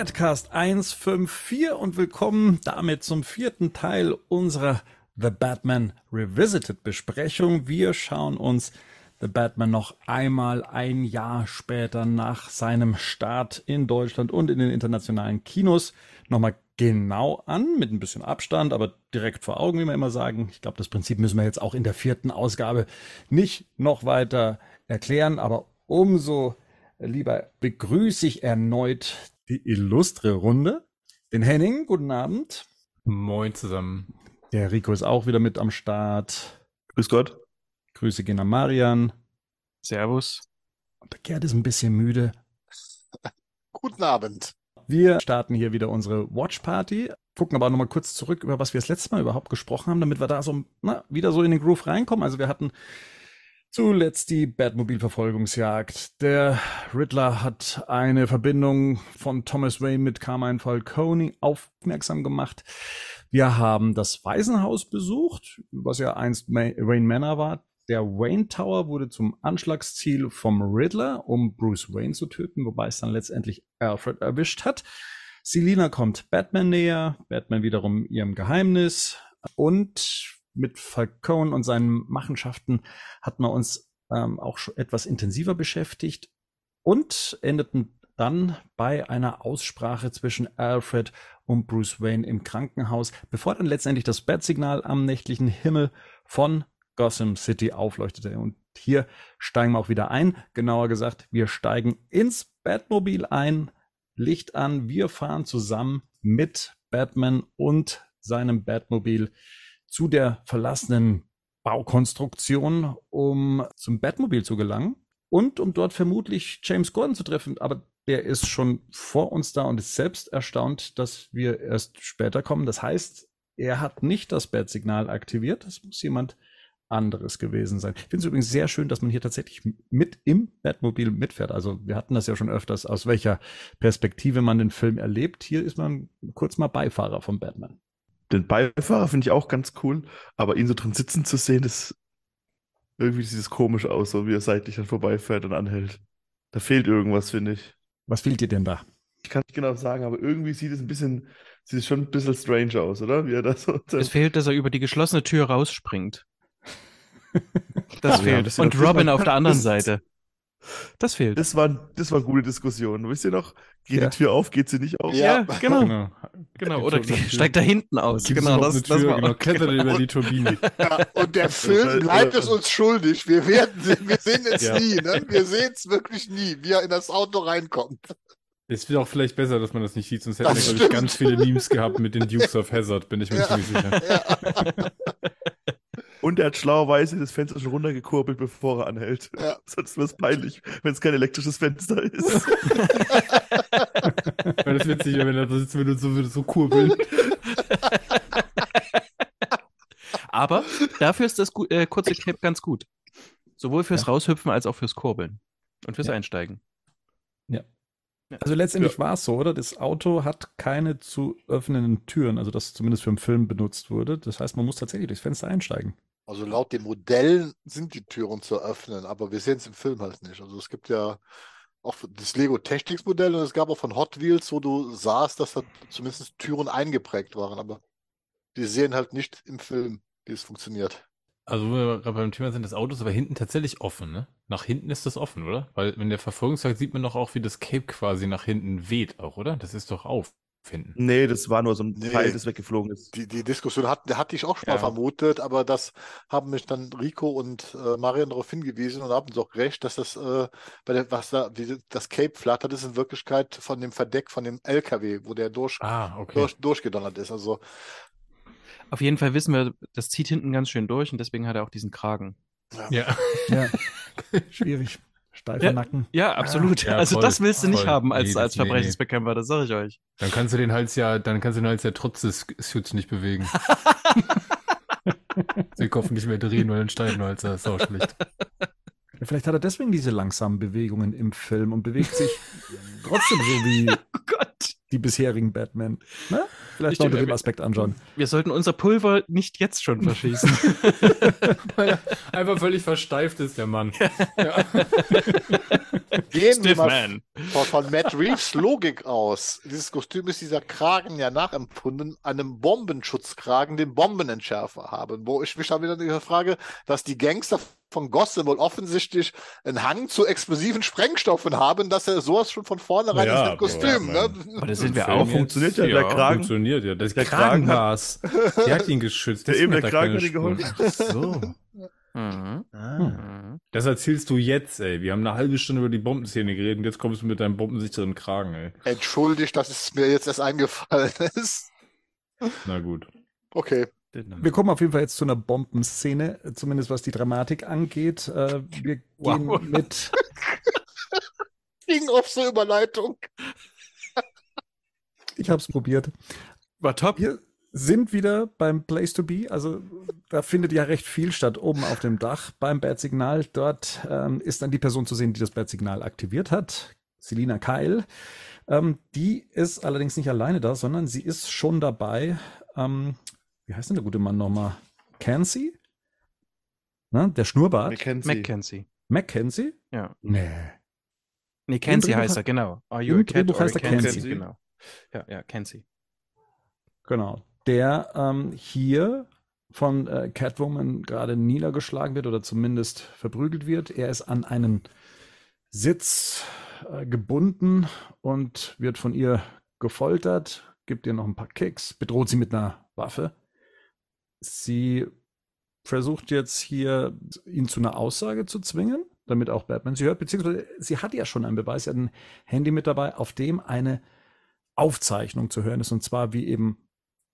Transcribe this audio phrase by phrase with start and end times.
[0.00, 4.80] Badcast 154 und willkommen damit zum vierten Teil unserer
[5.14, 7.68] The Batman Revisited Besprechung.
[7.68, 8.72] Wir schauen uns
[9.20, 14.70] The Batman noch einmal ein Jahr später nach seinem Start in Deutschland und in den
[14.70, 15.92] internationalen Kinos
[16.30, 20.48] nochmal genau an, mit ein bisschen Abstand, aber direkt vor Augen, wie wir immer sagen.
[20.50, 22.86] Ich glaube, das Prinzip müssen wir jetzt auch in der vierten Ausgabe
[23.28, 26.54] nicht noch weiter erklären, aber umso
[26.98, 29.14] lieber begrüße ich erneut
[29.50, 30.86] die illustre Runde.
[31.32, 32.66] Den Henning, guten Abend.
[33.02, 34.14] Moin zusammen.
[34.52, 36.64] Der Rico ist auch wieder mit am Start.
[36.94, 37.36] Grüß Gott.
[37.94, 39.12] Grüße gehen an Marian.
[39.82, 40.40] Servus.
[41.00, 42.30] Und der Gerd ist ein bisschen müde.
[43.72, 44.52] Guten Abend.
[44.86, 48.80] Wir starten hier wieder unsere Watch Party, gucken aber nochmal kurz zurück, über was wir
[48.80, 51.60] das letzte Mal überhaupt gesprochen haben, damit wir da so na, wieder so in den
[51.60, 52.22] Groove reinkommen.
[52.22, 52.70] Also wir hatten
[53.70, 56.20] zuletzt die Batmobil-Verfolgungsjagd.
[56.22, 56.58] Der
[56.94, 62.64] Riddler hat eine Verbindung von Thomas Wayne mit Carmine Falcone aufmerksam gemacht.
[63.30, 67.64] Wir haben das Waisenhaus besucht, was ja einst Wayne Manor war.
[67.88, 73.00] Der Wayne Tower wurde zum Anschlagsziel vom Riddler, um Bruce Wayne zu töten, wobei es
[73.00, 74.84] dann letztendlich Alfred erwischt hat.
[75.42, 79.16] Selina kommt Batman näher, Batman wiederum ihrem Geheimnis
[79.56, 82.82] und mit Falcone und seinen Machenschaften
[83.22, 86.30] hatten wir uns ähm, auch schon etwas intensiver beschäftigt
[86.82, 91.12] und endeten dann bei einer Aussprache zwischen Alfred
[91.46, 95.90] und Bruce Wayne im Krankenhaus, bevor dann letztendlich das Bat-Signal am nächtlichen Himmel
[96.26, 96.64] von
[96.96, 98.38] Gotham City aufleuchtete.
[98.38, 99.06] Und hier
[99.38, 100.36] steigen wir auch wieder ein.
[100.52, 103.70] Genauer gesagt, wir steigen ins Batmobil ein,
[104.16, 109.32] Licht an, wir fahren zusammen mit Batman und seinem Batmobil
[109.90, 111.24] zu der verlassenen
[111.62, 114.96] Baukonstruktion, um zum Batmobil zu gelangen
[115.28, 117.58] und um dort vermutlich James Gordon zu treffen.
[117.58, 122.42] Aber der ist schon vor uns da und ist selbst erstaunt, dass wir erst später
[122.42, 122.66] kommen.
[122.66, 125.66] Das heißt, er hat nicht das Bat-Signal aktiviert.
[125.66, 126.36] Das muss jemand
[126.88, 127.92] anderes gewesen sein.
[127.94, 131.52] Ich finde es übrigens sehr schön, dass man hier tatsächlich mit im Batmobil mitfährt.
[131.52, 133.38] Also wir hatten das ja schon öfters, aus welcher
[133.78, 135.44] Perspektive man den Film erlebt.
[135.44, 137.80] Hier ist man kurz mal Beifahrer von Batman.
[138.32, 140.02] Den Beifahrer finde ich auch ganz cool,
[140.36, 141.96] aber ihn so drin sitzen zu sehen, ist
[142.98, 145.98] irgendwie sieht es komisch aus, so wie er seitlich dann vorbeifährt und anhält.
[146.52, 147.74] Da fehlt irgendwas, finde ich.
[148.06, 148.82] Was fehlt dir denn da?
[149.22, 151.28] Ich kann nicht genau sagen, aber irgendwie sieht es ein bisschen,
[151.64, 153.26] sieht es schon ein bisschen strange aus, oder?
[153.26, 156.24] Wie er da so es fehlt, dass er über die geschlossene Tür rausspringt.
[158.02, 158.46] Das Ja, fehlt.
[158.46, 160.02] das ist Und ja- Robin auf der anderen das- Seite.
[160.98, 161.38] Das fehlt.
[161.38, 163.08] Das war, das war eine gute Diskussion.
[163.08, 163.54] Wisst ihr noch?
[163.84, 164.08] Geht Ja.
[164.08, 165.14] die Tür auf, geht sie nicht auf?
[165.14, 165.80] ja, genau.
[165.80, 166.10] Genau.
[166.58, 166.80] Genau.
[166.82, 167.30] Oder Gibt's die Tür?
[167.30, 168.24] steigt da hinten aus.
[168.24, 170.58] Gibt es Genau, das, eine das Tür, war genau, klettert über die Turbine.
[170.78, 173.26] Ja, und der Film bleibt es uns schuldig.
[173.26, 173.72] Wir werden,
[174.06, 174.78] wir sehen es Ja.
[174.78, 175.24] nie, ne?
[175.28, 178.00] Wir sehen es wirklich nie, wie er in das Auto reinkommt.
[178.68, 180.90] Es wäre auch vielleicht besser, dass man das nicht sieht, sonst hätten wir, glaube ich,
[180.90, 183.48] ganz viele Memes gehabt mit den Dukes of Hazard, bin ich mir Ja.
[183.48, 184.02] ziemlich sicher.
[184.08, 184.90] Ja,
[186.20, 189.30] Und er hat schlauerweise das Fenster schon runtergekurbelt, bevor er anhält.
[189.38, 189.58] Ja.
[189.66, 192.46] Sonst wäre es peinlich, wenn es kein elektrisches Fenster ist.
[194.64, 196.92] Weil das witzig, wenn er da sitzt, würde so, würde so kurbeln.
[200.28, 200.64] Aber
[200.98, 202.84] dafür ist das äh, kurze Cape ganz gut.
[203.56, 205.40] Sowohl fürs Raushüpfen als auch fürs Kurbeln.
[205.86, 206.14] Und fürs Ja.
[206.14, 206.60] Einsteigen.
[208.38, 209.52] Also letztendlich war es so, oder?
[209.52, 214.18] Das Auto hat keine zu öffnenden Türen, also das zumindest für den Film benutzt wurde.
[214.18, 215.94] Das heißt, man muss tatsächlich durchs Fenster einsteigen.
[216.30, 220.00] Also laut den Modellen sind die Türen zu öffnen, aber wir sehen es im Film
[220.00, 220.40] halt nicht.
[220.40, 221.18] Also es gibt ja
[221.82, 225.40] auch das Lego Technics Modell und es gab auch von Hot Wheels, wo du sahst,
[225.40, 227.80] dass da zumindest Türen eingeprägt waren, aber
[228.56, 231.04] die sehen halt nicht im Film, wie es funktioniert.
[231.46, 234.28] Also, wo wir gerade beim Thema sind, das Auto ist aber hinten tatsächlich offen, ne?
[234.46, 235.68] Nach hinten ist das offen, oder?
[235.74, 239.18] Weil in der Verfolgungsjagd sieht man doch auch, wie das Cape quasi nach hinten weht
[239.18, 239.56] auch, oder?
[239.56, 240.32] Das ist doch auf
[240.68, 240.92] hinten.
[240.96, 242.10] nee, das war nur so ein Nee.
[242.10, 243.14] Teil, das weggeflogen ist.
[243.16, 244.78] Die, die Diskussion hat, hatte ich auch schon mal Ja.
[244.80, 245.92] vermutet, aber das
[246.28, 249.94] haben mich dann Rico und äh, Marian darauf hingewiesen und haben uns auch recht, dass
[249.96, 250.48] das, äh,
[250.84, 254.44] bei der, was da, wie das Cape flattert, ist in Wirklichkeit von dem Verdeck von
[254.44, 256.34] dem LKW, wo der durch, Ah, okay.
[256.34, 257.30] durch, durchgedonnert ist.
[257.32, 257.58] Also
[258.90, 261.62] Auf jeden Fall wissen wir, das zieht hinten ganz schön durch und deswegen hat er
[261.64, 262.36] auch diesen Kragen.
[262.90, 263.16] Ja.
[263.48, 263.68] Ja.
[264.50, 264.98] Schwierig.
[265.40, 265.72] Steifer Ja.
[265.72, 266.06] Nacken.
[266.12, 266.82] Ja, absolut.
[266.84, 267.88] Ja, also voll, das willst du nicht voll.
[267.88, 268.68] haben als, Nee, als das- nee, nee.
[268.70, 270.00] Verbrechensbekämpfer, das sage ich euch.
[270.18, 272.92] Dann kannst du den Hals ja, dann kannst du den Hals ja trotz des Suits
[272.94, 273.48] nicht bewegen.
[275.78, 278.14] Den Kopf nicht mehr drehen, weil ein Steinhals ist auch schlecht.
[278.60, 278.66] Ja,
[279.22, 282.30] Vielleicht hat er deswegen diese langsamen Bewegungen im Film und bewegt sich
[283.04, 284.74] trotzdem so wie Oh Gott.
[284.92, 285.98] Die bisherigen Batman.
[286.28, 286.44] Ne?
[286.76, 287.94] Vielleicht Ich noch unter dem Aspekt anschauen.
[288.16, 290.50] Wir sollten unser Pulver nicht jetzt schon verschießen.
[291.76, 291.98] Weil er
[292.32, 293.92] einfach völlig versteift ist, der Mann.
[294.36, 294.64] Ja.
[296.30, 297.22] Gehen wir mal Man.
[297.52, 299.60] von, von Matt Reeves Logik aus.
[299.64, 305.26] Dieses Kostüm ist dieser Kragen ja nachempfunden, einem Bombenschutzkragen, den Bombenentschärfer haben.
[305.26, 306.56] Wo ich mich dann wieder frage,
[306.86, 307.60] dass die Gangster
[307.90, 309.32] von Gotham wohl offensichtlich
[309.64, 313.56] einen Hang zu explosiven Sprengstoffen haben, dass er sowas schon von vornherein Ja, ist aber-
[313.56, 314.10] Kostüm.
[314.10, 314.56] aber- Ne?
[314.56, 315.24] Aber da sind wir auch.
[315.26, 316.34] jetzt- funktioniert ja, der Kragen.
[316.36, 316.94] Funktioniert ja.
[316.94, 318.20] Das Der der Kragen hat- Kragengas.
[318.66, 319.48] Der hat ihn geschützt.
[319.48, 320.64] Der eben der er Kragen hat ihn.
[320.78, 321.40] Ach so.
[322.12, 322.64] Mhm.
[322.72, 322.98] Ah.
[322.98, 323.60] Mhm.
[323.70, 325.00] Das erzählst du jetzt, ey.
[325.00, 327.56] Wir haben eine halbe Stunde über die Bombenszene geredet und jetzt kommst du mit deinem
[327.56, 328.72] bombensicheren Kragen, ey.
[328.84, 331.70] Entschuldigt, dass es mir jetzt erst eingefallen ist.
[332.66, 333.06] Na gut.
[333.54, 333.86] Okay.
[334.12, 338.28] Wir kommen auf jeden Fall jetzt zu einer Bombenszene, zumindest was die Dramatik angeht.
[338.28, 339.60] Äh, wir gehen Wow.
[339.62, 340.10] mit.
[341.86, 343.18] Ging auf so Überleitung.
[345.36, 346.10] Ich habe es probiert.
[346.80, 347.18] War top.
[347.18, 347.38] Wir
[347.72, 349.46] sind wieder beim Place to Be.
[349.48, 349.80] Also
[350.28, 353.44] da findet ja recht viel statt oben auf dem Dach beim Bat-Signal.
[353.52, 356.96] Dort ähm, ist dann die Person zu sehen, die das Bat-Signal aktiviert hat.
[357.18, 358.04] Selina Keil.
[358.66, 362.38] Ähm, die ist allerdings nicht alleine da, sondern sie ist schon dabei.
[362.76, 363.14] Ähm,
[363.70, 364.76] wie heißt denn der gute Mann nochmal?
[365.20, 365.78] Cancy?
[367.12, 367.92] Na, der Schnurrbart?
[367.92, 368.34] Mackenzie.
[368.34, 368.86] Mackenzie.
[369.06, 369.74] Mackenzie?
[369.92, 370.16] Ja.
[370.22, 370.50] Nee.
[371.68, 372.82] Nee, Kenzie heißt er, genau.
[372.88, 374.10] Are im you a cat Drehbuch heißt er Kenzie?
[374.10, 374.28] Kenzie.
[374.28, 374.58] Genau.
[375.14, 375.84] Ja, ja, Kenzie.
[377.04, 377.44] Genau.
[377.68, 379.28] Der ähm, hier
[379.70, 383.92] von äh, Catwoman gerade niedergeschlagen wird oder zumindest verprügelt wird.
[383.92, 384.82] Er ist an einen
[385.70, 386.44] Sitz
[386.90, 387.86] äh, gebunden
[388.20, 389.40] und wird von ihr
[389.78, 393.32] gefoltert, gibt ihr noch ein paar Kicks, bedroht sie mit einer Waffe.
[394.40, 395.06] Sie
[395.84, 400.66] versucht jetzt hier, ihn zu einer Aussage zu zwingen, damit auch Batman sie hört, beziehungsweise
[400.78, 402.10] sie hat ja schon einen Beweis, sie hat ein
[402.44, 404.02] Handy mit dabei, auf dem eine
[404.74, 406.78] Aufzeichnung zu hören ist, und zwar wie eben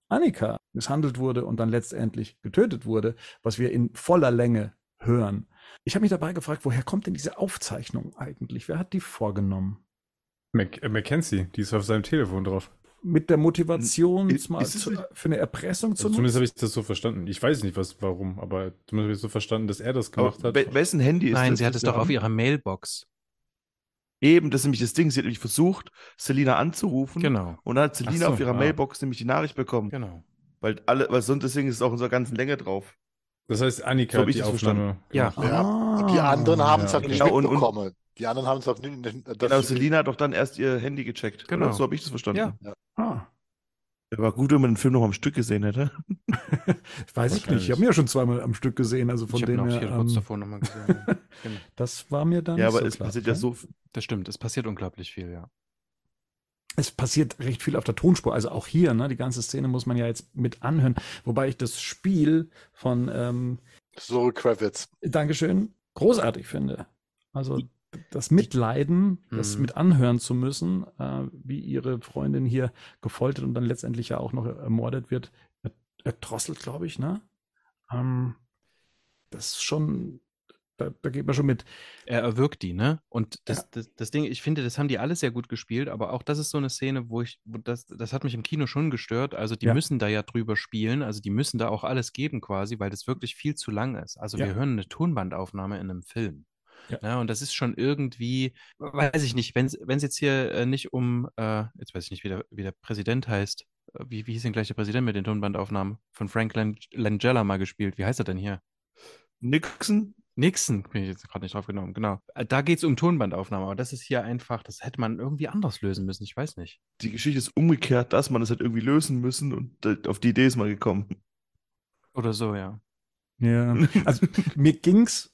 [0.08, 5.48] Annika misshandelt wurde und dann letztendlich getötet wurde, was wir in voller Länge hören.
[5.84, 8.68] Ich habe mich dabei gefragt, woher kommt denn diese Aufzeichnung eigentlich?
[8.68, 9.84] Wer hat die vorgenommen?
[10.52, 12.70] Mac äh, Mackenzie, die ist auf seinem Telefon drauf.
[13.08, 16.36] Mit der Motivation, Ist- mal ist zu, für eine Erpressung zu Also zumindest nutzen?
[16.36, 17.26] habe ich das so verstanden.
[17.28, 20.30] Ich weiß nicht, was, warum, aber zumindest habe ich so verstanden, dass er das Aber
[20.32, 20.54] gemacht hat.
[20.54, 21.58] we- wessen Handy ist Nein, das?
[21.60, 22.10] sie hat es doch auf haben?
[22.10, 23.06] ihrer Mailbox.
[24.20, 25.10] Eben, das ist nämlich das Ding.
[25.10, 27.20] Sie hat nämlich versucht, Selina anzurufen.
[27.22, 27.58] Genau.
[27.62, 28.54] Und dann hat Selina so, auf ihrer ah.
[28.54, 29.90] Mailbox nämlich die Nachricht bekommen.
[29.90, 30.24] Genau.
[30.60, 32.96] Weil alle, weil sonst deswegen ist es auch in unserer ganzen Länge drauf.
[33.46, 34.96] Das heißt, Annika So hat ich die das Aufnahme.
[35.12, 35.32] Ja.
[35.36, 35.60] Ja.
[35.62, 37.34] Ah, Und die anderen haben es halt ja, nicht genau.
[37.36, 37.92] Und- und- mitbekommen.
[38.18, 38.80] Die anderen haben es das
[39.38, 41.48] Genau, Selina hat doch dann erst ihr Handy gecheckt.
[41.48, 41.66] Genau.
[41.66, 41.74] Oder?
[41.74, 42.54] So habe ich das verstanden.
[42.60, 42.74] Ja.
[42.96, 43.26] Ah,
[44.16, 45.90] War gut, wenn man den Film noch am Stück gesehen hätte.
[47.14, 47.62] weiß ich nicht.
[47.64, 49.66] Ich habe ihn ja schon zweimal am Stück gesehen, also von ich habe dem ihn
[49.66, 49.80] auch her.
[49.80, 50.86] hier kurz Ähm, davor nochmal gesehen.
[51.42, 51.60] genau.
[51.76, 53.08] das war mir dann ja, nicht aber so es klar.
[53.08, 53.56] passiert ja so.
[53.92, 55.50] Das stimmt, es passiert unglaublich viel, ja.
[56.76, 58.32] es passiert recht viel auf der Tonspur.
[58.34, 60.94] Also auch hier, ne, die ganze Szene muss man ja jetzt mit anhören.
[61.24, 63.58] Wobei ich das Spiel von ähm,
[63.98, 64.88] So Kravitz.
[65.02, 66.86] Dankeschön großartig finde.
[67.32, 67.60] Also
[68.10, 69.62] das Mitleiden, das Mhm.
[69.62, 74.32] mit anhören zu müssen, äh, wie ihre Freundin hier gefoltert und dann letztendlich ja auch
[74.32, 75.32] noch ermordet wird,
[75.62, 75.72] er-
[76.04, 77.20] erdrosselt, glaube ich, ne?
[77.92, 78.36] Ähm,
[79.30, 80.20] das ist schon,
[80.76, 81.64] da, da geht man schon mit.
[82.04, 83.00] Er erwürgt die, ne?
[83.08, 83.64] Und das, Ja.
[83.72, 86.38] das, das Ding, ich finde, das haben die alle sehr gut gespielt, aber auch das
[86.38, 89.34] ist so eine Szene, wo ich, wo das, das hat mich im Kino schon gestört.
[89.34, 89.74] Also die Ja.
[89.74, 93.06] müssen da ja drüber spielen, also die müssen da auch alles geben quasi, weil das
[93.06, 94.16] wirklich viel zu lang ist.
[94.18, 94.46] Also Ja.
[94.46, 96.44] wir hören eine Tonbandaufnahme in einem Film.
[96.88, 96.98] Ja.
[97.02, 100.92] Ja, und das ist schon irgendwie, weiß ich nicht, wenn es jetzt hier äh, nicht
[100.92, 103.64] um, äh, jetzt weiß ich nicht, wie der, wie der Präsident heißt,
[103.94, 105.98] Äh, wie, wie hieß denn gleich der Präsident mit den Tonbandaufnahmen?
[106.12, 107.98] Von Frank Lang Langella mal gespielt.
[107.98, 108.60] Wie heißt er denn hier?
[109.40, 110.14] Nixon?
[110.38, 112.20] Nixon, bin ich jetzt gerade nicht drauf genommen, genau.
[112.34, 115.48] Äh, Da geht es um Tonbandaufnahme, aber das ist hier einfach, das hätte man irgendwie
[115.48, 116.78] anders lösen müssen, ich weiß nicht.
[117.00, 120.46] Die Geschichte ist umgekehrt, dass man es halt irgendwie lösen müssen und auf die Idee
[120.46, 121.08] ist man gekommen.
[122.12, 122.80] Oder so, ja.
[123.38, 124.26] Ja, also
[124.56, 125.30] mir ging's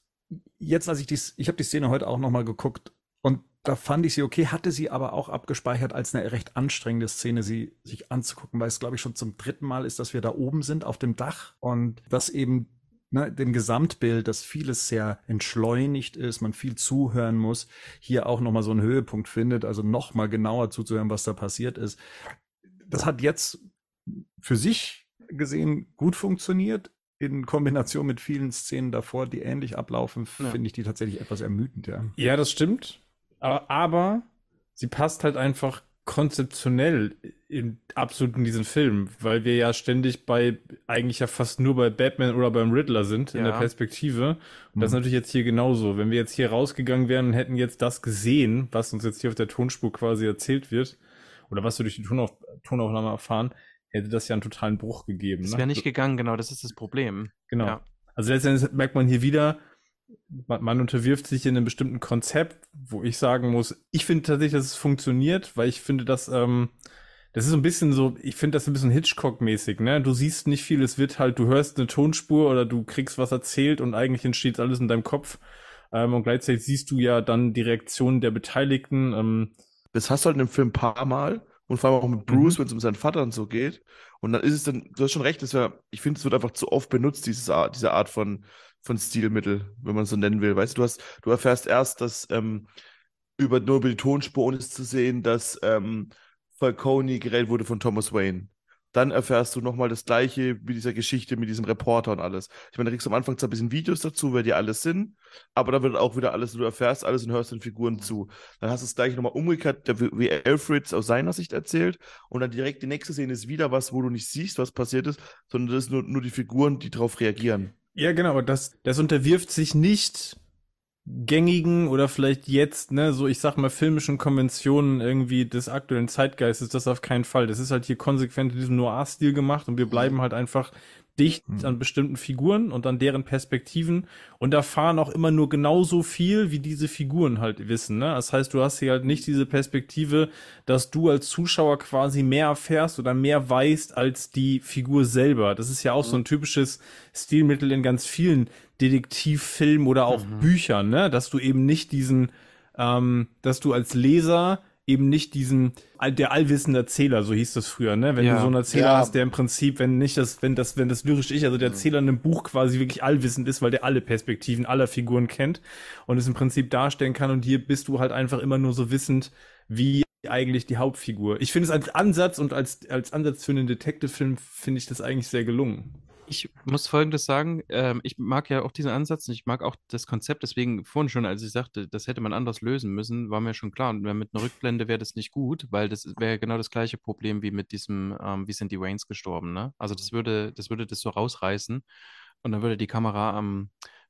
[0.59, 4.05] jetzt, als ich die, ich habe die Szene heute auch nochmal geguckt und da fand
[4.05, 8.11] ich sie okay, hatte sie aber auch abgespeichert als eine recht anstrengende Szene, sie sich
[8.11, 10.85] anzugucken, weil es glaube ich schon zum dritten Mal ist, dass wir da oben sind
[10.85, 12.69] auf dem Dach und das eben
[13.13, 17.69] ne, dem Gesamtbild, dass vieles sehr entschleunigt ist, man viel zuhören muss,
[18.01, 21.99] hier auch nochmal so einen Höhepunkt findet, also nochmal genauer zuzuhören, was da passiert ist.
[22.87, 23.59] Das hat jetzt
[24.41, 26.91] für sich gesehen gut funktioniert.
[27.23, 30.51] In Kombination mit vielen Szenen davor, die ähnlich ablaufen, Ja.
[30.51, 32.05] finde ich die tatsächlich etwas ermüdend, ja.
[32.17, 33.01] Ja, das stimmt.
[33.39, 34.23] Aber, aber
[34.75, 37.15] sie passt halt einfach konzeptionell
[37.49, 41.91] in, absolut in diesen Film, weil wir ja ständig bei, eigentlich ja fast nur bei
[41.91, 43.53] Batman oder beim Riddler sind in Ja.
[43.53, 44.39] der Perspektive.
[44.75, 44.99] Und das ist Mhm.
[44.99, 45.97] natürlich jetzt hier genauso.
[45.99, 49.31] Wenn wir jetzt hier rausgegangen wären und hätten jetzt das gesehen, was uns jetzt hier
[49.31, 50.99] auf der Tonspur quasi erzählt wird,
[51.51, 52.33] oder was wir durch die Tonauf
[52.65, 53.53] Tonaufnahme erfahren,
[53.93, 55.43] hätte das ja einen totalen Bruch gegeben.
[55.43, 55.59] Das ne?
[55.59, 57.31] wäre nicht gegangen, genau, das ist das Problem.
[57.49, 57.67] Genau.
[57.67, 57.85] Ja.
[58.15, 59.59] Also letztendlich merkt man hier wieder,
[60.47, 64.53] man, man unterwirft sich in einem bestimmten Konzept, wo ich sagen muss, ich finde tatsächlich,
[64.53, 66.71] dass es funktioniert, weil ich finde, dass ähm,
[67.33, 70.03] das ist so ein bisschen so, ich finde das ein bisschen Hitchcock-mäßig, ne?
[70.03, 73.33] Du siehst nicht viel, es wird halt, du hörst eine Tonspur oder du kriegst was
[73.33, 75.39] erzählt und eigentlich entsteht alles in deinem Kopf.
[75.93, 79.15] Ähm, und gleichzeitig siehst du ja dann die Reaktionen der Beteiligten.
[79.15, 79.53] Ähm,
[79.93, 82.27] Das hast du halt in dem Film ein paar Mal und vor allem auch mit
[82.27, 82.59] Bruce, Mhm.
[82.59, 83.83] wenn es um seinen Vater und so geht.
[84.21, 86.35] Und dann ist es dann, du hast schon recht, das wär, ich finde, es wird
[86.35, 88.45] einfach zu oft benutzt, dieses Art, diese Art von,
[88.83, 90.57] von Stilmittel, wenn man es so nennen will.
[90.57, 92.67] Weißt du, du hast, du erfährst erst, dass ähm,
[93.39, 96.11] über, nur über die Tonspur, ohne es zu sehen, dass ähm,
[96.59, 98.49] Falcone gerellt wurde von Thomas Wayne.
[98.93, 102.49] Dann erfährst du nochmal das Gleiche mit dieser Geschichte, mit diesem Reporter und alles.
[102.71, 104.83] Ich meine, da kriegst du am Anfang zwar ein bisschen Videos dazu, wer die alles
[104.83, 105.17] sind,
[105.55, 108.29] aber da wird auch wieder alles, du erfährst alles und hörst den Figuren zu.
[108.61, 111.99] Dann hast du es gleich nochmal umgekehrt, wie Alfred aus seiner Sicht erzählt.
[112.29, 115.07] Und dann direkt die nächste Szene ist wieder was, wo du nicht siehst, was passiert
[115.07, 117.75] ist, sondern das ist nur, nur die Figuren, die darauf reagieren.
[117.95, 120.37] Ja, genau, das, das unterwirft sich nicht
[121.07, 126.69] gängigen oder vielleicht jetzt, ne, so ich sag mal filmischen Konventionen irgendwie des aktuellen Zeitgeistes,
[126.69, 127.47] das auf keinen Fall.
[127.49, 130.71] Das ist halt hier konsequent in diesem Noir-Stil gemacht und wir bleiben halt einfach
[131.23, 131.65] dicht Mhm.
[131.65, 134.07] an bestimmten Figuren und an deren Perspektiven
[134.39, 138.15] und erfahren auch immer nur genauso viel, wie diese Figuren halt wissen, ne?
[138.15, 140.29] Das heißt, du hast hier halt nicht diese Perspektive,
[140.67, 145.55] dass du als Zuschauer quasi mehr erfährst oder mehr weißt als die Figur selber.
[145.55, 146.81] Das ist ja auch so ein typisches
[147.15, 148.49] Stilmittel in ganz vielen
[148.81, 151.09] Detektivfilmen oder auch Büchern, ne?
[151.11, 152.31] Dass du eben nicht diesen,
[152.77, 155.73] ähm, dass du als Leser eben nicht diesen,
[156.05, 158.17] der allwissende Erzähler, so hieß das früher, ne?
[158.17, 158.35] Wenn Ja.
[158.35, 158.99] du so einen Erzähler Ja.
[158.99, 161.69] hast, der im Prinzip, wenn nicht das, wenn das, wenn das lyrisch Ich, also der
[161.69, 165.61] Erzähler in einem Buch quasi wirklich allwissend ist, weil der alle Perspektiven aller Figuren kennt
[166.07, 168.91] und es im Prinzip darstellen kann und hier bist du halt einfach immer nur so
[168.91, 169.31] wissend,
[169.69, 171.41] wie eigentlich die Hauptfigur.
[171.41, 175.01] Ich finde es als Ansatz und als, als Ansatz für einen Detective-Film finde ich das
[175.01, 175.95] eigentlich sehr gelungen.
[176.33, 179.77] Ich muss Folgendes sagen, ähm, ich mag ja auch diesen Ansatz und ich mag auch
[179.89, 183.43] das Konzept, deswegen vorhin schon, als ich sagte, das hätte man anders lösen müssen, war
[183.43, 183.91] mir schon klar.
[183.91, 187.43] Und mit einer Rückblende wäre das nicht gut, weil das wäre genau das gleiche Problem
[187.43, 189.75] wie mit diesem, ähm, wie sind die Waynes gestorben, ne?
[189.77, 191.83] Also das würde, das würde das so rausreißen
[192.43, 193.69] und dann würde die Kamera am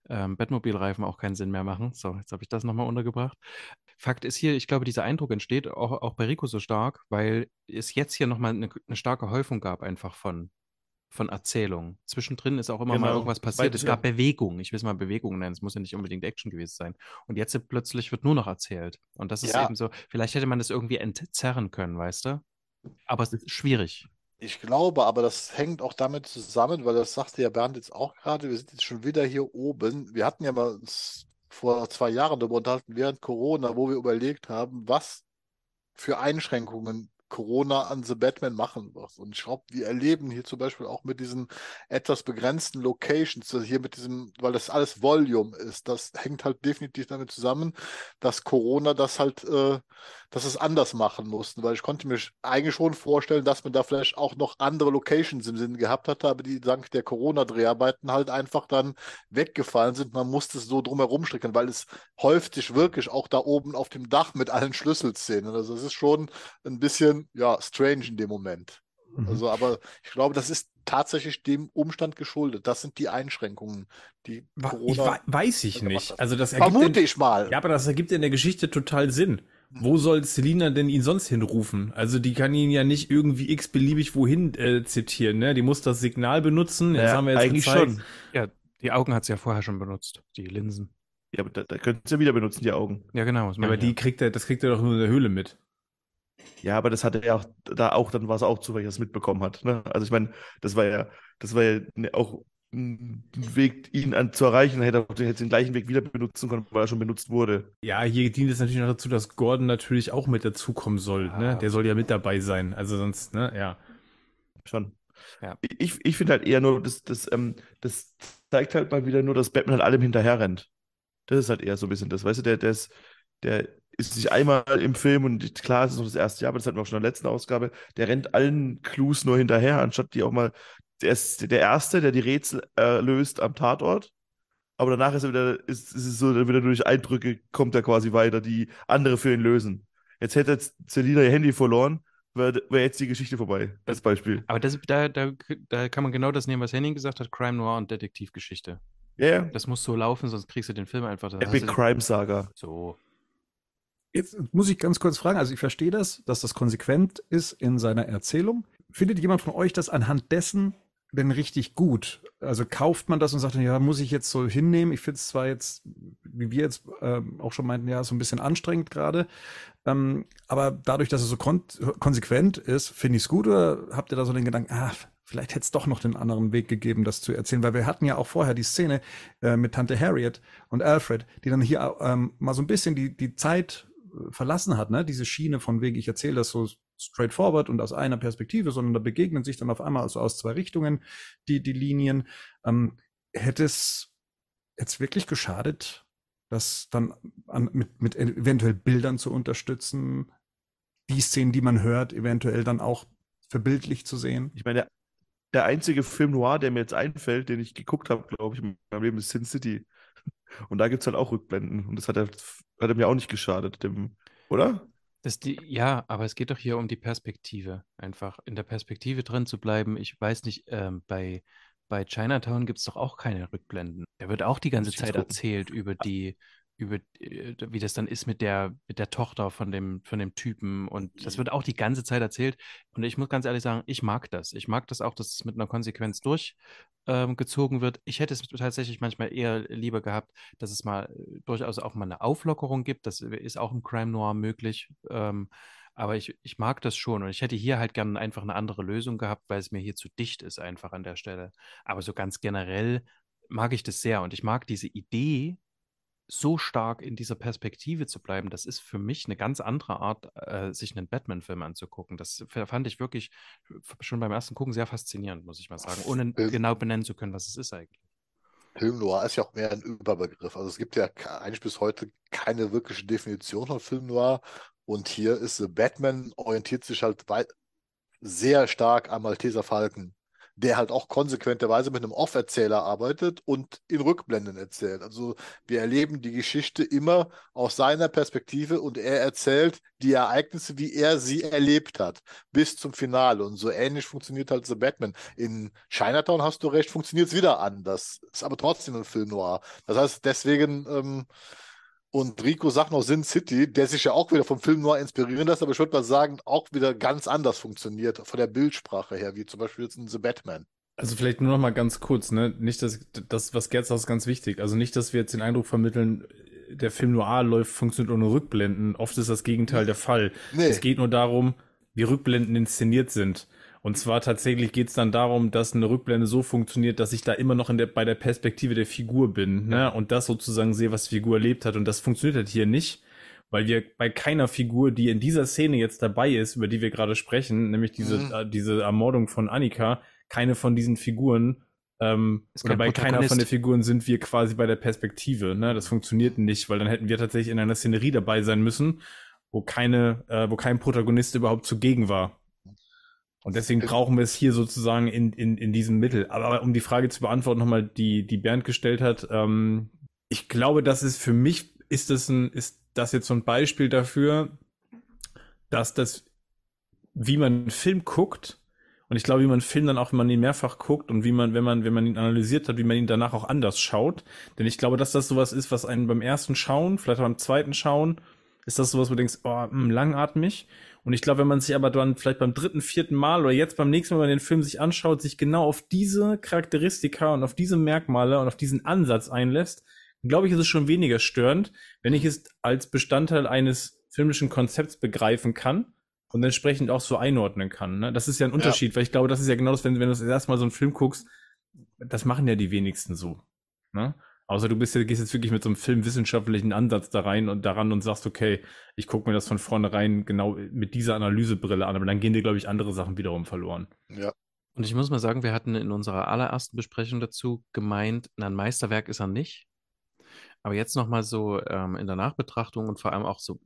[0.09, 1.93] ähm, Batmobilreifen auch keinen Sinn mehr machen.
[1.93, 3.37] So, jetzt habe ich das nochmal untergebracht.
[3.99, 7.49] Fakt ist hier, ich glaube, dieser Eindruck entsteht auch, auch bei Rico so stark, weil
[7.67, 10.50] es jetzt hier nochmal eine, eine starke Häufung gab einfach von,
[11.12, 11.99] von Erzählungen.
[12.07, 13.12] Zwischendrin ist auch immer mal Genau.
[13.19, 13.75] irgendwas passiert.
[13.75, 14.02] Es gab.
[14.02, 14.59] Bewegung.
[14.61, 15.52] Ich will es mal Bewegung nennen.
[15.52, 16.95] Es muss ja nicht unbedingt Action gewesen sein.
[17.26, 18.99] Und jetzt plötzlich wird nur noch erzählt.
[19.16, 19.64] Und das ist Ja.
[19.64, 22.42] eben so, vielleicht hätte man das irgendwie entzerren können, weißt du?
[23.07, 24.09] Aber es ist schwierig.
[24.38, 28.14] Ich glaube, aber das hängt auch damit zusammen, weil das sagte ja Bernd jetzt auch
[28.16, 30.12] gerade, wir sind jetzt schon wieder hier oben.
[30.14, 34.49] Wir hatten ja mal uns vor zwei Jahren darüber unterhalten, während Corona, wo wir überlegt
[34.49, 35.23] haben, was
[35.95, 39.19] für Einschränkungen Corona an The Batman machen wird.
[39.19, 41.49] Und ich glaube, wir erleben hier zum Beispiel auch mit diesen
[41.89, 46.62] etwas begrenzten Locations, also hier mit diesem, weil das alles Volume ist, das hängt halt
[46.62, 47.73] definitiv damit zusammen,
[48.21, 49.81] dass Corona das halt, äh,
[50.31, 53.83] dass es anders machen mussten, weil ich konnte mir eigentlich schon vorstellen, dass man da
[53.83, 58.29] vielleicht auch noch andere Locations im Sinn gehabt hatte, aber die dank der Corona-Dreharbeiten halt
[58.29, 58.95] einfach dann
[59.31, 60.12] weggefallen sind.
[60.12, 61.87] Man musste es so drumherum stricken, weil es
[62.21, 65.55] häuft sich wirklich auch da oben auf dem Dach mit allen Schlüsselszenen.
[65.55, 66.31] Also es ist schon
[66.65, 68.83] ein bisschen, ja, strange in dem Moment.
[69.17, 69.29] Mhm.
[69.29, 72.67] Also, aber ich glaube, das ist tatsächlich dem Umstand geschuldet.
[72.67, 73.87] Das sind die Einschränkungen,
[74.26, 76.11] die Ich Corona wei- weiß ich nicht.
[76.12, 76.21] hat.
[76.21, 77.49] Also das ergibt Vermute in, ich mal.
[77.50, 79.43] Ja, aber das ergibt in der Geschichte total Sinn.
[79.75, 81.93] Wo soll Selina denn ihn sonst hinrufen?
[81.95, 85.55] Also die kann ihn ja nicht irgendwie x-beliebig wohin äh, zitieren, ne?
[85.55, 86.93] Die muss das Signal benutzen.
[86.93, 87.91] Das Naja, haben wir jetzt eigentlich gezeigt.
[87.93, 88.02] schon.
[88.35, 88.49] Ja,
[88.83, 90.93] die Augen hat sie ja vorher schon benutzt, die Linsen.
[91.35, 93.05] Ja, aber da, da könntest du ja wieder benutzen, die Augen.
[93.14, 93.49] Ja, genau.
[93.49, 93.88] Das Ja, aber ich ja.
[93.88, 95.57] die kriegt er, das kriegt er doch nur in der Höhle mit.
[96.62, 98.89] Ja, aber das hatte er auch, da auch, dann war es auch zu, weil er
[98.89, 99.65] es mitbekommen hat.
[99.65, 99.83] Ne?
[99.87, 101.09] Also ich meine, das war ja,
[101.39, 104.77] das war ja ne- auch ein Weg, ihn an, zu erreichen.
[104.77, 106.99] Dann hätte er auch den, hätte den gleichen Weg wieder benutzen können, weil er schon
[106.99, 107.73] benutzt wurde.
[107.83, 111.25] Ja, hier dient es natürlich noch dazu, dass Gordon natürlich auch mit dazukommen soll.
[111.37, 111.45] Ne?
[111.45, 111.55] Ja.
[111.57, 112.73] Der soll ja mit dabei sein.
[112.75, 113.77] Also sonst, ne, ja.
[114.65, 114.93] Schon.
[115.41, 115.59] Ja.
[115.79, 118.15] Ich, ich finde halt eher nur, das, das, ähm, das
[118.51, 120.71] zeigt halt mal wieder nur, dass Batman halt allem hinterher rennt.
[121.27, 122.93] Das ist halt eher so ein bisschen das, weißt du, der, der ist,
[123.43, 123.69] der
[123.99, 126.67] ist nicht einmal im Film und klar, es ist noch das erste Jahr, aber das
[126.67, 130.15] hatten wir auch schon in der letzten Ausgabe, der rennt allen Clues nur hinterher, anstatt
[130.15, 130.53] die auch mal,
[131.03, 134.11] der ist der Erste, der die Rätsel äh, löst am Tatort,
[134.77, 138.13] aber danach ist er wieder, ist, ist es so, wieder durch Eindrücke kommt er quasi
[138.13, 139.87] weiter, die andere für ihn lösen.
[140.21, 142.01] Jetzt hätte Selina ihr Handy verloren,
[142.35, 144.45] wäre wär jetzt die Geschichte vorbei, als Beispiel.
[144.47, 145.33] Aber das, da, da,
[145.69, 148.81] da kann man genau das nehmen, was Henning gesagt hat: Crime Noir und Detektivgeschichte.
[149.19, 149.43] Ja, ja.
[149.43, 151.33] Das muss so laufen, sonst kriegst du den Film einfach.
[151.35, 152.49] Epic Crime Saga.
[152.55, 152.97] So.
[154.12, 157.78] Jetzt muss ich ganz kurz fragen, also ich verstehe das, dass das konsequent ist in
[157.78, 158.66] seiner Erzählung.
[158.90, 160.75] Findet jemand von euch das anhand dessen
[161.12, 162.23] denn richtig gut?
[162.40, 164.92] Also kauft man das und sagt, ja, muss ich jetzt so hinnehmen?
[164.92, 165.83] Ich finde es zwar jetzt,
[166.25, 169.26] wie wir jetzt ähm, auch schon meinten, ja, so ein bisschen anstrengend gerade.
[169.85, 171.62] Ähm, aber dadurch, dass es so kon
[171.99, 173.47] konsequent ist, finde ich es gut.
[173.47, 174.92] Oder habt ihr da so den Gedanken, ah,
[175.25, 177.62] vielleicht hätte es doch noch den anderen Weg gegeben, das zu erzählen?
[177.62, 179.00] Weil wir hatten ja auch vorher die Szene
[179.42, 183.14] äh, mit Tante Harriet und Alfred, die dann hier ähm, mal so ein bisschen die,
[183.14, 183.92] die Zeit äh,
[184.31, 185.04] verlassen hat, ne?
[185.04, 189.00] Diese Schiene von wegen, ich erzähle das so straightforward und aus einer Perspektive, sondern da
[189.00, 191.02] begegnen sich dann auf einmal also aus zwei Richtungen
[191.49, 192.28] die, die Linien.
[192.64, 192.97] Ähm,
[193.33, 194.14] hätte es
[194.78, 196.07] jetzt wirklich geschadet,
[196.50, 197.14] das dann
[197.47, 200.31] an, mit, mit eventuell Bildern zu unterstützen,
[201.09, 203.07] die Szenen, die man hört, eventuell dann auch
[203.49, 204.50] verbildlich zu sehen?
[204.54, 204.88] Ich meine, der,
[205.54, 208.76] der einzige Film noir, der mir jetzt einfällt, den ich geguckt habe, glaube ich, in
[208.90, 209.87] meinem Leben ist Sin City.
[210.68, 211.87] Und da gibt es halt auch Rückblenden.
[211.87, 214.16] Und das hat er, hat er mir auch nicht geschadet, dem,
[214.49, 214.87] oder?
[215.25, 217.85] Die, ja, aber es geht doch hier um die Perspektive.
[217.97, 219.97] Einfach in der Perspektive drin zu bleiben.
[219.97, 221.44] Ich weiß nicht, ähm, bei,
[221.88, 224.04] bei Chinatown gibt es doch auch keine Rückblenden.
[224.18, 226.37] Da wird auch die ganze Zeit erzählt über die,
[226.76, 230.35] über äh, wie das dann ist mit der, mit der Tochter von dem, von dem
[230.35, 230.88] Typen.
[230.88, 232.57] Und das wird auch die ganze Zeit erzählt.
[232.95, 234.52] Und ich muss ganz ehrlich sagen, ich mag das.
[234.52, 238.00] Ich mag das auch, dass es mit einer Konsequenz durchgezogen ähm, wird.
[238.05, 242.05] Ich hätte es tatsächlich manchmal eher lieber gehabt, dass es mal äh, durchaus auch mal
[242.05, 243.07] eine Auflockerung gibt.
[243.07, 244.88] Das ist auch im Crime Noir möglich.
[245.11, 245.49] Ähm,
[245.95, 248.83] aber ich, ich mag das schon und ich hätte hier halt gerne einfach eine andere
[248.83, 251.52] Lösung gehabt, weil es mir hier zu dicht ist, einfach an der Stelle.
[251.85, 253.05] Aber so ganz generell
[253.49, 255.59] mag ich das sehr und ich mag diese Idee,
[256.29, 260.29] so stark in dieser Perspektive zu bleiben, das ist für mich eine ganz andere Art,
[260.35, 262.17] äh, sich einen Batman-Film anzugucken.
[262.17, 263.31] Das fand ich wirklich
[264.00, 267.14] schon beim ersten Gucken sehr faszinierend, muss ich mal sagen, ohne Film, genau benennen zu
[267.14, 268.00] können, was es ist eigentlich.
[268.76, 270.57] Film Noir ist ja auch mehr ein Überbegriff.
[270.57, 271.11] Also es gibt ja
[271.41, 274.41] eigentlich bis heute keine wirkliche Definition von Film Noir.
[274.87, 277.25] Und hier ist The Batman orientiert sich halt
[278.21, 280.15] sehr stark am Malteser Falken
[280.56, 285.02] der halt auch konsequenterweise mit einem Off-Erzähler arbeitet und in Rückblenden erzählt.
[285.02, 285.34] Also
[285.67, 291.19] wir erleben die Geschichte immer aus seiner Perspektive und er erzählt die Ereignisse, wie er
[291.19, 293.45] sie erlebt hat, bis zum Finale.
[293.45, 295.15] Und so ähnlich funktioniert halt The Batman.
[295.36, 298.21] In Chinatown hast du recht, funktioniert es wieder anders.
[298.32, 299.60] Ist aber trotzdem ein Film noir.
[299.86, 301.26] Das heißt, deswegen ähm,
[302.13, 305.49] und Rico sagt noch Sin City, der sich ja auch wieder vom Film nur inspirieren
[305.49, 309.35] lässt, aber ich würde mal sagen, auch wieder ganz anders funktioniert, von der Bildsprache her,
[309.35, 310.67] wie zum Beispiel jetzt in The Batman.
[310.97, 312.55] Also vielleicht nur noch mal ganz kurz, ne?
[312.59, 314.61] Nicht, dass das, was Gerz sagt, ist ganz wichtig.
[314.61, 316.27] Also nicht, dass wir jetzt den Eindruck vermitteln,
[316.69, 318.95] der Film Noir läuft, funktioniert ohne Rückblenden.
[318.97, 320.33] Oft ist das Gegenteil der Fall.
[320.53, 320.67] Nee.
[320.67, 321.55] Es geht nur darum,
[321.95, 323.49] wie Rückblenden inszeniert sind.
[323.82, 327.32] Und zwar tatsächlich geht es dann darum, dass eine Rückblende so funktioniert, dass ich da
[327.32, 329.92] immer noch in der, bei der Perspektive der Figur bin, ne?
[329.92, 331.75] Und das sozusagen sehe, was die Figur erlebt hat.
[331.75, 333.02] Und das funktioniert halt hier nicht,
[333.50, 336.90] weil wir bei keiner Figur, die in dieser Szene jetzt dabei ist, über die wir
[336.90, 338.32] gerade sprechen, nämlich diese, mhm.
[338.32, 341.64] äh, diese Ermordung von Annika, keine von diesen Figuren
[342.02, 345.54] ähm, oder bei keiner von den Figuren sind wir quasi bei der Perspektive.
[345.54, 345.73] Ne?
[345.73, 349.02] Das funktioniert nicht, weil dann hätten wir tatsächlich in einer Szenerie dabei sein müssen,
[349.52, 352.42] wo keine, äh, wo kein Protagonist überhaupt zugegen war.
[353.43, 356.28] Und deswegen brauchen wir es hier sozusagen in, in, in diesem Mittel.
[356.28, 359.91] Aber um die Frage zu beantworten, nochmal, die, die Bernd gestellt hat, ähm,
[360.28, 363.89] ich glaube, das ist für mich, ist das ein, ist das jetzt so ein Beispiel
[363.89, 364.57] dafür,
[365.71, 366.25] dass das,
[367.15, 368.63] wie man einen Film guckt,
[369.13, 371.23] und ich glaube, wie man einen Film dann auch, wenn man ihn mehrfach guckt und
[371.23, 373.78] wie man, wenn man, wenn man ihn analysiert hat, wie man ihn danach auch anders
[373.78, 374.25] schaut.
[374.59, 377.75] Denn ich glaube, dass das sowas ist, was einen beim ersten Schauen, vielleicht beim zweiten
[377.75, 378.23] Schauen,
[378.65, 380.67] ist das sowas, wo du denkst, oh, mh, hm, langatmig.
[381.04, 383.76] Und ich glaube, wenn man sich aber dann vielleicht beim dritten, vierten Mal oder jetzt
[383.76, 387.43] beim nächsten Mal, wenn man den Film sich anschaut, sich genau auf diese Charakteristika und
[387.43, 389.84] auf diese Merkmale und auf diesen Ansatz einlässt,
[390.23, 394.97] glaube ich, ist es schon weniger störend, wenn ich es als Bestandteil eines filmischen Konzepts
[394.99, 395.93] begreifen kann
[396.28, 397.99] und entsprechend auch so einordnen kann.
[397.99, 398.12] Ne?
[398.12, 398.97] Das ist ja ein Unterschied, ja.
[398.97, 400.65] weil ich glaube, das ist ja genau das, wenn, wenn du das erste Mal so
[400.65, 401.26] einen Film guckst,
[401.99, 403.43] das machen ja die wenigsten so.
[403.93, 404.15] Ne?
[404.49, 407.93] Außer du bist, gehst jetzt wirklich mit so einem filmwissenschaftlichen Ansatz da rein und daran
[407.93, 408.63] und sagst, okay,
[408.97, 412.43] ich gucke mir das von vornherein genau mit dieser Analysebrille an, aber dann gehen dir,
[412.43, 413.87] glaube ich, andere Sachen wiederum verloren.
[414.09, 414.33] Ja.
[414.75, 418.55] Und ich muss mal sagen, wir hatten in unserer allerersten Besprechung dazu gemeint, na, ein
[418.55, 419.67] Meisterwerk ist er nicht.
[420.63, 423.61] Aber jetzt nochmal so ähm, in der Nachbetrachtung und vor allem auch so,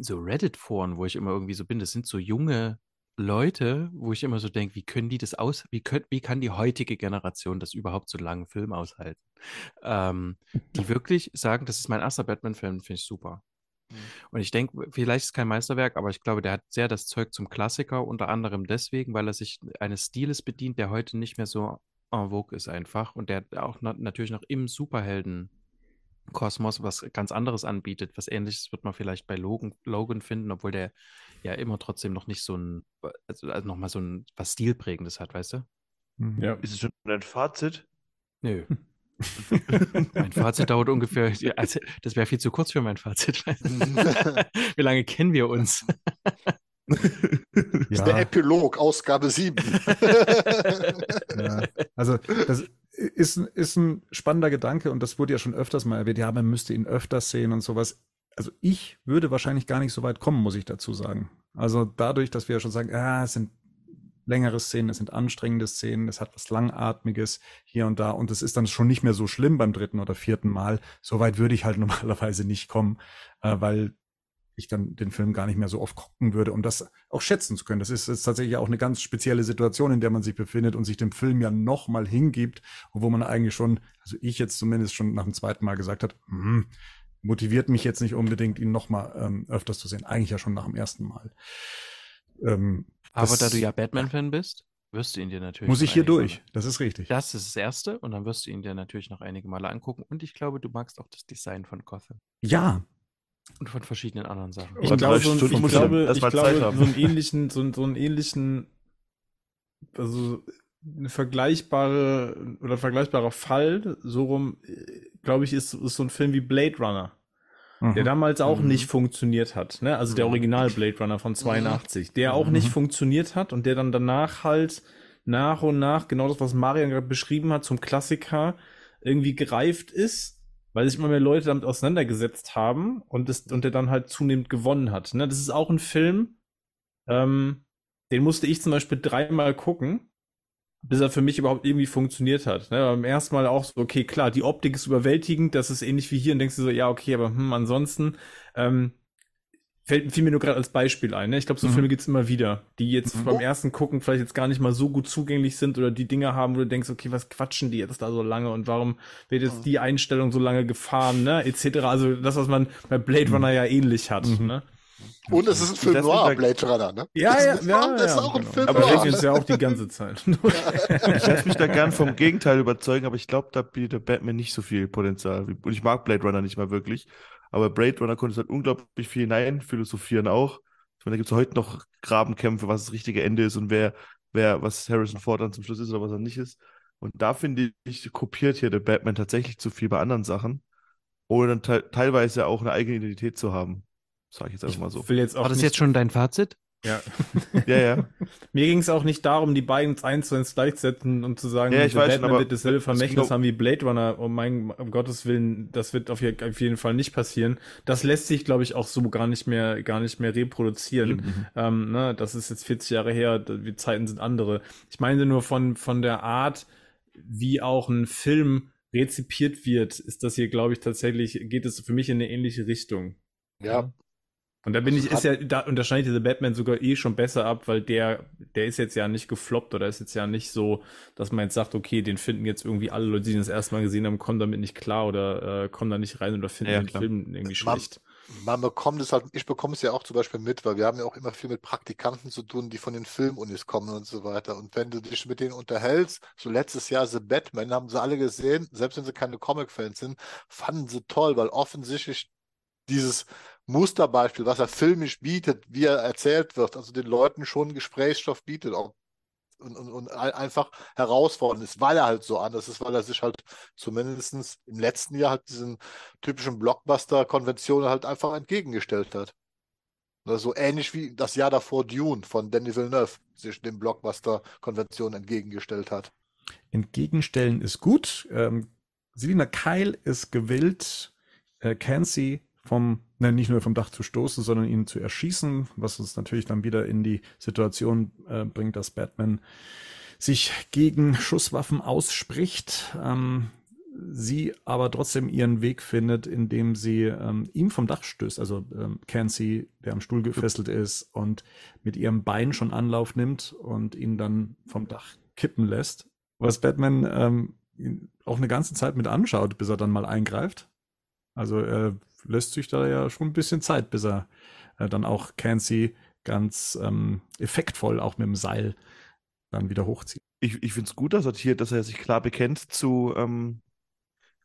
[0.00, 2.78] so Reddit-Foren, wo ich immer irgendwie so bin, das sind so junge
[3.18, 6.40] Leute, wo ich immer so denke, wie können die das aus, wie, könnt, wie kann
[6.40, 9.20] die heutige Generation das überhaupt so langen Film aushalten?
[9.82, 10.36] Ähm,
[10.76, 13.42] die wirklich sagen, das ist mein erster Batman-Film, finde ich super.
[13.90, 13.96] Mhm.
[14.30, 17.06] Und ich denke, vielleicht ist es kein Meisterwerk, aber ich glaube, der hat sehr das
[17.06, 21.38] Zeug zum Klassiker, unter anderem deswegen, weil er sich eines Stiles bedient, der heute nicht
[21.38, 21.78] mehr so
[22.12, 25.50] en vogue ist einfach und der auch natürlich noch im Superhelden
[26.32, 28.12] Kosmos was ganz anderes anbietet.
[28.16, 30.92] Was ähnliches wird man vielleicht bei Logan, Logan finden, obwohl der
[31.42, 32.84] ja immer trotzdem noch nicht so ein,
[33.26, 35.62] also, also nochmal so ein was Stilprägendes hat, weißt du?
[36.18, 36.42] Mhm.
[36.42, 36.54] Ja.
[36.54, 37.86] Ist es schon ein Fazit?
[38.42, 38.64] Nö.
[40.14, 43.44] mein Fazit dauert ungefähr, also das wäre viel zu kurz für mein Fazit.
[44.76, 45.84] Wie lange kennen wir uns?
[46.86, 46.98] Das
[47.90, 49.56] ist der Epilog, Ausgabe 7.
[51.36, 51.62] ja.
[51.96, 55.98] Also das ist, ein- ist ein spannender Gedanke und das wurde ja schon öfters mal
[55.98, 56.18] erwähnt.
[56.18, 58.00] Ja, man müsste ihn öfters sehen und sowas.
[58.38, 61.28] Also ich würde wahrscheinlich gar nicht so weit kommen, muss ich dazu sagen.
[61.54, 63.50] Also dadurch, dass wir ja schon sagen, ah, es sind
[64.26, 68.42] längere Szenen, es sind anstrengende Szenen, es hat was Langatmiges hier und da und es
[68.42, 70.78] ist dann schon nicht mehr so schlimm beim dritten oder vierten Mal.
[71.02, 72.98] So weit würde ich halt normalerweise nicht kommen,
[73.40, 73.96] äh, weil
[74.54, 77.56] ich dann den Film gar nicht mehr so oft gucken würde, um das auch schätzen
[77.56, 77.80] zu können.
[77.80, 80.84] Das ist, ist tatsächlich auch eine ganz spezielle Situation, in der man sich befindet und
[80.84, 84.94] sich dem Film ja noch mal hingibt, wo man eigentlich schon, also ich jetzt zumindest
[84.94, 86.66] schon nach dem zweiten Mal gesagt hat, hm,
[87.22, 90.04] motiviert mich jetzt nicht unbedingt, ihn noch mal ähm, öfters zu sehen.
[90.04, 91.32] Eigentlich ja schon nach dem ersten Mal.
[92.42, 95.68] Ähm, Aber das da du ja Batman-Fan bist, wirst du ihn dir natürlich.
[95.68, 96.32] muss noch ich hier einige durch.
[96.38, 97.08] Male- Das ist richtig.
[97.08, 100.02] Das ist das Erste und dann wirst du ihn dir natürlich noch einige Male angucken.
[100.08, 102.84] Und ich glaube, du magst auch das Design von Gotham Ja,
[103.60, 104.76] und von verschiedenen anderen Sachen.
[104.80, 106.76] Ich drei glaube, so, ein- ich muss glaube, ich glaube Zeit haben.
[106.78, 108.66] so einen ähnlichen, so, einen- so einen ähnlichen,
[109.96, 110.44] also
[110.96, 116.10] eine vergleichbare oder ein vergleichbarer Fall, so rum, äh, glaube ich, ist, ist so ein
[116.10, 117.12] Film wie Blade Runner,
[117.94, 118.04] der Mhm.
[118.04, 118.68] damals auch Mhm.
[118.68, 119.98] nicht funktioniert hat, ne?
[119.98, 120.30] Also der Mhm.
[120.30, 122.72] Original Blade Runner von 82, der auch nicht Mhm.
[122.72, 124.82] funktioniert hat und der dann danach halt
[125.24, 128.56] nach und nach, genau das, was Marian gerade beschrieben hat, zum Klassiker
[129.00, 130.40] irgendwie gereift ist,
[130.72, 134.48] weil sich immer mehr Leute damit auseinandergesetzt haben und, das, und der dann halt zunehmend
[134.50, 135.14] gewonnen hat.
[135.14, 135.28] Ne?
[135.28, 136.36] Das ist auch ein Film,
[137.08, 137.64] ähm,
[138.10, 140.10] den musste ich zum Beispiel dreimal gucken,
[140.82, 142.70] bis er für mich überhaupt irgendwie funktioniert hat.
[142.70, 142.78] Ne?
[142.78, 146.18] Beim ersten Mal auch so, okay, klar, die Optik ist überwältigend, das ist ähnlich wie
[146.18, 148.16] hier und denkst du so, ja, okay, aber hm, ansonsten
[148.54, 148.92] ähm,
[149.84, 151.30] fällt fiel mir nur gerade als Beispiel ein.
[151.30, 151.38] Ne?
[151.38, 151.72] Ich glaube, so Mhm.
[151.72, 153.24] Filme gibt's immer wieder, die jetzt Mhm.
[153.24, 156.34] beim ersten Gucken vielleicht jetzt gar nicht mal so gut zugänglich sind oder die Dinge
[156.34, 158.98] haben, wo du denkst, okay, was quatschen die jetzt da so lange und warum
[159.30, 159.64] wird jetzt Mhm.
[159.64, 161.88] die Einstellung so lange gefahren, ne, etc.
[161.88, 164.26] Also das, was man bei Blade Runner ja ähnlich hat.
[164.26, 164.46] Mhm.
[164.46, 164.62] Ne?
[165.30, 167.08] Und es ist ein Film Das noir, ist- Blade Runner, ne?
[167.14, 168.52] Ja, das ja, ist, ja, das ist ja, auch ein genau.
[168.52, 169.14] Film Aber Aber ich ich noir.
[169.14, 170.24] es ja auch die ganze Zeit.
[170.26, 174.52] Ich lasse mich da gern vom Gegenteil überzeugen, aber ich glaube, da bietet Batman nicht
[174.54, 175.44] so viel Potenzial.
[175.44, 177.06] Und ich mag Blade Runner nicht mal wirklich.
[177.50, 180.60] Aber Blade Runner konnte halt unglaublich viel hinein philosophieren auch.
[180.98, 183.94] Ich meine, da gibt es heute noch Grabenkämpfe, was das richtige Ende ist und wer,
[184.32, 186.58] wer, was Harrison Ford dann zum Schluss ist oder was er nicht ist.
[186.98, 190.62] Und da finde ich, kopiert hier der Batman tatsächlich zu viel bei anderen Sachen,
[191.28, 193.84] ohne dann te teilweise auch eine eigene Identität zu haben.
[194.30, 195.04] Sage ich jetzt einfach mal so.
[195.08, 196.56] Jetzt auch War das jetzt schon dein Fazit?
[196.84, 197.00] Ja.
[197.66, 198.08] Ja, ja.
[198.52, 201.74] Mir ging es auch nicht darum, die beiden eins zu eins gleichzusetzen und zu sagen,
[201.74, 204.18] Ja, ich weiß schon, Batman aber wird dasselbe Vermächtnis ging haben wie Blade Runner.
[204.18, 207.58] Um mein, um Gottes Willen, das wird auf, je- auf jeden Fall nicht passieren.
[207.84, 211.10] Das lässt sich, glaube ich, auch so gar nicht mehr, gar nicht mehr reproduzieren.
[211.16, 211.46] Mhm.
[211.56, 214.62] Ähm, ne, das ist jetzt 40 Jahre her, die Zeiten sind andere.
[214.90, 216.66] Ich meine nur von, von der Art,
[217.14, 221.92] wie auch ein Film rezipiert wird, ist das hier, glaube ich, tatsächlich, geht es für
[221.92, 223.16] mich in eine ähnliche Richtung.
[223.62, 223.92] Ja,
[224.64, 227.44] Und da bin Also ich, ist ja, da unterscheidet dieser Batman sogar eh schon besser
[227.46, 230.82] ab, weil der, der ist jetzt ja nicht gefloppt oder ist jetzt ja nicht so,
[231.14, 233.74] dass man jetzt sagt, okay, den finden jetzt irgendwie alle Leute, die ihn das erste
[233.76, 236.74] Mal gesehen haben, kommen damit nicht klar oder äh, kommen da nicht rein oder finden
[236.74, 237.00] Ja, den klar.
[237.02, 238.00] Film irgendwie Man- schlecht.
[238.26, 240.98] man bekommt es halt, ich bekomme es ja auch zum Beispiel mit, weil wir haben
[240.98, 244.22] ja auch immer viel mit Praktikanten zu tun, die von den Filmunis kommen und so
[244.24, 244.56] weiter.
[244.58, 248.18] Und wenn du dich mit denen unterhältst, so letztes Jahr The Batman, haben sie alle
[248.18, 250.18] gesehen, selbst wenn sie keine Comic-Fans sind,
[250.48, 252.30] fanden sie toll, weil offensichtlich
[252.88, 253.26] dieses
[253.68, 258.72] Musterbeispiel, was er filmisch bietet, wie er erzählt wird, also den Leuten schon Gesprächsstoff bietet
[258.72, 263.02] und, und, und ein- einfach herausfordernd ist, weil er halt so anders ist, weil er
[263.02, 263.42] sich halt
[263.76, 265.78] zumindest im letzten Jahr halt diesen
[266.22, 269.34] typischen Blockbuster-Konventionen halt einfach entgegengestellt hat.
[270.24, 276.12] So ähnlich wie das Jahr davor Dune von Denis Villeneuve sich den Blockbuster-Konventionen entgegengestellt hat.
[276.70, 278.28] Entgegenstellen ist gut.
[278.30, 278.68] Ähm,
[279.14, 281.14] Selina Keil ist gewillt,
[281.60, 285.98] äh, Cansey vom, ne, nicht nur vom Dach zu stoßen, sondern ihn zu erschießen, was
[285.98, 289.40] uns natürlich dann wieder in die Situation äh, bringt, dass Batman
[290.18, 292.96] sich gegen Schusswaffen ausspricht.
[293.02, 293.50] Ähm,
[294.10, 299.00] sie aber trotzdem ihren Weg findet, indem sie ähm, ihm vom Dach stößt, also ähm,
[299.10, 301.42] der am Stuhl gefesselt ist und
[301.82, 306.08] mit ihrem Bein schon Anlauf nimmt und ihn dann vom Dach kippen lässt.
[306.38, 307.54] Was Batman ähm,
[308.24, 310.68] auch eine ganze Zeit mit anschaut, bis er dann mal eingreift.
[311.34, 314.28] Also er lässt sich da ja schon ein bisschen Zeit, bis er
[314.78, 318.74] äh, dann auch Cansey ganz ähm, effektvoll auch mit dem Seil
[319.50, 320.22] dann wieder hochzieht.
[320.40, 323.62] ich, ich finde es gut, dass er hier, dass er sich klar bekennt zu, ähm,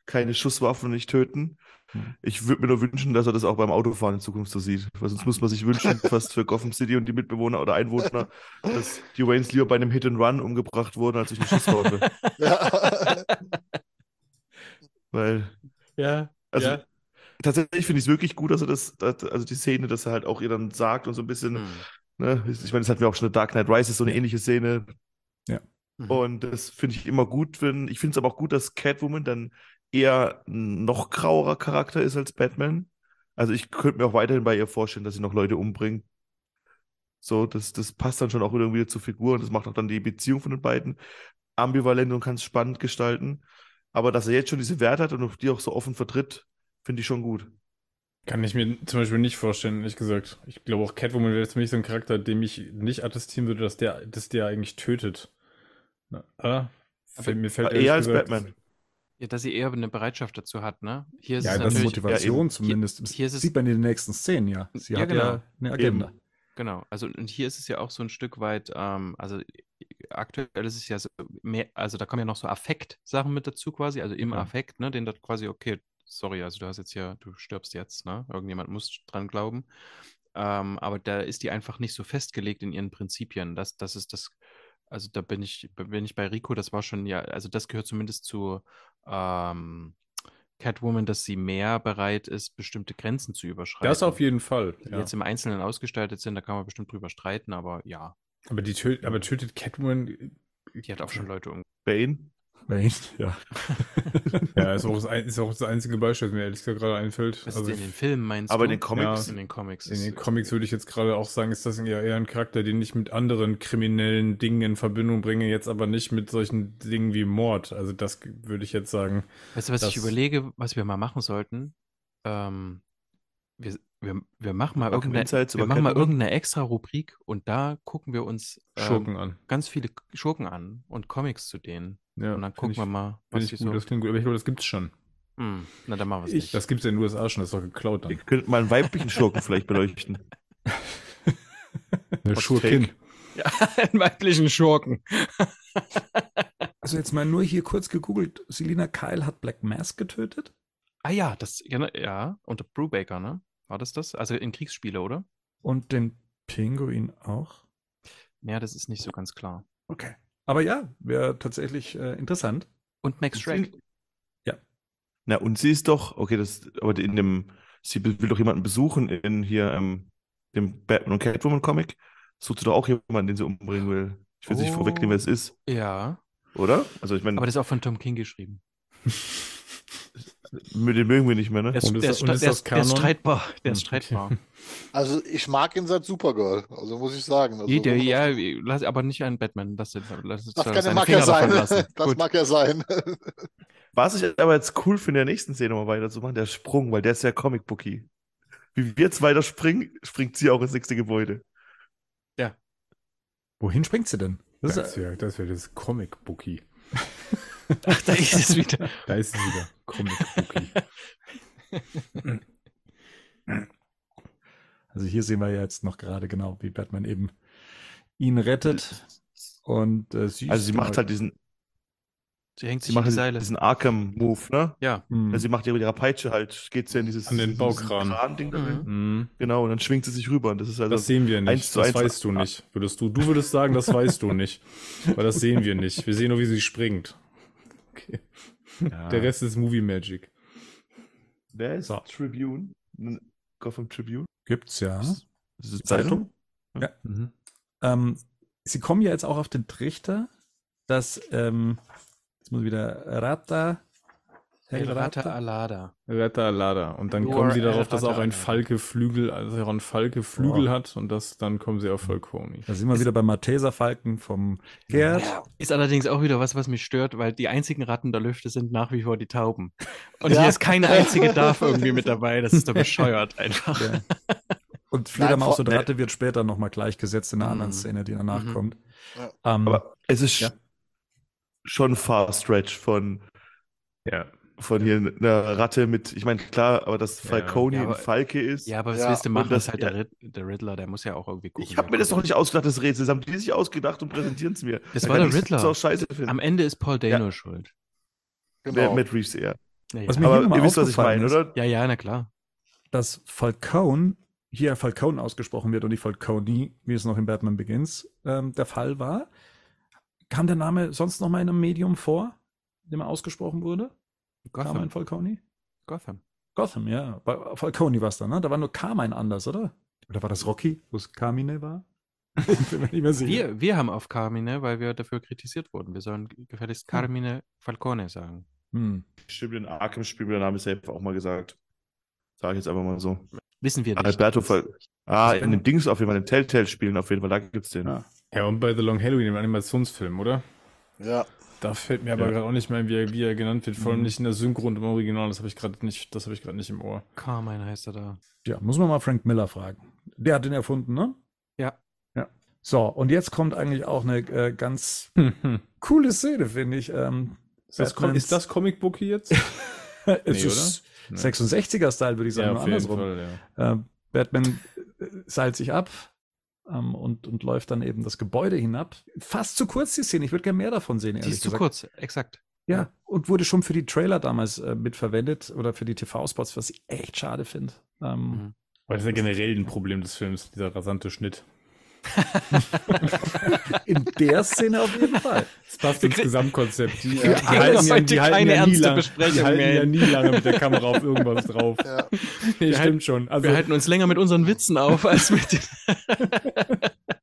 [0.05, 1.57] keine Schusswaffen nicht töten.
[1.91, 2.15] Hm.
[2.21, 4.87] Ich würde mir nur wünschen, dass er das auch beim Autofahren in Zukunft so sieht.
[4.99, 8.27] Weil sonst muss man sich wünschen, fast für Gotham City und die Mitbewohner oder Einwohner,
[8.61, 11.99] dass die Waynes lieber bei einem Hit and Run umgebracht wurden als durch eine Schusswaffe.
[12.37, 13.25] Ja.
[15.11, 15.49] Weil,
[15.95, 16.83] Ja, also ja.
[17.43, 20.13] Tatsächlich finde ich es wirklich gut, dass er das, dass- also die Szene, dass er
[20.13, 21.65] halt auch ihr dann sagt und so ein bisschen, Hm.
[22.17, 24.39] ne, ich meine, das hatten wir auch schon in Dark Knight Rises, so eine ähnliche
[24.39, 24.85] Szene.
[25.97, 26.09] Mhm.
[26.09, 29.23] Und das finde ich immer gut, wenn, ich finde es aber auch gut, dass Catwoman
[29.23, 29.51] dann
[29.91, 32.89] eher ein noch grauerer Charakter ist als Batman.
[33.35, 36.03] Also ich könnte mir auch weiterhin bei ihr vorstellen, dass sie noch Leute umbringt.
[37.19, 39.87] So, das, das passt dann schon auch irgendwie zur Figur und das macht auch dann
[39.87, 40.97] die Beziehung von den beiden
[41.55, 43.43] ambivalent und kann es spannend gestalten.
[43.91, 46.45] Aber dass er jetzt schon diese Werte hat und auch die auch so offen vertritt,
[46.83, 47.49] finde ich schon gut.
[48.25, 50.39] Kann ich mir zum Beispiel nicht vorstellen, ehrlich gesagt.
[50.45, 53.61] Ich glaube auch Catwoman wäre für mich so ein Charakter, dem ich nicht attestieren würde,
[53.61, 55.33] dass der, dass der eigentlich tötet.
[56.09, 56.69] Na, ah,
[57.05, 58.53] fällt- mir fällt Eher als gesagt- Batman.
[59.19, 61.05] Ja, dass sie eher eine Bereitschaft dazu hat, ne?
[61.19, 62.49] Hier ist Ja, es das ist natürlich, Motivation ja, eben.
[62.49, 62.97] zumindest.
[63.07, 64.69] Hier- hier ist es- sieht man in den nächsten Szenen, ja.
[64.73, 65.23] Sie Ja, hat genau.
[65.23, 66.11] ja eine Agenda.
[66.55, 69.39] Genau, also und hier ist es ja auch so ein Stück weit, ähm, also
[70.09, 71.09] aktuell ist es ja so
[71.41, 74.37] mehr, also da kommen ja noch so Affekt-Sachen mit dazu quasi, also im Ja.
[74.39, 78.05] Affekt, ne, den da quasi, okay, sorry, also du hast jetzt hier, du stirbst jetzt,
[78.05, 79.65] ne, irgendjemand muss dran glauben,
[80.35, 84.13] ähm, aber da ist die einfach nicht so festgelegt in ihren Prinzipien, das, das ist
[84.13, 84.31] das,
[84.87, 87.87] also da bin ich, bin ich bei Rico, das war schon, ja, also das gehört
[87.87, 88.61] zumindest zu,
[89.07, 89.95] ähm,
[90.59, 93.89] Catwoman, dass sie mehr bereit ist, bestimmte Grenzen zu überschreiten.
[93.89, 94.73] Das auf jeden Fall.
[94.85, 94.99] Die Ja.
[94.99, 98.15] jetzt im Einzelnen ausgestaltet sind, da kann man bestimmt drüber streiten, aber ja,
[98.49, 100.37] Aber, die tö aber tötet Catwoman.
[100.73, 101.63] die hat auch schon Leute um.
[101.83, 102.29] Bane.
[102.67, 103.37] Bane, ja.
[104.55, 106.95] Ja, ist auch das, ein, ist auch das einzige Beispiel, das mir ehrlich gesagt gerade
[106.95, 107.45] einfällt.
[107.45, 108.73] Was Also in den Filmen meinst Aber du?
[108.73, 109.87] in den Comics, in den Comics.
[109.87, 112.63] in den Comics würde ich jetzt gerade auch sagen, ist das ja eher ein Charakter,
[112.63, 117.13] den ich mit anderen kriminellen Dingen in Verbindung bringe, jetzt aber nicht mit solchen Dingen
[117.13, 117.73] wie Mord.
[117.73, 119.23] Also das würde ich jetzt sagen.
[119.55, 121.73] Weißt du, was ich überlege, was wir mal machen sollten?
[122.25, 122.81] Ähm,
[123.57, 127.77] wir, wir, wir machen mal irgendeine, Insights wir machen mal irgendeine extra Rubrik und da
[127.83, 129.37] gucken wir uns ähm, Schurken an.
[129.47, 131.97] ganz viele Schurken an und Comics zu denen.
[132.15, 133.73] Ja, und dann gucken ich, wir mal, was ich gut, so.
[133.73, 134.09] das klingt gut.
[134.09, 134.91] Aber ich glaube, das gibt's schon.
[135.37, 136.53] Hm, na, dann machen wir es Ich- nicht.
[136.53, 138.11] Das gibt's ja in den USA schon, das ist doch geklaut dann.
[138.11, 140.19] Ihr könnt mal einen weiblichen Schurken vielleicht beleuchten.
[142.23, 142.89] Eine Schurkin.
[143.35, 143.45] Ja,
[143.77, 145.03] einen weiblichen Schurken.
[146.81, 148.43] Also jetzt mal nur hier kurz gegoogelt.
[148.47, 150.53] Selina Kyle hat Black Mask getötet.
[151.01, 153.41] Ah ja, das, ja, ja, unter Brubaker, ne?
[153.73, 154.13] War das das?
[154.13, 155.25] Also in Kriegsspiele, oder?
[155.63, 157.65] Und den Pinguin auch.
[158.43, 159.65] Ja, das ist nicht so ganz klar.
[159.87, 160.13] Okay.
[160.45, 162.67] Aber ja, wäre tatsächlich äh, interessant.
[163.01, 163.73] Und Max Shrek.
[165.25, 167.49] Na, und sie ist doch, okay, das, aber in dem,
[167.81, 170.11] sie will doch jemanden besuchen in hier, ähm,
[170.55, 171.97] dem Batman und Catwoman Comic.
[172.37, 174.17] Sucht sie doch auch jemanden, den sie umbringen will.
[174.39, 174.75] Ich will nicht Oh.
[174.75, 176.21] vorwegnehmen, wer es ist, Ja,
[176.53, 176.85] oder?
[177.01, 178.61] Also ich meine, aber das ist auch von Tom King geschrieben.
[180.75, 181.71] mit dem mögen wir nicht mehr, ne?
[181.71, 183.43] Der ist, Und ist der das- ist, und der ist das der ist streitbar.
[183.63, 184.25] Der ist Hm, streitbar.
[184.27, 184.37] okay.
[184.93, 187.59] Also ich mag ihn seit Supergirl, also muss ich sagen.
[187.59, 188.27] Also, der, ja,
[188.63, 189.75] lass, aber nicht einen Batman.
[189.77, 191.49] Lass, lass, das, das kann, seine mag Finger ja sein.
[191.95, 192.17] Das Gut.
[192.17, 192.83] mag ja sein.
[193.91, 197.01] Was ich aber jetzt cool finde, in der nächsten Szene mal weiterzumachen, der Sprung, weil
[197.01, 198.07] der ist ja Comic-Booky.
[198.75, 201.41] Wie wir jetzt weiter springen, springt sie auch ins nächste Gebäude.
[203.59, 204.39] Wohin springt sie denn?
[204.61, 206.61] Das Das ist, wäre das, wär das Comic-Bookie.
[207.85, 208.89] Ach, da ist es wieder.
[209.07, 209.67] Da ist es wieder.
[209.85, 210.69] Comic-Bookie.
[214.93, 217.29] also hier sehen wir ja jetzt noch gerade genau, wie Batman eben
[218.17, 219.05] ihn rettet.
[219.63, 221.33] Und äh, sie Also sie macht halt diesen,
[222.59, 223.39] Sie hängt sie sich in macht die Seile.
[223.39, 224.75] diesen Arkham-Move, ne?
[224.79, 225.03] Ja.
[225.09, 225.31] Hm.
[225.33, 228.09] Also sie macht ja mit ihrer Peitsche halt, geht sie in dieses An den Baukran.
[228.09, 228.51] Kran-Ding.
[228.51, 228.83] Mhm.
[228.85, 229.29] Mhm.
[229.39, 230.51] Genau, und dann schwingt sie sich rüber.
[230.51, 231.75] Und das ist also, Das sehen wir nicht.
[231.75, 232.63] Das eins- weißt du nicht.
[232.73, 234.61] Würdest du, du würdest sagen, das weißt du nicht.
[235.15, 236.05] Weil das sehen wir nicht.
[236.05, 237.17] Wir sehen nur, wie sie springt.
[237.93, 238.19] Okay.
[238.89, 239.09] Ja.
[239.09, 240.31] Der Rest ist Movie Magic.
[241.53, 241.97] wer ist So.
[241.97, 242.71] Tribune?
[243.59, 244.25] Gotham Tribune?
[244.45, 244.97] gibt's ja.
[244.97, 245.25] Das
[245.61, 246.31] ist Zeitung?
[247.03, 247.31] Mhm.
[247.81, 248.17] Ähm,
[248.63, 250.27] sie kommen ja jetzt auch auf den Trichter,
[250.87, 251.77] dass, ähm,
[252.39, 253.81] jetzt muss ich wieder Rata,
[254.75, 255.95] El Rata Rata, Alada.
[256.07, 256.91] Retta Lada.
[256.91, 258.43] Und dann kommen sie darauf, dass auch ein Rata.
[258.43, 262.59] Falke Flügel, also auch ein Falke Flügel hat und das, dann kommen sie auf Falcone.
[262.67, 264.59] da sind wir wieder beim Malteser Falken vom
[264.89, 265.23] Gerd.
[265.57, 268.71] Ist allerdings auch wieder was, was mich stört, weil die einzigen Ratten der Lüfte sind
[268.71, 269.71] nach wie vor die Tauben.
[270.21, 270.41] Und Ja.
[270.41, 272.41] hier ist keine einzige Darf irgendwie mit dabei.
[272.41, 273.79] Das ist doch bescheuert einfach.
[273.81, 274.01] Ja.
[274.89, 277.75] Und Fledermaus und Ratte wird später nochmal gleichgesetzt in einer anderen Mhm.
[277.75, 278.53] Szene, die danach Mhm.
[278.53, 278.77] kommt.
[279.15, 279.55] Ja.
[279.55, 280.51] Ähm, Aber es ist Ja.
[281.65, 283.21] schon far stretch von,
[284.05, 284.25] Ja.
[284.59, 287.29] Von hier einer Ratte mit, ich meine, klar, aber dass Ja.
[287.31, 288.67] Falcone Ja, ein aber- Falke ist.
[288.67, 289.49] Ja, aber was Ja, willst du und machen?
[289.49, 290.03] das- Das ist halt ja.
[290.03, 291.69] der, der Riddler, der muss ja auch irgendwie gucken.
[291.69, 293.05] Ich habe mir das doch nicht ausgedacht, das Rätsel.
[293.05, 294.79] Das haben die sich ausgedacht und präsentieren es mir.
[294.93, 295.63] Das Da war der Riddler.
[295.67, 296.29] Auch scheiße finden.
[296.29, 297.73] Am Ende ist Paul Dano schuld.
[298.63, 298.95] Wer- Genau.
[298.95, 299.55] Matt Reeves eher.
[299.93, 300.21] Ja, Was ja.
[300.21, 301.51] mir hier Aber nochmal ihr wisst, was ich meine, ist, oder?
[301.55, 302.31] ja, ja, na klar.
[302.91, 304.15] dass Falcone
[304.51, 308.65] hier Falcone ausgesprochen wird und nicht Falcone, wie es noch in Batman Begins ähm, der
[308.67, 309.29] Fall war.
[310.29, 312.35] Kam der Name sonst noch mal in einem Medium vor,
[312.85, 313.89] in dem er ausgesprochen wurde?
[314.51, 314.89] Carmine Gotham.
[314.89, 315.37] Falcone?
[315.85, 316.21] Gotham.
[316.55, 317.21] Gotham, ja.
[317.23, 318.41] Bei Falcone war es dann, ne?
[318.41, 319.73] Da war nur Carmine anders, oder?
[320.09, 321.85] Oder war das Rocky, wo es Carmine war?
[322.47, 323.29] Ich bin mir nicht mehr sicher.
[323.29, 325.93] Wir, wir haben auf Carmine, weil wir dafür kritisiert wurden.
[325.93, 328.45] Wir sollen gefälligst Carmine Falcone sagen.
[328.71, 329.03] Hm.
[329.27, 331.57] Stimmt, in Arkham-Spiel der Name selbst auch mal gesagt.
[332.41, 333.19] Sage ich jetzt einfach mal so.
[333.61, 334.05] Wissen wir nicht.
[334.05, 334.67] Alberto Fal
[335.05, 337.71] Ah, in den Dings auf jeden Fall, in den Telltale-Spielen auf jeden Fall, da gibt's
[337.71, 337.87] den.
[337.87, 338.05] Ja.
[338.33, 340.41] Ja, und bei The Long Halloween, dem Animationsfilm, oder?
[340.97, 341.25] Ja,
[341.63, 342.31] Da fällt mir aber Ja.
[342.31, 343.75] gerade auch nicht mehr ein, wie er, wie er genannt wird.
[343.77, 344.05] Vor allem Mhm.
[344.05, 345.27] nicht in der Synchro und im Original.
[345.29, 347.03] Das habe ich gerade nicht, das habe ich gerade nicht im Ohr.
[347.15, 348.17] Carmine heißt er da.
[348.45, 349.77] ja, muss man mal Frank Miller fragen.
[350.17, 351.13] Der hat den erfunden, ne?
[351.57, 351.73] Ja.
[352.15, 352.27] Ja.
[352.61, 355.11] So, und jetzt kommt eigentlich auch eine äh, ganz
[355.79, 356.89] coole Szene, finde ich.
[356.93, 359.31] Ähm, Ist das, ist das Comicbook hier jetzt?
[360.05, 361.17] es Nee, ist Nee.
[361.17, 362.97] 66er-Style, würde ich sagen, nur andersrum.
[362.99, 363.73] Fall, ja.
[363.73, 363.77] Äh,
[364.13, 364.59] Batman
[364.99, 365.89] äh, seilt sich ab
[366.69, 368.95] ähm, und, und läuft dann eben das Gebäude hinab.
[369.19, 370.25] Fast zu kurz die Szene.
[370.25, 371.59] Ich würde gerne mehr davon sehen, Die ehrlich ist zu gesagt.
[371.59, 372.41] kurz, exakt.
[372.65, 376.69] Ja, und wurde schon für die Trailer damals äh, mitverwendet oder für die TV-Spots, was
[376.69, 377.73] ich echt schade finde.
[378.01, 378.53] Ähm, Mhm.
[378.85, 381.45] Aber das ist ja generell ein Problem des Films, dieser rasante Schnitt.
[383.85, 385.45] In der Szene auf jeden Fall.
[385.65, 387.03] Das passt ins Gesamtkonzept.
[387.03, 389.75] Die, Wir die halten, ja, heute die halten keine ja nie ernste lang, die halten
[389.75, 391.77] ja nie lange mit der Kamera auf irgendwas drauf.
[391.83, 392.07] ja.
[392.59, 393.29] Nee, Wir stimmt schon.
[393.29, 395.59] Also, Wir halten uns länger mit unseren Witzen auf als mit den.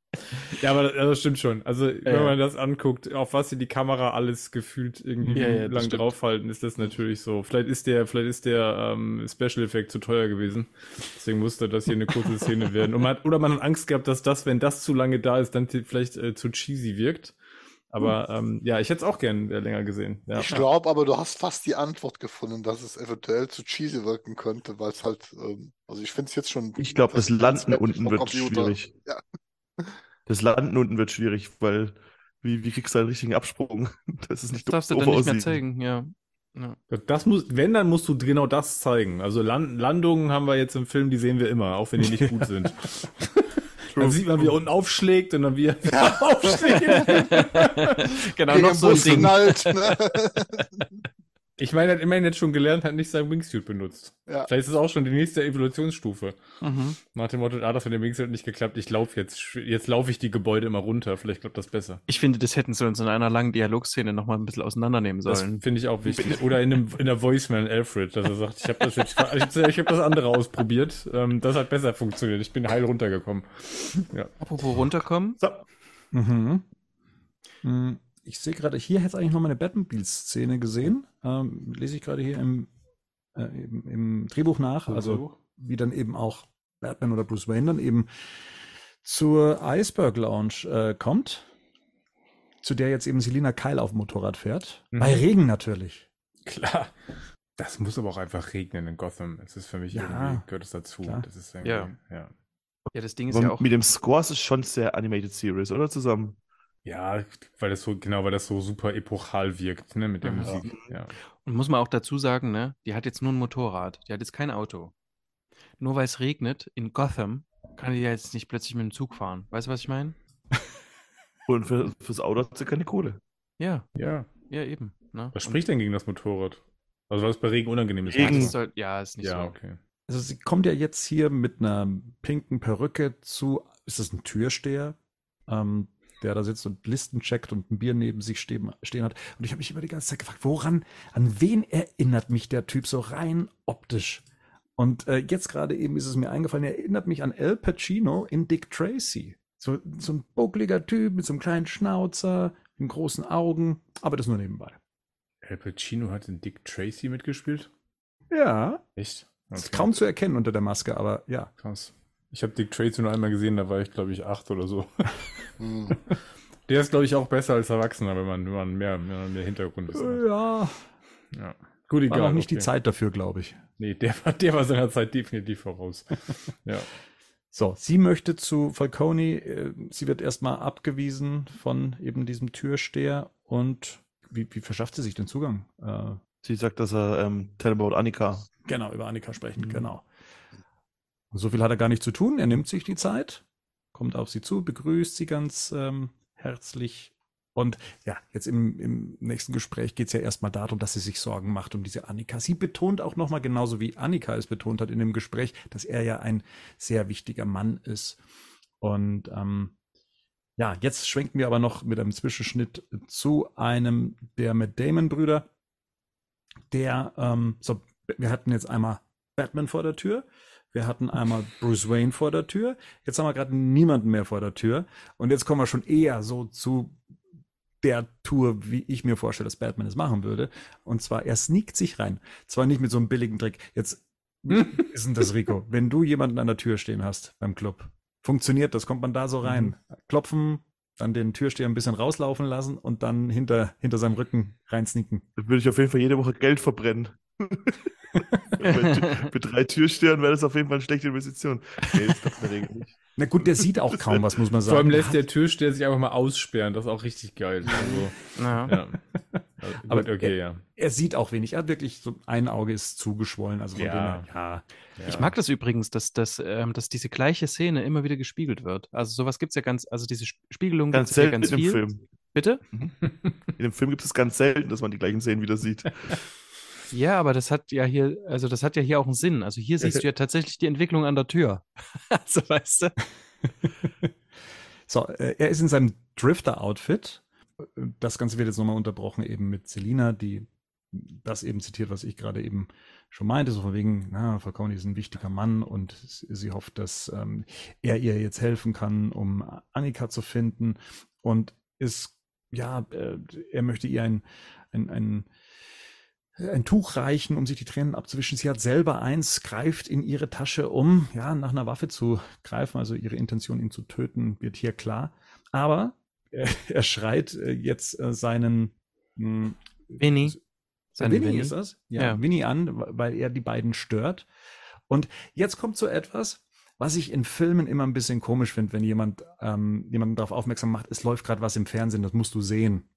[0.62, 1.64] ja, aber das, stimmt schon.
[1.64, 2.22] Also, wenn Ja.
[2.22, 6.00] man das anguckt, auf was sie die Kamera alles gefühlt irgendwie Ja, ja, lang stimmt.
[6.00, 7.42] draufhalten, ist das natürlich so.
[7.42, 10.66] Vielleicht ist der, vielleicht ist der ähm, Special Effekt zu teuer gewesen.
[11.16, 12.94] Deswegen musste das hier eine kurze Szene werden.
[12.94, 15.38] Und man hat, oder man hat Angst gehabt, dass das, wenn das zu lange da
[15.38, 17.34] ist, dann vielleicht äh, zu cheesy wirkt.
[17.92, 20.22] Aber ähm, ja, ich hätte es auch gern äh, länger gesehen.
[20.26, 20.38] Ja.
[20.40, 24.36] Ich glaube aber, du hast fast die Antwort gefunden, dass es eventuell zu cheesy wirken
[24.36, 26.72] könnte, weil es halt, ähm, also ich finde es jetzt schon.
[26.78, 28.62] Ich glaube, das Landen unten wird Computer.
[28.62, 28.94] schwierig.
[29.08, 29.18] Ja.
[30.26, 31.92] Das Landen unten wird schwierig, weil
[32.42, 33.88] wie, wie kriegst du einen richtigen Absprung?
[34.28, 36.04] Das ist nicht Das darfst du dann nicht mehr zeigen, ja.
[36.54, 36.76] ja.
[37.06, 39.20] Das muss, wenn, dann musst du genau das zeigen.
[39.20, 42.10] Also Land, Landungen haben wir jetzt im Film, die sehen wir immer, auch wenn die
[42.10, 42.72] nicht gut sind.
[43.96, 45.76] dann sieht man, wie er unten aufschlägt und dann wie er
[46.22, 46.82] aufsteht.
[48.36, 49.18] genau, Gegen noch so ein Ding.
[49.18, 49.96] knallt, ne?
[51.60, 54.14] Ich meine, er hat immerhin jetzt schon gelernt, hat nicht sein Wingsuit benutzt.
[54.26, 54.46] Ja.
[54.46, 56.34] Vielleicht ist es auch schon die nächste Evolutionsstufe.
[56.60, 56.96] Mhm.
[57.14, 59.86] Nach dem Motto, ah, das mit dem Wingsuit hat nicht geklappt, ich laufe jetzt, jetzt
[59.88, 62.00] laufe ich die Gebäude immer runter, vielleicht klappt das besser.
[62.06, 65.40] Ich finde, das hätten sie uns in einer langen Dialogszene nochmal ein bisschen auseinandernehmen Das
[65.40, 65.60] sollen.
[65.60, 66.40] finde ich auch wichtig.
[66.42, 69.56] Oder in, einem, in der Voicemail Alfred, dass er sagt, ich habe das jetzt, ich,
[69.68, 73.42] ich habe das andere ausprobiert, ähm, das hat besser funktioniert, ich bin heil runtergekommen.
[74.38, 75.36] Apropos runterkommen.
[75.38, 75.48] So,
[76.12, 76.64] Mhm.
[77.62, 77.92] Mm,
[78.22, 81.06] Ich sehe gerade, hier hätte eigentlich noch mal eine Batmobile-Szene gesehen.
[81.24, 82.68] Ähm, lese ich gerade hier im,
[83.34, 84.88] äh, im, im Drehbuch nach.
[84.88, 86.46] Also wie dann eben auch
[86.80, 88.06] Batman oder Bruce Wayne dann eben
[89.02, 91.44] zur Iceberg Lounge äh, kommt,
[92.62, 94.84] zu der jetzt eben Selina Kyle auf dem Motorrad fährt.
[94.90, 94.98] Mhm.
[95.00, 96.08] Bei Regen natürlich.
[96.44, 96.88] Klar.
[97.56, 99.38] Das muss aber auch einfach regnen in Gotham.
[99.44, 101.02] Es ist für mich Ja, irgendwie, gehört es dazu.
[101.02, 101.20] klar.
[101.22, 101.90] Das ist Ja.
[102.10, 102.30] ja.
[102.94, 103.60] Ja, das Ding ist aber ja auch.
[103.60, 105.90] mit dem Score ist es schon sehr Animated Series, oder?
[105.90, 106.36] Zusammen.
[106.82, 107.24] Ja,
[107.58, 110.38] weil das so, genau, weil das so super epochal wirkt, ne, mit der Mhm.
[110.38, 110.76] Musik.
[110.88, 111.06] Ja.
[111.44, 114.20] Und muss man auch dazu sagen, ne, die hat jetzt nur ein Motorrad, die hat
[114.20, 114.92] jetzt kein Auto.
[115.78, 117.44] Nur weil es regnet in Gotham,
[117.76, 119.46] kann die ja jetzt nicht plötzlich mit dem Zug fahren.
[119.50, 120.14] Weißt du, was ich meine?
[121.48, 123.20] Und für, fürs Auto hat sie keine Kohle.
[123.58, 124.24] Ja, ja.
[124.48, 124.92] ja, eben.
[125.12, 125.30] Ne?
[125.34, 126.62] Was spricht denn gegen das Motorrad?
[127.08, 128.16] Also, was bei Regen unangenehm ist.
[128.16, 129.48] Regen- soll, ja, ist nicht Ja, so.
[129.48, 129.76] okay.
[130.06, 131.86] Also sie kommt ja jetzt hier mit einer
[132.22, 134.94] pinken Perücke zu, ist das ein Türsteher,
[135.48, 135.88] ähm,
[136.22, 139.14] der da sitzt und Listen checkt und ein Bier neben sich stehen, stehen hat.
[139.38, 142.66] Und ich habe mich immer die ganze Zeit gefragt, woran, an wen erinnert mich der
[142.66, 144.22] Typ so rein optisch?
[144.76, 148.24] Und äh, jetzt gerade eben ist es mir eingefallen, er erinnert mich an Al Pacino
[148.24, 149.36] in Dick Tracy.
[149.58, 154.26] So, so ein buckliger Typ mit so einem kleinen Schnauzer, mit großen Augen, aber das
[154.26, 154.72] nur nebenbei.
[155.46, 157.70] Al Pacino hat in Dick Tracy mitgespielt?
[158.30, 159.28] Ja, Echt?
[159.50, 161.52] ist kaum zu erkennen unter der Maske, aber ja.
[161.56, 161.92] Krass.
[162.32, 164.86] Ich habe Dick Tracy nur einmal gesehen, da war ich, glaube ich, acht oder so.
[165.58, 165.88] Hm.
[166.68, 169.44] Der ist, glaube ich, auch besser als Erwachsener, wenn man, wenn man mehr, mehr, mehr
[169.44, 170.00] Hintergrund ist.
[170.00, 170.70] Ja,
[171.36, 171.54] Ja.
[171.88, 172.20] Gut, war egal.
[172.28, 172.64] noch nicht die okay.
[172.64, 173.56] Zeit dafür, glaube ich.
[173.78, 176.04] Nee, der war, der war seiner Zeit definitiv voraus.
[176.64, 176.78] ja.
[177.50, 183.98] So, sie möchte zu Falcone, äh, sie wird erstmal abgewiesen von eben diesem Türsteher und
[184.30, 185.64] wie, wie verschafft sie sich den Zugang?
[185.82, 186.12] Äh,
[186.42, 188.38] Sie sagt, dass er ähm, Tell about Annika.
[188.68, 189.68] genau, über Annika sprechen, Mhm.
[189.70, 190.04] genau.
[191.32, 193.44] So viel hat er gar nicht zu tun, er nimmt sich die Zeit,
[193.92, 197.14] kommt auf sie zu, begrüßt sie ganz ähm, herzlich
[197.52, 201.20] Und ja, jetzt im, im nächsten Gespräch geht es ja erstmal darum, dass sie sich
[201.20, 202.40] Sorgen macht um diese Annika.
[202.40, 206.02] Sie betont auch nochmal, genauso wie Annika es betont hat in dem Gespräch, dass er
[206.02, 206.42] ja ein
[206.78, 208.18] sehr wichtiger Mann ist.
[208.78, 209.76] Und ähm,
[210.56, 215.48] ja, jetzt schwenken wir aber noch mit einem Zwischenschnitt zu einem der Matt Damon-Brüder,
[216.72, 217.80] der, ähm, so,
[218.16, 219.00] wir hatten jetzt einmal
[219.36, 220.24] Batman vor der Tür,
[220.72, 224.40] wir hatten einmal Bruce Wayne vor der Tür, jetzt haben wir gerade niemanden mehr vor
[224.40, 226.90] der Tür und jetzt kommen wir schon eher so zu
[227.82, 230.50] der Tour, wie ich mir vorstelle, dass Batman es machen würde.
[230.84, 232.20] Und zwar, er sneakt sich rein.
[232.46, 233.58] Zwar nicht mit so einem billigen Trick.
[233.74, 234.06] Jetzt
[234.92, 235.66] ist denn das, Rico?
[235.68, 237.88] Wenn du jemanden an der Tür stehen hast beim Club,
[238.22, 238.86] funktioniert das?
[238.86, 239.76] Kommt man da so rein?
[239.88, 239.96] Mhm.
[240.08, 240.58] Klopfen,
[240.96, 245.22] dann den Türsteher ein bisschen rauslaufen lassen und dann hinter, hinter seinem Rücken reinsneaken.
[245.36, 247.08] Dann würde ich auf jeden Fall jede Woche Geld verbrennen.
[248.60, 251.60] mit, mit, drei Türstehern wäre das auf jeden Fall eine schlechte Investition.
[251.92, 252.98] Nee, das in der Regel nicht.
[253.16, 254.70] Na gut, der sieht auch kaum was, muss man sagen.
[254.70, 256.72] Vor allem lässt der Türsteher sich einfach mal aussperren.
[256.72, 257.64] Das ist auch richtig geil.
[257.66, 258.68] Also, ja.
[258.68, 258.88] ja.
[259.88, 260.56] Aber okay, ja.
[260.76, 261.52] Er sieht auch wenig.
[261.52, 263.60] Er hat wirklich so ein Auge ist zugeschwollen.
[263.60, 264.24] Also ja.
[264.34, 264.62] ja.
[265.08, 268.88] Ich mag das übrigens, dass, dass, ähm, dass diese gleiche Szene immer wieder gespiegelt wird.
[268.92, 271.66] Also sowas gibt es ja ganz, also diese Spiegelung ganz selten ganz viel.
[271.66, 272.08] Im Film.
[272.32, 272.60] Bitte?
[272.70, 272.90] Mhm.
[273.58, 275.82] In dem Film gibt es ganz selten, dass man die gleichen Szenen wieder sieht.
[276.92, 279.42] Ja, aber das hat ja hier, also das hat ja hier auch einen Sinn.
[279.42, 281.64] Also hier siehst du ja tatsächlich die Entwicklung an der Tür.
[282.08, 282.92] also weißt du.
[284.86, 287.22] so, äh, er ist in seinem Drifter-Outfit.
[287.98, 290.46] Das Ganze wird jetzt nochmal unterbrochen eben mit Selina, die
[290.92, 292.68] das eben zitiert, was ich gerade eben
[293.10, 297.10] schon meinte, so von wegen, na, Falcone ist ein wichtiger Mann und sie hofft, dass
[297.14, 297.44] ähm,
[297.82, 300.74] er ihr jetzt helfen kann, um Annika zu finden
[301.20, 302.16] und ist,
[302.50, 303.18] ja, äh,
[303.52, 304.22] er möchte ihr ein,
[304.72, 305.24] ein, ein
[306.48, 308.38] ein Tuch reichen, um sich die Tränen abzuwischen.
[308.38, 312.78] Sie hat selber eins, greift in ihre Tasche, um ja nach einer Waffe zu greifen.
[312.78, 315.12] Also ihre Intention, ihn zu töten, wird hier klar.
[315.52, 315.94] Aber
[316.30, 318.72] er, er schreit äh, jetzt äh, seinen
[319.16, 319.54] hm,
[319.88, 320.32] Winnie.
[320.92, 321.78] Sein Winnie, Winnie ist das?
[321.88, 324.26] Ja, ja, Winnie an, weil er die beiden stört.
[324.88, 326.44] Und jetzt kommt so etwas,
[326.78, 330.72] was ich in Filmen immer ein bisschen komisch finde, wenn jemand ähm, jemanden darauf aufmerksam
[330.72, 332.88] macht, es läuft gerade was im Fernsehen, das musst du sehen.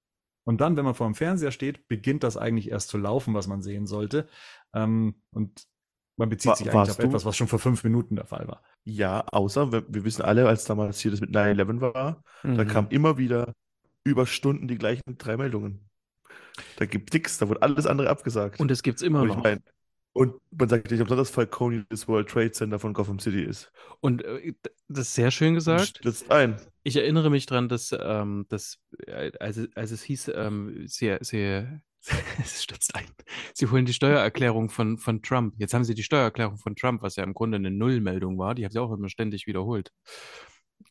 [0.46, 3.48] Und dann, wenn man vor dem Fernseher steht, beginnt das eigentlich erst zu laufen, was
[3.48, 4.28] man sehen sollte.
[4.74, 5.66] Ähm, und
[6.18, 7.04] man bezieht War, sich eigentlich auf du?
[7.04, 8.62] etwas, was schon vor fünf Minuten der Fall war.
[8.84, 12.58] Ja, außer wir, wir wissen alle, als damals hier das mit 9-11 war, mhm.
[12.58, 13.54] da kamen immer wieder
[14.04, 15.90] über Stunden die gleichen drei Meldungen.
[16.78, 18.60] Da gibt nichts, da wurde alles andere abgesagt.
[18.60, 19.38] Und es gibt es immer und noch.
[19.38, 19.64] Ich mein,
[20.14, 23.72] und man sagt nicht umsonst, dass Falcone das World Trade Center von Gotham City ist.
[24.00, 24.54] Und äh,
[24.88, 25.98] das ist sehr schön gesagt.
[25.98, 26.62] Stürzt ein.
[26.84, 31.66] Ich erinnere mich daran, dass, ähm, dass äh, als, als es hieß, ähm, sie, sie,
[32.44, 33.08] es stürzt ein.
[33.56, 35.56] Sie holen die Steuererklärung von, von Trump.
[35.58, 38.54] Jetzt haben sie die Steuererklärung von Trump, was ja im Grunde eine Nullmeldung war.
[38.54, 39.92] Die haben sie auch immer ständig wiederholt.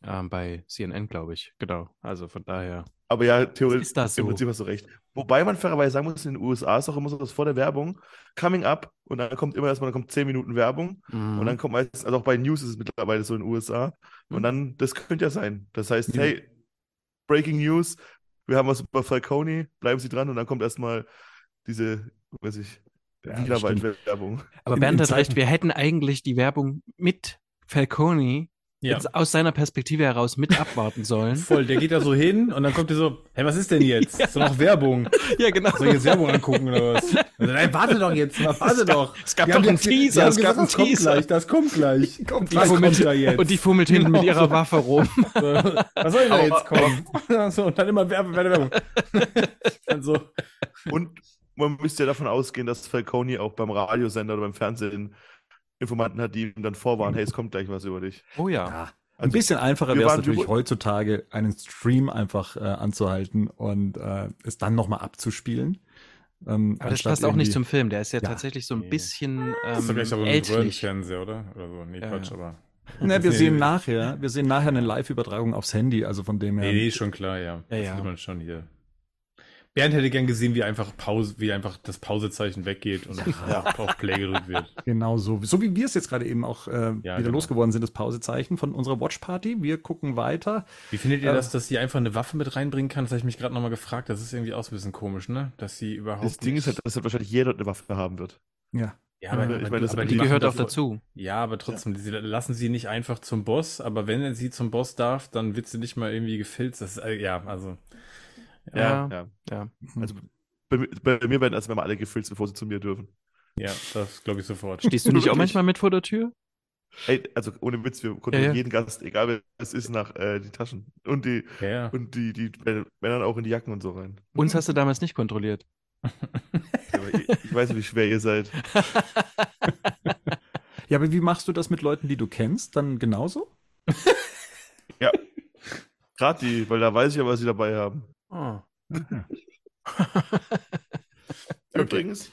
[0.03, 1.53] Ähm, bei CNN, glaube ich.
[1.59, 1.89] Genau.
[2.01, 2.83] Also von daher.
[3.13, 4.21] Aber ja, theoretisch ist das so.
[4.21, 4.87] im Prinzip hast du recht.
[5.13, 7.55] Wobei man fairerweise sagen muss, in den USA ist auch immer so, dass vor der
[7.55, 7.99] Werbung
[8.35, 11.37] coming up und dann kommt immer erstmal, dann kommt 10 Minuten Werbung mhm.
[11.37, 13.93] und dann kommt meistens, also auch bei News ist es mittlerweile so in den USA
[14.29, 14.35] mhm.
[14.35, 15.67] und dann, das könnte ja sein.
[15.73, 16.19] Das heißt, mhm.
[16.19, 16.49] hey,
[17.27, 17.97] Breaking News,
[18.47, 21.05] wir haben was über Falcone, bleiben Sie dran und dann kommt erstmal
[21.67, 22.09] diese,
[22.41, 22.81] weiß ich,
[23.23, 24.41] ja, Werbung.
[24.65, 28.47] Aber Bernd hat recht, wir hätten eigentlich die Werbung mit Falcone
[28.83, 28.99] ja.
[29.13, 31.35] aus seiner Perspektive heraus mit abwarten sollen.
[31.37, 33.81] Voll, der geht da so hin und dann kommt er so, hey, was ist denn
[33.81, 34.19] jetzt?
[34.19, 34.25] ja.
[34.25, 35.09] Ist doch noch Werbung.
[35.39, 35.71] Ja, genau.
[35.75, 37.03] Soll ich jetzt Werbung angucken oder was?
[37.15, 39.15] Also, nein, warte doch jetzt mal, warte es doch.
[39.25, 41.21] es gab doch einen Teaser, es gab einen Teaser.
[41.21, 42.63] Das kommt gleich, das kommt gleich.
[42.63, 43.39] Und die, fummelt, da jetzt.
[43.39, 44.19] und die fummelt hinten genau.
[44.19, 45.07] mit ihrer Waffe rum.
[45.33, 47.51] So, was soll denn da jetzt kommen?
[47.51, 48.69] so, und dann immer Werbung, Werbung.
[50.01, 50.17] so.
[50.91, 51.09] Und
[51.55, 55.13] man müsste ja davon ausgehen, dass Falcone auch beim Radiosender oder beim Fernsehen
[55.83, 58.23] Informanten hat, die ihm dann vorwarnen, hey, es kommt gleich was über dich.
[58.37, 58.67] Oh ja.
[58.67, 58.83] ja.
[59.17, 64.29] Ein also, bisschen einfacher wäre es natürlich heutzutage, einen Stream einfach äh, anzuhalten und äh,
[64.43, 65.77] es dann nochmal abzuspielen.
[66.47, 67.89] Ähm, aber das passt auch nicht zum Film.
[67.89, 68.27] Der ist ja, ja.
[68.27, 71.45] tatsächlich so ein bisschen ähm, das ist gleich aber ein Fernseher, oder?
[71.55, 71.85] Oder so.
[71.85, 72.33] Nee, Quatsch, ja.
[72.33, 72.55] aber.
[72.99, 76.71] Ne, wir sehen nachher, wir sehen nachher eine Live-Übertragung aufs Handy, also von dem her.
[76.71, 77.63] Nee, nee, schon klar, ja.
[77.69, 77.83] Ja, ja.
[77.83, 78.63] Das sieht man schon hier.
[79.73, 83.63] Bernd hätte gern gesehen, wie einfach Pause, wie einfach das Pausezeichen weggeht und ja.
[83.77, 84.71] auf Play gedrückt wird.
[84.85, 85.39] Genau so.
[85.41, 87.31] So wie wir es jetzt gerade eben auch äh, ja, wieder genau.
[87.31, 89.57] losgeworden sind, das Pausezeichen von unserer Watch Party.
[89.61, 90.65] Wir gucken weiter.
[90.91, 93.05] Wie findet ihr äh, das, dass sie einfach eine Waffe mit reinbringen kann?
[93.05, 94.09] Das habe ich mich gerade nochmal gefragt.
[94.09, 95.53] Das ist irgendwie auch so ein bisschen komisch, ne?
[95.57, 96.25] Dass sie überhaupt.
[96.25, 98.39] Das Ding ist halt, dass halt wahrscheinlich jeder eine Waffe haben wird.
[98.73, 98.93] Ja.
[99.21, 100.99] Ja, aber, ich meine, aber die gehört auch dazu.
[101.15, 102.19] Ja, aber trotzdem, ja.
[102.19, 105.65] lassen sie nicht einfach zum Boss, aber wenn er sie zum Boss darf, dann wird
[105.67, 106.81] sie nicht mal irgendwie gefilzt.
[106.81, 107.77] Das ist, äh, ja, also.
[108.73, 109.29] Ja, ja.
[109.49, 109.69] ja.
[109.99, 110.15] Also
[110.69, 113.07] bei, bei mir werden erstmal alle gefilzt, bevor sie zu mir dürfen.
[113.57, 114.83] Ja, das glaube ich sofort.
[114.83, 116.31] Stehst du nicht auch manchmal mit vor der Tür?
[117.07, 118.57] Ey, also ohne Witz, wir kontrollieren ja.
[118.57, 120.91] jeden Gast, egal wer es ist, nach äh, die Taschen.
[121.05, 121.87] Und die, Ja, ja.
[121.87, 122.51] und die, die
[123.01, 124.21] Männer auch in die Jacken und so rein.
[124.35, 125.65] Uns hast du damals nicht kontrolliert.
[127.13, 128.51] Ich, ich weiß, wie schwer ihr seid.
[130.89, 132.75] Ja, aber wie machst du das mit Leuten, die du kennst?
[132.75, 133.47] Dann genauso?
[134.99, 135.09] Ja.
[136.17, 138.03] Gerade die, weil da weiß ich ja, was sie dabei haben.
[138.33, 138.61] Oh.
[141.73, 142.31] Übrigens,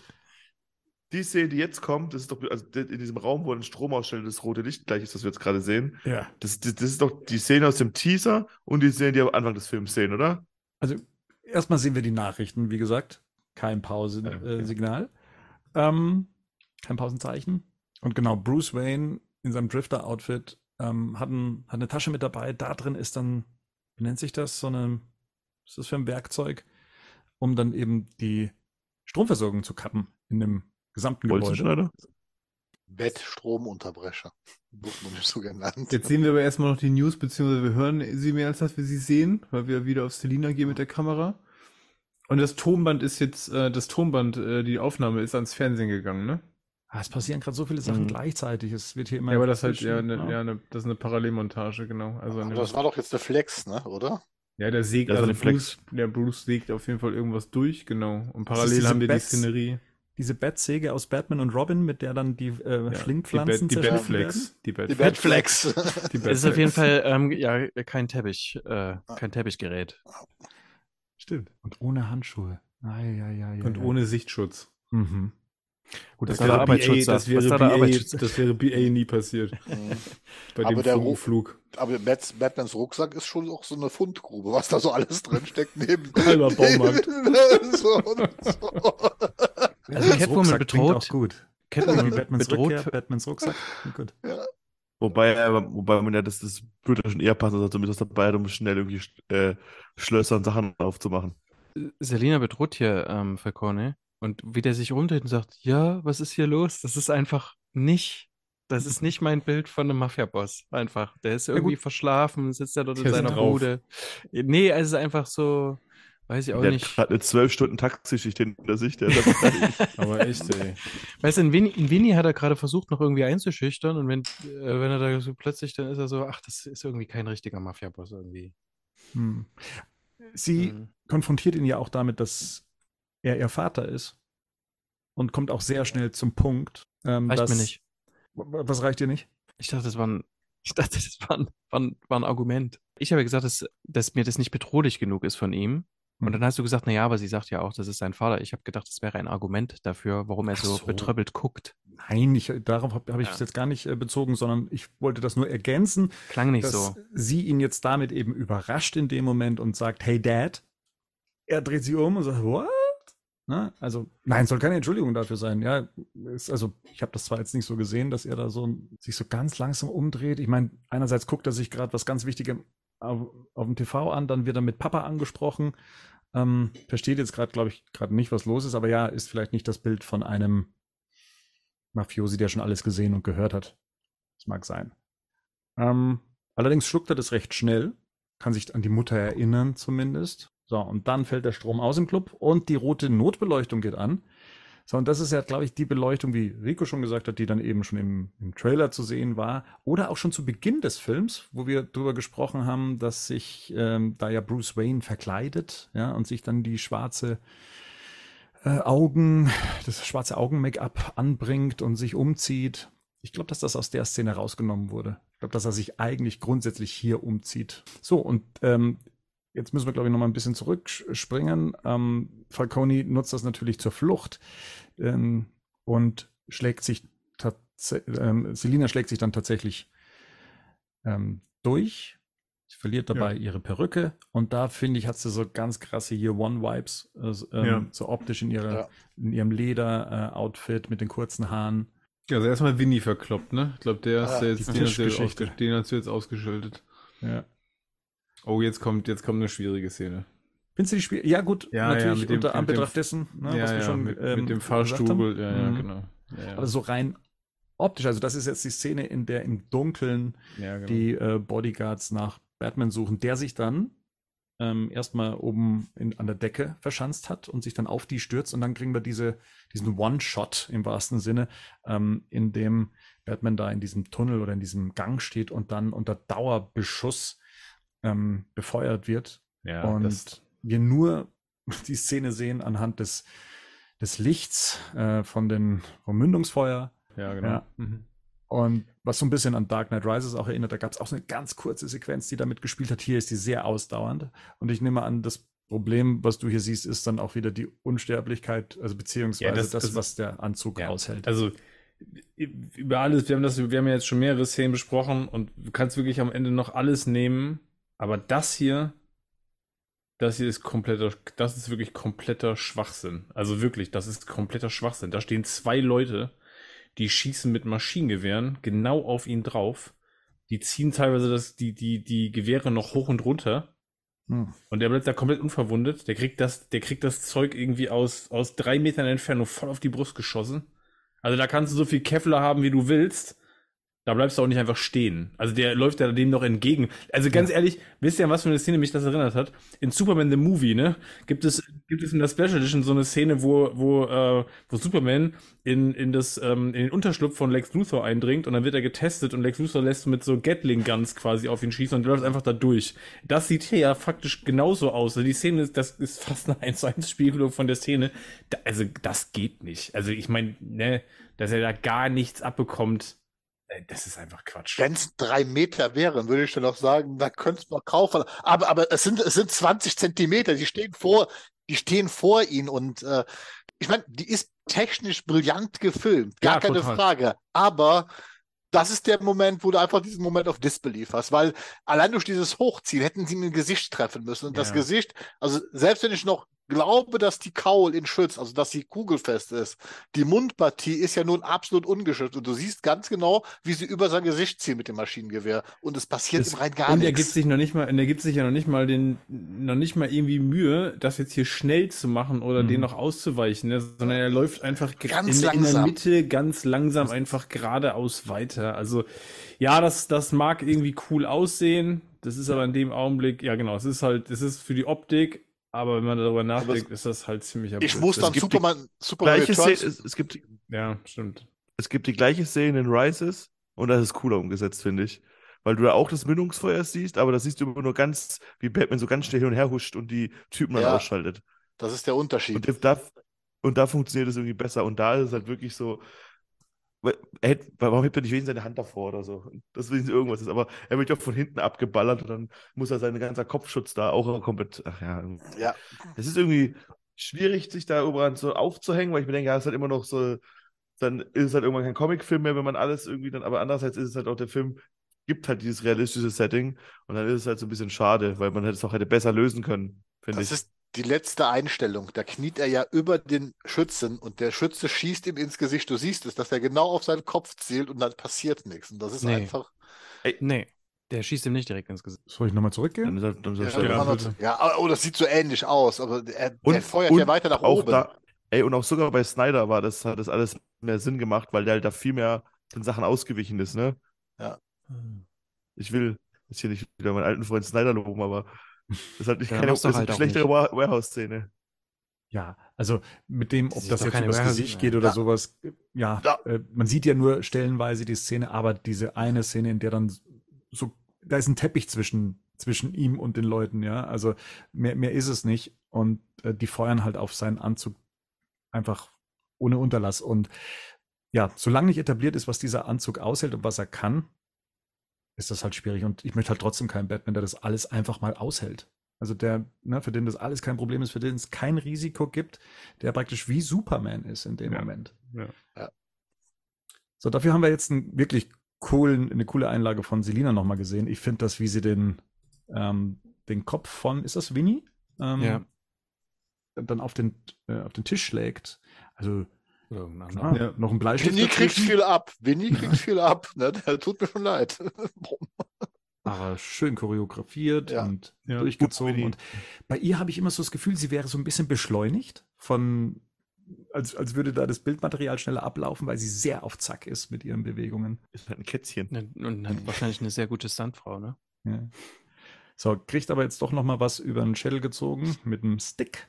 [1.13, 3.93] die Szene, die jetzt kommt, das ist doch also in diesem Raum, wo ein Strom
[3.93, 5.99] ausstellt, das rote Licht gleich ist, das wir jetzt gerade sehen.
[6.05, 6.27] Ja.
[6.39, 9.31] Das, das, das ist doch die Szene aus dem Teaser und die Szene, die am
[9.31, 10.47] Anfang des Films sehen, oder?
[10.79, 10.97] Also
[11.43, 13.23] erstmal sehen wir die Nachrichten, wie gesagt.
[13.55, 15.11] Kein Ja, Pausensignal.
[15.75, 16.29] ähm,
[16.83, 17.73] kein Pausenzeichen.
[18.01, 22.53] Und genau, Bruce Wayne in seinem Drifter-Outfit ähm, hat, ein, hat eine Tasche mit dabei.
[22.53, 23.45] Da drin ist dann,
[23.97, 24.61] wie nennt sich das?
[24.61, 25.01] So eine,
[25.71, 26.65] ist das für ein Werkzeug?
[27.39, 28.51] Um dann eben die
[29.05, 30.63] Stromversorgung zu kappen in dem
[30.93, 31.91] gesamten Gebäude.
[32.87, 34.33] Bettstromunterbrecher.
[34.73, 35.93] Wird man nicht so genannt.
[35.93, 38.77] Jetzt sehen wir aber erstmal noch die News, beziehungsweise wir hören sie mehr, als dass
[38.77, 41.39] wir sie sehen, weil wir wieder auf Selina gehen mit der Kamera.
[42.29, 46.27] Und das Tonband ist jetzt, äh, das Tonband, äh, die Aufnahme ist ans Fernsehen gegangen,
[46.27, 46.41] ne?
[46.89, 48.09] Ah, es passieren gerade so viele Sachen Mhm.
[48.09, 48.73] gleichzeitig.
[48.73, 49.33] Es wird hier immer.
[49.33, 50.31] Ja, aber das ist halt ja, eine, ja.
[50.31, 52.19] ja eine, das ist eine Parallelmontage, genau.
[52.19, 53.83] Also Aber eine, das war doch jetzt der Flex, ne?
[53.85, 54.23] Oder?
[54.61, 55.33] Ja, der sägt, also.
[55.33, 58.29] Bruce, der Bruce sägt auf jeden Fall irgendwas durch, genau.
[58.33, 59.79] Und parallel haben wir die Szenerie.
[60.19, 63.85] Diese Bettsäge aus Batman und Robin, mit der dann die äh, Ja, Schlingpflanzen die, Bat,
[63.85, 64.27] die zerschnitten werden.
[64.27, 64.61] Batflex.
[64.61, 65.73] Die Die Batflex.
[65.75, 66.11] Bettflex.
[66.13, 66.73] Die Es ist auf jeden Batflex.
[66.75, 69.99] Fall ähm, ja, kein Teppich, äh, kein Teppichgerät.
[71.17, 71.53] Stimmt.
[71.63, 72.61] Und ohne Handschuhe.
[72.83, 74.71] Ai, ai, ai, Und ai, ohne Sichtschutz.
[74.91, 75.33] Mhm.
[76.17, 77.87] Gut, Das das wäre aber BA, das was wäre, da der BA,
[78.19, 79.53] das wäre BA nie passiert.
[79.67, 79.97] Mhm.
[80.55, 81.59] Bei Aber dem der Funkenflug.
[81.77, 85.47] Aber Bats, Batmans Rucksack ist schon auch so eine Fundgrube, was da so alles drin
[85.47, 86.13] steckt neben.
[86.25, 87.05] Halber Baumarkt.
[87.77, 88.71] so und so.
[89.89, 91.47] Batmans Catwoman bedroht- auch gut.
[91.71, 93.55] Catwoman Wie Batmans bedroht, Rückkehr, Batmans Rucksack.
[93.97, 94.13] Gut.
[94.99, 98.01] Wobei, äh, wobei man ja, das, das würde ja schon eher passen, dass er zumindest
[98.01, 99.55] dabei um schnell irgendwie äh,
[99.97, 101.35] Schlösser und Sachen aufzumachen.
[102.01, 106.33] Selina bedroht hier ähm, Falcone und wie der sich rumdreht und sagt, ja, was ist
[106.33, 106.81] hier los?
[106.83, 108.29] Das ist einfach nicht,
[108.69, 110.67] das ist nicht mein Bild von einem Mafia-Boss.
[110.71, 111.17] Einfach.
[111.25, 113.33] Der ist irgendwie verschlafen, sitzt da dort in Der ist seiner.
[113.35, 113.83] Bude.
[114.31, 115.79] Nee, es ist einfach so,
[116.29, 116.95] weiß ich auch Der hat nicht.
[116.95, 118.97] gerade eine zwölf Stunden Taxischicht hinter sich.
[118.97, 119.09] Der
[119.97, 120.75] Aber echt, ey.
[121.21, 124.21] Weißt du, in Winnie, in Winnie hat er gerade versucht, noch irgendwie einzuschüchtern und wenn,
[124.45, 127.27] äh, wenn er da so plötzlich, dann ist er so, ach, das ist irgendwie kein
[127.27, 128.53] richtiger Mafia-Boss irgendwie.
[129.15, 129.47] Hm.
[130.35, 130.89] Sie Hm.
[131.09, 132.67] konfrontiert ihn ja auch damit, dass
[133.23, 134.17] er ihr Vater ist.
[135.15, 136.87] Und kommt auch sehr schnell zum Punkt.
[137.05, 137.83] Ähm, Reicht dass, mir nicht.
[138.35, 139.29] Was reicht dir nicht?
[139.59, 140.25] Ich dachte, das war ein,
[140.63, 142.81] ich dachte, das war ein, war ein, war ein Argument.
[142.99, 145.85] Ich habe gesagt, dass, dass mir das nicht bedrohlich genug ist von ihm.
[146.21, 146.33] Und Hm.
[146.35, 148.41] dann hast du gesagt, na ja, aber sie sagt ja auch, das ist sein Vater.
[148.43, 150.87] Ich habe gedacht, das wäre ein Argument dafür, warum er so, so.
[150.87, 151.75] betröppelt guckt.
[152.09, 153.33] Nein, ich, darauf habe hab ich Ja.
[153.35, 156.73] es jetzt gar nicht äh, bezogen, sondern ich wollte das nur ergänzen, Klang nicht dass
[156.73, 156.97] so.
[157.13, 160.63] sie ihn jetzt damit eben überrascht in dem Moment und sagt, hey Dad.
[161.47, 162.69] Er dreht sich um und sagt, what?
[163.51, 163.75] Ne?
[163.81, 165.61] Also, nein, soll keine Entschuldigung dafür sein.
[165.61, 165.89] Ja,
[166.33, 169.17] ist, also ich habe das zwar jetzt nicht so gesehen, dass er da so sich
[169.17, 170.39] so ganz langsam umdreht.
[170.39, 172.59] Ich meine, einerseits guckt er sich gerade was ganz Wichtiges
[173.01, 175.73] auf, auf dem TV an, dann wird er mit Papa angesprochen.
[176.33, 179.53] Ähm, versteht jetzt gerade, glaube ich, gerade nicht, was los ist, aber ja, ist vielleicht
[179.53, 180.73] nicht das Bild von einem
[181.93, 183.77] Mafiosi, der schon alles gesehen und gehört hat.
[184.39, 184.93] Das mag sein.
[185.77, 186.21] Ähm,
[186.55, 187.95] allerdings schluckt er das recht schnell,
[188.39, 190.53] kann sich an die Mutter erinnern zumindest.
[190.71, 194.23] So, und dann fällt der Strom aus im Club und die rote Notbeleuchtung geht an.
[194.87, 197.47] So, und das ist ja, glaube ich, die Beleuchtung, wie Rico schon gesagt hat, die
[197.47, 199.65] dann eben schon im, im Trailer zu sehen war.
[199.85, 204.15] Oder auch schon zu Beginn des Films, wo wir darüber gesprochen haben, dass sich ähm,
[204.19, 207.41] da ja Bruce Wayne verkleidet, ja, und sich dann die schwarze
[208.63, 209.51] äh, Augen,
[209.87, 212.93] das schwarze Augen-Make-up anbringt und sich umzieht.
[213.23, 215.17] Ich glaube, dass das aus der Szene rausgenommen wurde.
[215.33, 217.83] Ich glaube, dass er sich eigentlich grundsätzlich hier umzieht.
[218.03, 218.99] So, und ähm,
[219.55, 221.77] jetzt müssen wir, glaube ich, noch mal ein bisschen zurückspringen.
[221.85, 224.39] Ähm, Falcone nutzt das natürlich zur Flucht
[224.99, 225.47] ähm,
[225.85, 229.91] und schlägt sich tatsächlich, ähm, Selina schlägt sich dann tatsächlich
[231.05, 232.17] ähm, durch.
[232.69, 236.37] Sie verliert dabei ihre Perücke und da finde ich, hat sie so ganz krasse Year
[236.39, 237.87] One Vibes, also, ähm, Ja.
[237.91, 238.89] so optisch in, ihrer, Ja.
[239.17, 241.89] in ihrem Leder-Outfit mit den kurzen Haaren.
[242.31, 243.73] Also erstmal Winnie verkloppt, ne?
[243.75, 245.45] Ich glaube, der ist Ah, die jetzt, den, hast du jetzt Tischgeschichte.
[245.49, 246.85] ausge- den hast du jetzt ausgeschaltet.
[247.23, 247.45] Ja.
[248.47, 250.25] Oh, jetzt kommt, jetzt kommt eine schwierige Szene.
[250.75, 251.27] Findest du die Spiele?
[251.27, 253.85] Ja, gut, Ja, ja, natürlich mit dem- unter Anbetracht dessen, ne, ja, was wir ja,
[253.85, 255.77] schon mit, ähm, mit dem Fahrstuhl, ja, ja, Mhm.
[255.77, 256.05] genau.
[256.39, 256.57] Ja, ja.
[256.57, 257.17] Aber so rein
[257.77, 260.87] optisch, also das ist jetzt die Szene, in der im Dunkeln ja, genau.
[260.87, 263.91] die äh, Bodyguards nach Batman suchen, der sich dann
[264.59, 268.53] ähm, erstmal oben in, an der Decke verschanzt hat und sich dann auf die stürzt
[268.53, 269.39] und dann kriegen wir diese,
[269.73, 271.49] diesen One-Shot im wahrsten Sinne,
[271.87, 272.91] ähm, in dem
[273.25, 277.39] Batman da in diesem Tunnel oder in diesem Gang steht und dann unter Dauerbeschuss
[278.03, 279.41] ähm, befeuert wird.
[279.63, 281.29] Ja, und wir nur
[281.87, 283.25] die Szene sehen anhand des,
[284.01, 286.93] des Lichts äh, von den, vom Mündungsfeuer.
[287.17, 287.49] ja, genau.
[287.49, 287.67] Ja.
[287.77, 288.05] Mhm.
[288.49, 291.07] Und was so ein bisschen an Dark Knight Rises auch erinnert, da gab es auch
[291.07, 293.01] so eine ganz kurze Sequenz, die damit gespielt hat.
[293.01, 294.29] Hier ist die sehr ausdauernd.
[294.59, 297.69] Und ich nehme an, das Problem, was du hier siehst, ist dann auch wieder die
[297.85, 301.29] Unsterblichkeit, also beziehungsweise Ja, das- das, das- was der Anzug Ja, aushält.
[301.29, 301.53] Also
[302.37, 305.71] über alles, wir haben das, wir haben ja jetzt schon mehrere Szenen besprochen und du
[305.71, 307.61] kannst wirklich am Ende noch alles nehmen,
[308.01, 308.95] aber das hier,
[310.17, 313.27] das hier ist kompletter, das ist wirklich kompletter Schwachsinn.
[313.35, 315.11] Also wirklich, das ist kompletter Schwachsinn.
[315.11, 316.31] Da stehen zwei Leute,
[316.97, 319.93] die schießen mit Maschinengewehren genau auf ihn drauf.
[320.49, 323.77] Die ziehen teilweise das, die, die, die Gewehre noch hoch und runter.
[324.29, 324.55] Hm.
[324.71, 326.09] Und der bleibt da komplett unverwundet.
[326.09, 329.79] Der kriegt das, der kriegt das Zeug irgendwie aus, aus drei Metern Entfernung voll auf
[329.79, 330.67] die Brust geschossen.
[331.21, 333.39] Also da kannst du so viel Kevlar haben, wie du willst.
[334.07, 335.31] Da bleibst du auch nicht einfach stehen.
[335.37, 336.89] Also der läuft ja dem noch entgegen.
[337.13, 339.53] Also ganz ehrlich, wisst ihr, an was für eine Szene mich das erinnert hat?
[339.79, 340.97] In Superman the Movie, ne?
[341.27, 344.77] Gibt es, gibt es in der Special Edition so eine Szene, wo, wo, äh, wo
[344.79, 345.35] Superman
[345.65, 348.81] in, in, das, ähm, in den Unterschlupf von Lex Luthor eindringt und dann wird er
[348.81, 352.25] getestet und Lex Luthor lässt mit so Gatling Guns quasi auf ihn schießen und läuft
[352.25, 352.95] einfach da durch.
[353.23, 355.19] Das sieht hier ja faktisch genauso aus.
[355.19, 358.13] Also die Szene ist, das ist fast eine 1 zu 1 Spiegelung von der Szene.
[358.49, 359.95] Da, also das geht nicht.
[359.95, 361.03] Also ich meine, ne,
[361.37, 363.20] dass er da gar nichts abbekommt,
[363.87, 364.79] das ist einfach Quatsch.
[364.79, 368.25] Wenn es drei Meter wären, würde ich dann auch sagen, da könntest du mal kaufen.
[368.43, 371.29] Aber, aber es sind, es sind 20 Zentimeter, die stehen vor,
[371.69, 373.25] die stehen vor ihnen und äh,
[373.79, 376.97] ich meine, die ist technisch brillant gefilmt, gar Ja, keine total.
[376.97, 377.35] Frage.
[377.53, 378.09] Aber
[378.73, 381.55] das ist der Moment, wo du einfach diesen Moment of Disbelief hast, weil
[381.85, 384.47] allein durch dieses Hochziehen hätten sie mir ein Gesicht treffen müssen.
[384.47, 384.75] Und das Ja.
[384.75, 388.85] Gesicht, also selbst wenn ich noch glaube, dass die Kaul ihn schützt, also dass sie
[388.85, 389.77] kugelfest ist,
[390.17, 392.37] die Mundpartie ist ja nun absolut ungeschützt.
[392.37, 395.63] Und du siehst ganz genau, wie sie über sein Gesicht ziehen mit dem Maschinengewehr.
[395.83, 397.35] Und es passiert Das- ihm rein gar und er gibt nichts.
[397.35, 399.97] sich noch nicht mal, und er gibt sich ja noch nicht mal den, noch nicht
[399.97, 402.69] mal irgendwie Mühe, das jetzt hier schnell zu machen oder Mhm.
[402.69, 403.81] den noch auszuweichen, ne?
[403.81, 405.85] sondern er läuft einfach Ganz in, der- in der langsam.
[405.85, 408.77] Mitte ganz langsam einfach geradeaus weiter.
[408.77, 409.05] Also
[409.59, 412.01] ja, das, das mag irgendwie cool aussehen.
[412.23, 414.87] Das ist aber in dem Augenblick, ja genau, es ist halt, es ist für die
[414.87, 415.43] Optik,
[415.73, 418.01] aber wenn man darüber nachdenkt, ist das halt ziemlicher Ich Blödsinn.
[418.01, 421.47] muss dann Superman, Superman Gleiche Szene, es, es, gibt, Ja, stimmt.
[421.77, 425.23] es gibt die gleiche Szene in Rises und das ist cooler umgesetzt, finde ich.
[425.63, 428.71] Weil du da auch das Mündungsfeuer siehst, aber das siehst du immer nur ganz, wie
[428.71, 430.97] Batman so ganz schnell hin und her huscht und die Typen dann Ja.
[430.97, 431.43] ausschaltet.
[431.77, 432.67] Das ist der Unterschied.
[432.67, 433.01] Und da,
[433.63, 434.85] und da funktioniert es irgendwie besser.
[434.85, 436.03] Und da ist es halt wirklich so.
[437.03, 439.51] Er hätte, warum hebt er nicht wenigstens seine Hand davor oder so?
[439.73, 440.49] Das wenigstens irgendwas ist.
[440.49, 444.11] Aber er wird ja von hinten abgeballert und dann muss er seinen ganzen Kopfschutz da
[444.11, 444.83] auch komplett.
[444.85, 445.25] Ach ja.
[445.59, 445.75] Ja.
[446.17, 446.75] Es ist irgendwie
[447.17, 449.89] schwierig, sich da überall so aufzuhängen, weil ich mir denke, ja, es ist halt immer
[449.89, 450.37] noch so.
[450.99, 453.43] Dann ist es halt irgendwann kein Comicfilm mehr, wenn man alles irgendwie dann.
[453.43, 454.79] Aber andererseits ist es halt auch der Film,
[455.27, 456.77] gibt halt dieses realistische Setting
[457.07, 459.33] und dann ist es halt so ein bisschen schade, weil man es auch hätte besser
[459.33, 460.51] lösen können, finde ich.
[460.51, 462.11] Ist die letzte Einstellung.
[462.15, 465.89] Da kniet er ja über den Schützen und der Schütze schießt ihm ins Gesicht.
[465.91, 468.91] Du siehst es, dass er genau auf seinen Kopf zielt und dann passiert nichts.
[468.91, 469.35] Und das ist Nee.
[469.37, 469.71] einfach.
[470.41, 470.67] Nee,
[471.11, 472.23] der schießt ihm nicht direkt ins Gesicht.
[472.27, 473.17] Soll ich nochmal Dann zurückgehen?
[473.17, 473.89] ist er, dann ist er Ja, schneller.
[473.91, 477.19] Ja, hat- ja, oh, das sieht so ähnlich aus, aber er, Und- er feuert und
[477.21, 477.91] ja weiter nach auch oben.
[477.91, 478.15] da,
[478.51, 481.65] ey, und auch sogar bei Snyder war das, hat das alles mehr Sinn gemacht, weil
[481.65, 482.43] der halt da viel mehr
[482.75, 483.97] den Sachen ausgewichen ist, ne?
[485.77, 486.17] Ich will
[486.49, 488.45] jetzt hier nicht wieder meinen alten Freund Snyder loben, aber
[488.91, 491.51] das ist halt nicht Ja, keine das ist halt eine schlechtere Warehouse-Szene.
[492.33, 495.13] Ja, also mit dem, ob ist das jetzt übers Warehouse- Gesicht geht oder Ja.
[495.15, 495.59] sowas,
[495.95, 496.39] ja, Ja.
[496.45, 500.13] Äh, man sieht ja nur stellenweise die Szene, aber diese eine Szene, in der dann
[500.71, 500.93] so,
[501.25, 504.35] da ist ein Teppich zwischen, zwischen ihm und den Leuten, ja, also
[504.73, 507.97] mehr, mehr ist es nicht und äh, die feuern halt auf seinen Anzug
[508.71, 509.11] einfach
[509.59, 510.49] ohne Unterlass und
[511.33, 514.29] ja, solange nicht etabliert ist, was dieser Anzug aushält und was er kann,
[515.41, 518.21] ist das halt schwierig und ich möchte halt trotzdem keinen Batman, der das alles einfach
[518.21, 518.89] mal aushält.
[519.19, 522.29] Also der, ne, für den das alles kein Problem ist, für den es kein Risiko
[522.29, 522.59] gibt,
[523.03, 524.79] der praktisch wie Superman ist in dem Ja.
[524.79, 525.15] Moment.
[525.35, 525.49] Ja.
[525.77, 525.91] Ja.
[527.19, 531.07] So, dafür haben wir jetzt einen wirklich coolen, eine coole Einlage von Selina nochmal gesehen.
[531.07, 532.23] Ich finde das, wie sie den,
[532.69, 534.85] ähm, den Kopf von, ist das Winnie?
[535.19, 535.67] Ähm, Ja.
[536.77, 537.35] Dann auf den,
[537.67, 538.81] äh, auf den Tisch schlägt.
[539.17, 539.45] Also
[539.91, 540.29] Oder.
[540.57, 540.75] Ja.
[540.77, 541.35] noch ein Bleistift.
[541.37, 542.33] Winnie kriegt viel ab.
[542.41, 543.51] Winnie kriegt viel ab.
[543.57, 543.73] Ne?
[543.73, 544.79] Der tut mir schon leid.
[546.23, 548.05] aber schön choreografiert Ja.
[548.05, 548.61] und Ja.
[548.61, 549.25] durchgezogen.
[549.25, 549.37] Und
[549.89, 553.21] bei ihr habe ich immer so das Gefühl, sie wäre so ein bisschen beschleunigt von,
[553.93, 557.45] als, als würde da das Bildmaterial schneller ablaufen, weil sie sehr auf Zack ist mit
[557.45, 558.21] ihren Bewegungen.
[558.33, 559.33] Ist halt ein Kätzchen.
[559.37, 561.37] Und hat wahrscheinlich eine sehr gute Stuntfrau, ne?
[561.65, 561.89] Ja.
[562.77, 566.29] So, kriegt aber jetzt doch noch mal was über den Schädel gezogen mit einem Stick,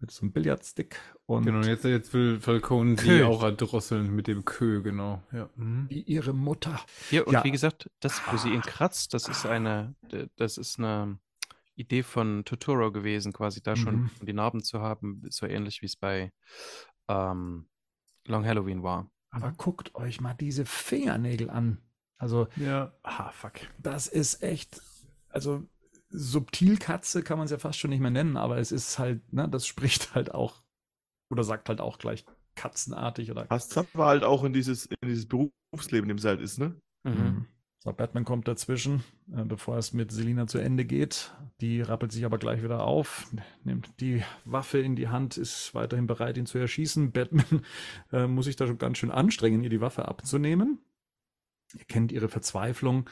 [0.00, 0.96] mit so einem Billardstick
[1.26, 5.22] und Genau, jetzt, jetzt will Falcone sie auch erdrosseln mit dem Kö, genau.
[5.32, 5.48] Ja.
[5.56, 5.86] Mhm.
[5.88, 6.80] wie ihre Mutter.
[7.10, 7.44] Hier, und Ja.
[7.44, 9.94] wie gesagt, das, wo sie ihn kratzt, das ist eine,
[10.36, 11.18] das ist eine
[11.74, 14.10] Idee von Totoro gewesen, quasi da schon Mhm.
[14.22, 16.32] die Narben zu haben, so ähnlich wie es bei
[17.08, 17.68] ähm,
[18.26, 19.10] Long Halloween war.
[19.30, 21.78] Aber guckt euch mal diese Fingernägel an.
[22.18, 22.92] Also Ja.
[23.02, 23.54] Ah, fuck.
[23.78, 24.80] das ist echt,
[25.28, 25.66] also
[26.10, 29.48] Subtilkatze kann man es ja fast schon nicht mehr nennen, aber es ist halt, ne,
[29.48, 30.62] das spricht halt auch
[31.30, 35.26] oder sagt halt auch gleich katzenartig oder Passt aber halt auch in dieses, in dieses
[35.26, 36.80] Berufsleben, dem sie halt ist, ne?
[37.04, 37.46] Mhm.
[37.80, 41.32] So, Batman kommt dazwischen, äh, bevor es mit Selina zu Ende geht.
[41.60, 43.28] Die rappelt sich aber gleich wieder auf,
[43.62, 47.12] nimmt die Waffe in die Hand, ist weiterhin bereit, ihn zu erschießen.
[47.12, 47.62] Batman
[48.12, 50.80] äh, muss sich da schon ganz schön anstrengen, ihr die Waffe abzunehmen.
[51.78, 53.08] Er kennt ihre Verzweiflung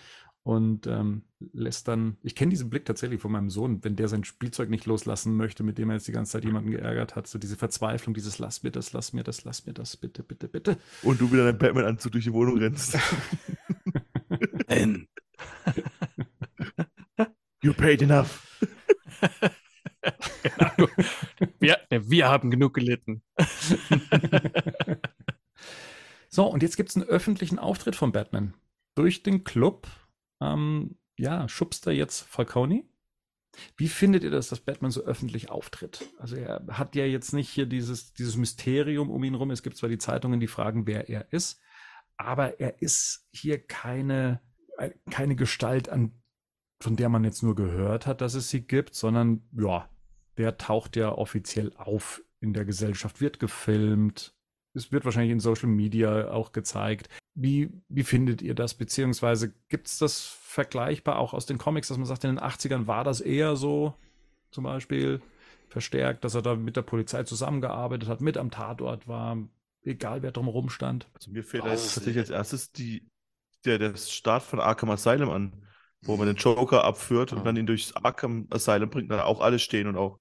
[0.46, 1.22] und ähm,
[1.52, 4.86] lässt dann, ich kenne diesen Blick tatsächlich von meinem Sohn, wenn der sein Spielzeug nicht
[4.86, 8.14] loslassen möchte, mit dem er jetzt die ganze Zeit jemanden geärgert hat, so diese Verzweiflung,
[8.14, 10.78] dieses Lass mir das, lass mir das, lass mir das, bitte, bitte, bitte.
[11.02, 12.96] Und du wieder deinen Batman-Anzug durch die Wohnung rennst.
[14.68, 15.08] N.
[17.60, 18.60] You paid enough.
[20.44, 20.70] genau.
[21.58, 23.20] wir, ne, wir haben genug gelitten.
[26.28, 28.52] So, und jetzt gibt es einen öffentlichen Auftritt von Batman.
[28.94, 29.86] Durch den Club,
[30.40, 32.84] ähm, ja, schubst er jetzt Falcone.
[33.76, 36.04] Wie findet ihr das, dass Batman so öffentlich auftritt?
[36.18, 39.50] Also er hat ja jetzt nicht hier dieses, dieses Mysterium um ihn rum.
[39.50, 41.60] Es gibt zwar die Zeitungen, die fragen, wer er ist,
[42.16, 44.40] aber er ist hier keine,
[44.78, 46.12] äh, keine Gestalt, an,
[46.80, 49.88] von der man jetzt nur gehört hat, dass es sie gibt, sondern ja,
[50.36, 54.34] der taucht ja offiziell auf in der Gesellschaft, wird gefilmt,
[54.74, 57.08] es wird wahrscheinlich in Social Media auch gezeigt.
[57.38, 58.74] Wie, wie findet ihr das?
[58.74, 62.86] Beziehungsweise gibt es das vergleichbar auch aus den Comics, dass man sagt, in den 80ern
[62.86, 63.94] war das eher so,
[64.50, 65.20] zum Beispiel
[65.68, 69.36] verstärkt, dass er da mit der Polizei zusammengearbeitet hat, mit am Tatort war,
[69.84, 71.08] egal wer drumherum stand.
[71.14, 73.06] Also mir fällt als es tatsächlich als erstes die,
[73.64, 75.66] der, der Start von Arkham Asylum an,
[76.02, 77.44] wo man den Joker abführt und Ah.
[77.44, 80.18] dann ihn durchs Arkham Asylum bringt, da auch alle stehen und auch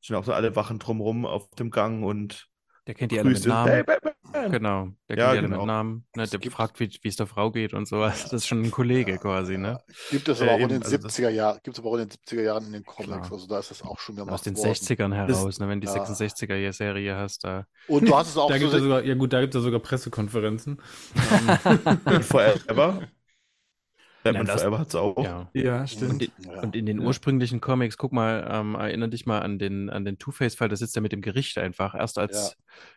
[0.00, 2.48] stehen auch so alle Wachen drumrum auf dem Gang und
[2.86, 3.46] Der kennt die alle mit.
[3.46, 3.70] Namen.
[3.72, 4.12] Hey, Batman!
[4.50, 5.56] Genau, der Ja, kennt die alle genau.
[5.58, 6.04] mit Namen.
[6.16, 8.24] Ne, der gibt- fragt, wie es der Frau geht und sowas.
[8.24, 9.78] Das ist schon ein Kollege quasi, ne?
[10.10, 11.94] Gibt es Ja, aber auch in den also das- 70er Jahren, gibt es aber auch
[11.94, 13.12] in den 70er Jahren in den Comics.
[13.28, 13.32] Klar.
[13.32, 14.68] Also da ist das auch schon gemacht Aus den worden.
[14.74, 15.92] 60ern heraus, ne, wenn die Ja.
[15.94, 17.66] 66er-Serie hast, da.
[17.88, 19.62] Und du hast es auch Da so gibt es sogar, ja gut, da gibt es
[19.62, 20.80] sogar Pressekonferenzen.
[22.22, 23.02] Forever.
[24.24, 25.22] Batman Nein, das- Forever hat es auch.
[25.22, 25.48] Ja.
[25.52, 26.60] Ja, Und, die, Ja.
[26.62, 27.06] und in den Ja.
[27.06, 30.96] ursprünglichen Comics, guck mal, ähm, erinnere dich mal an den, an den Two-Face-Fall, da sitzt
[30.96, 32.56] er mit dem Gericht einfach, erst als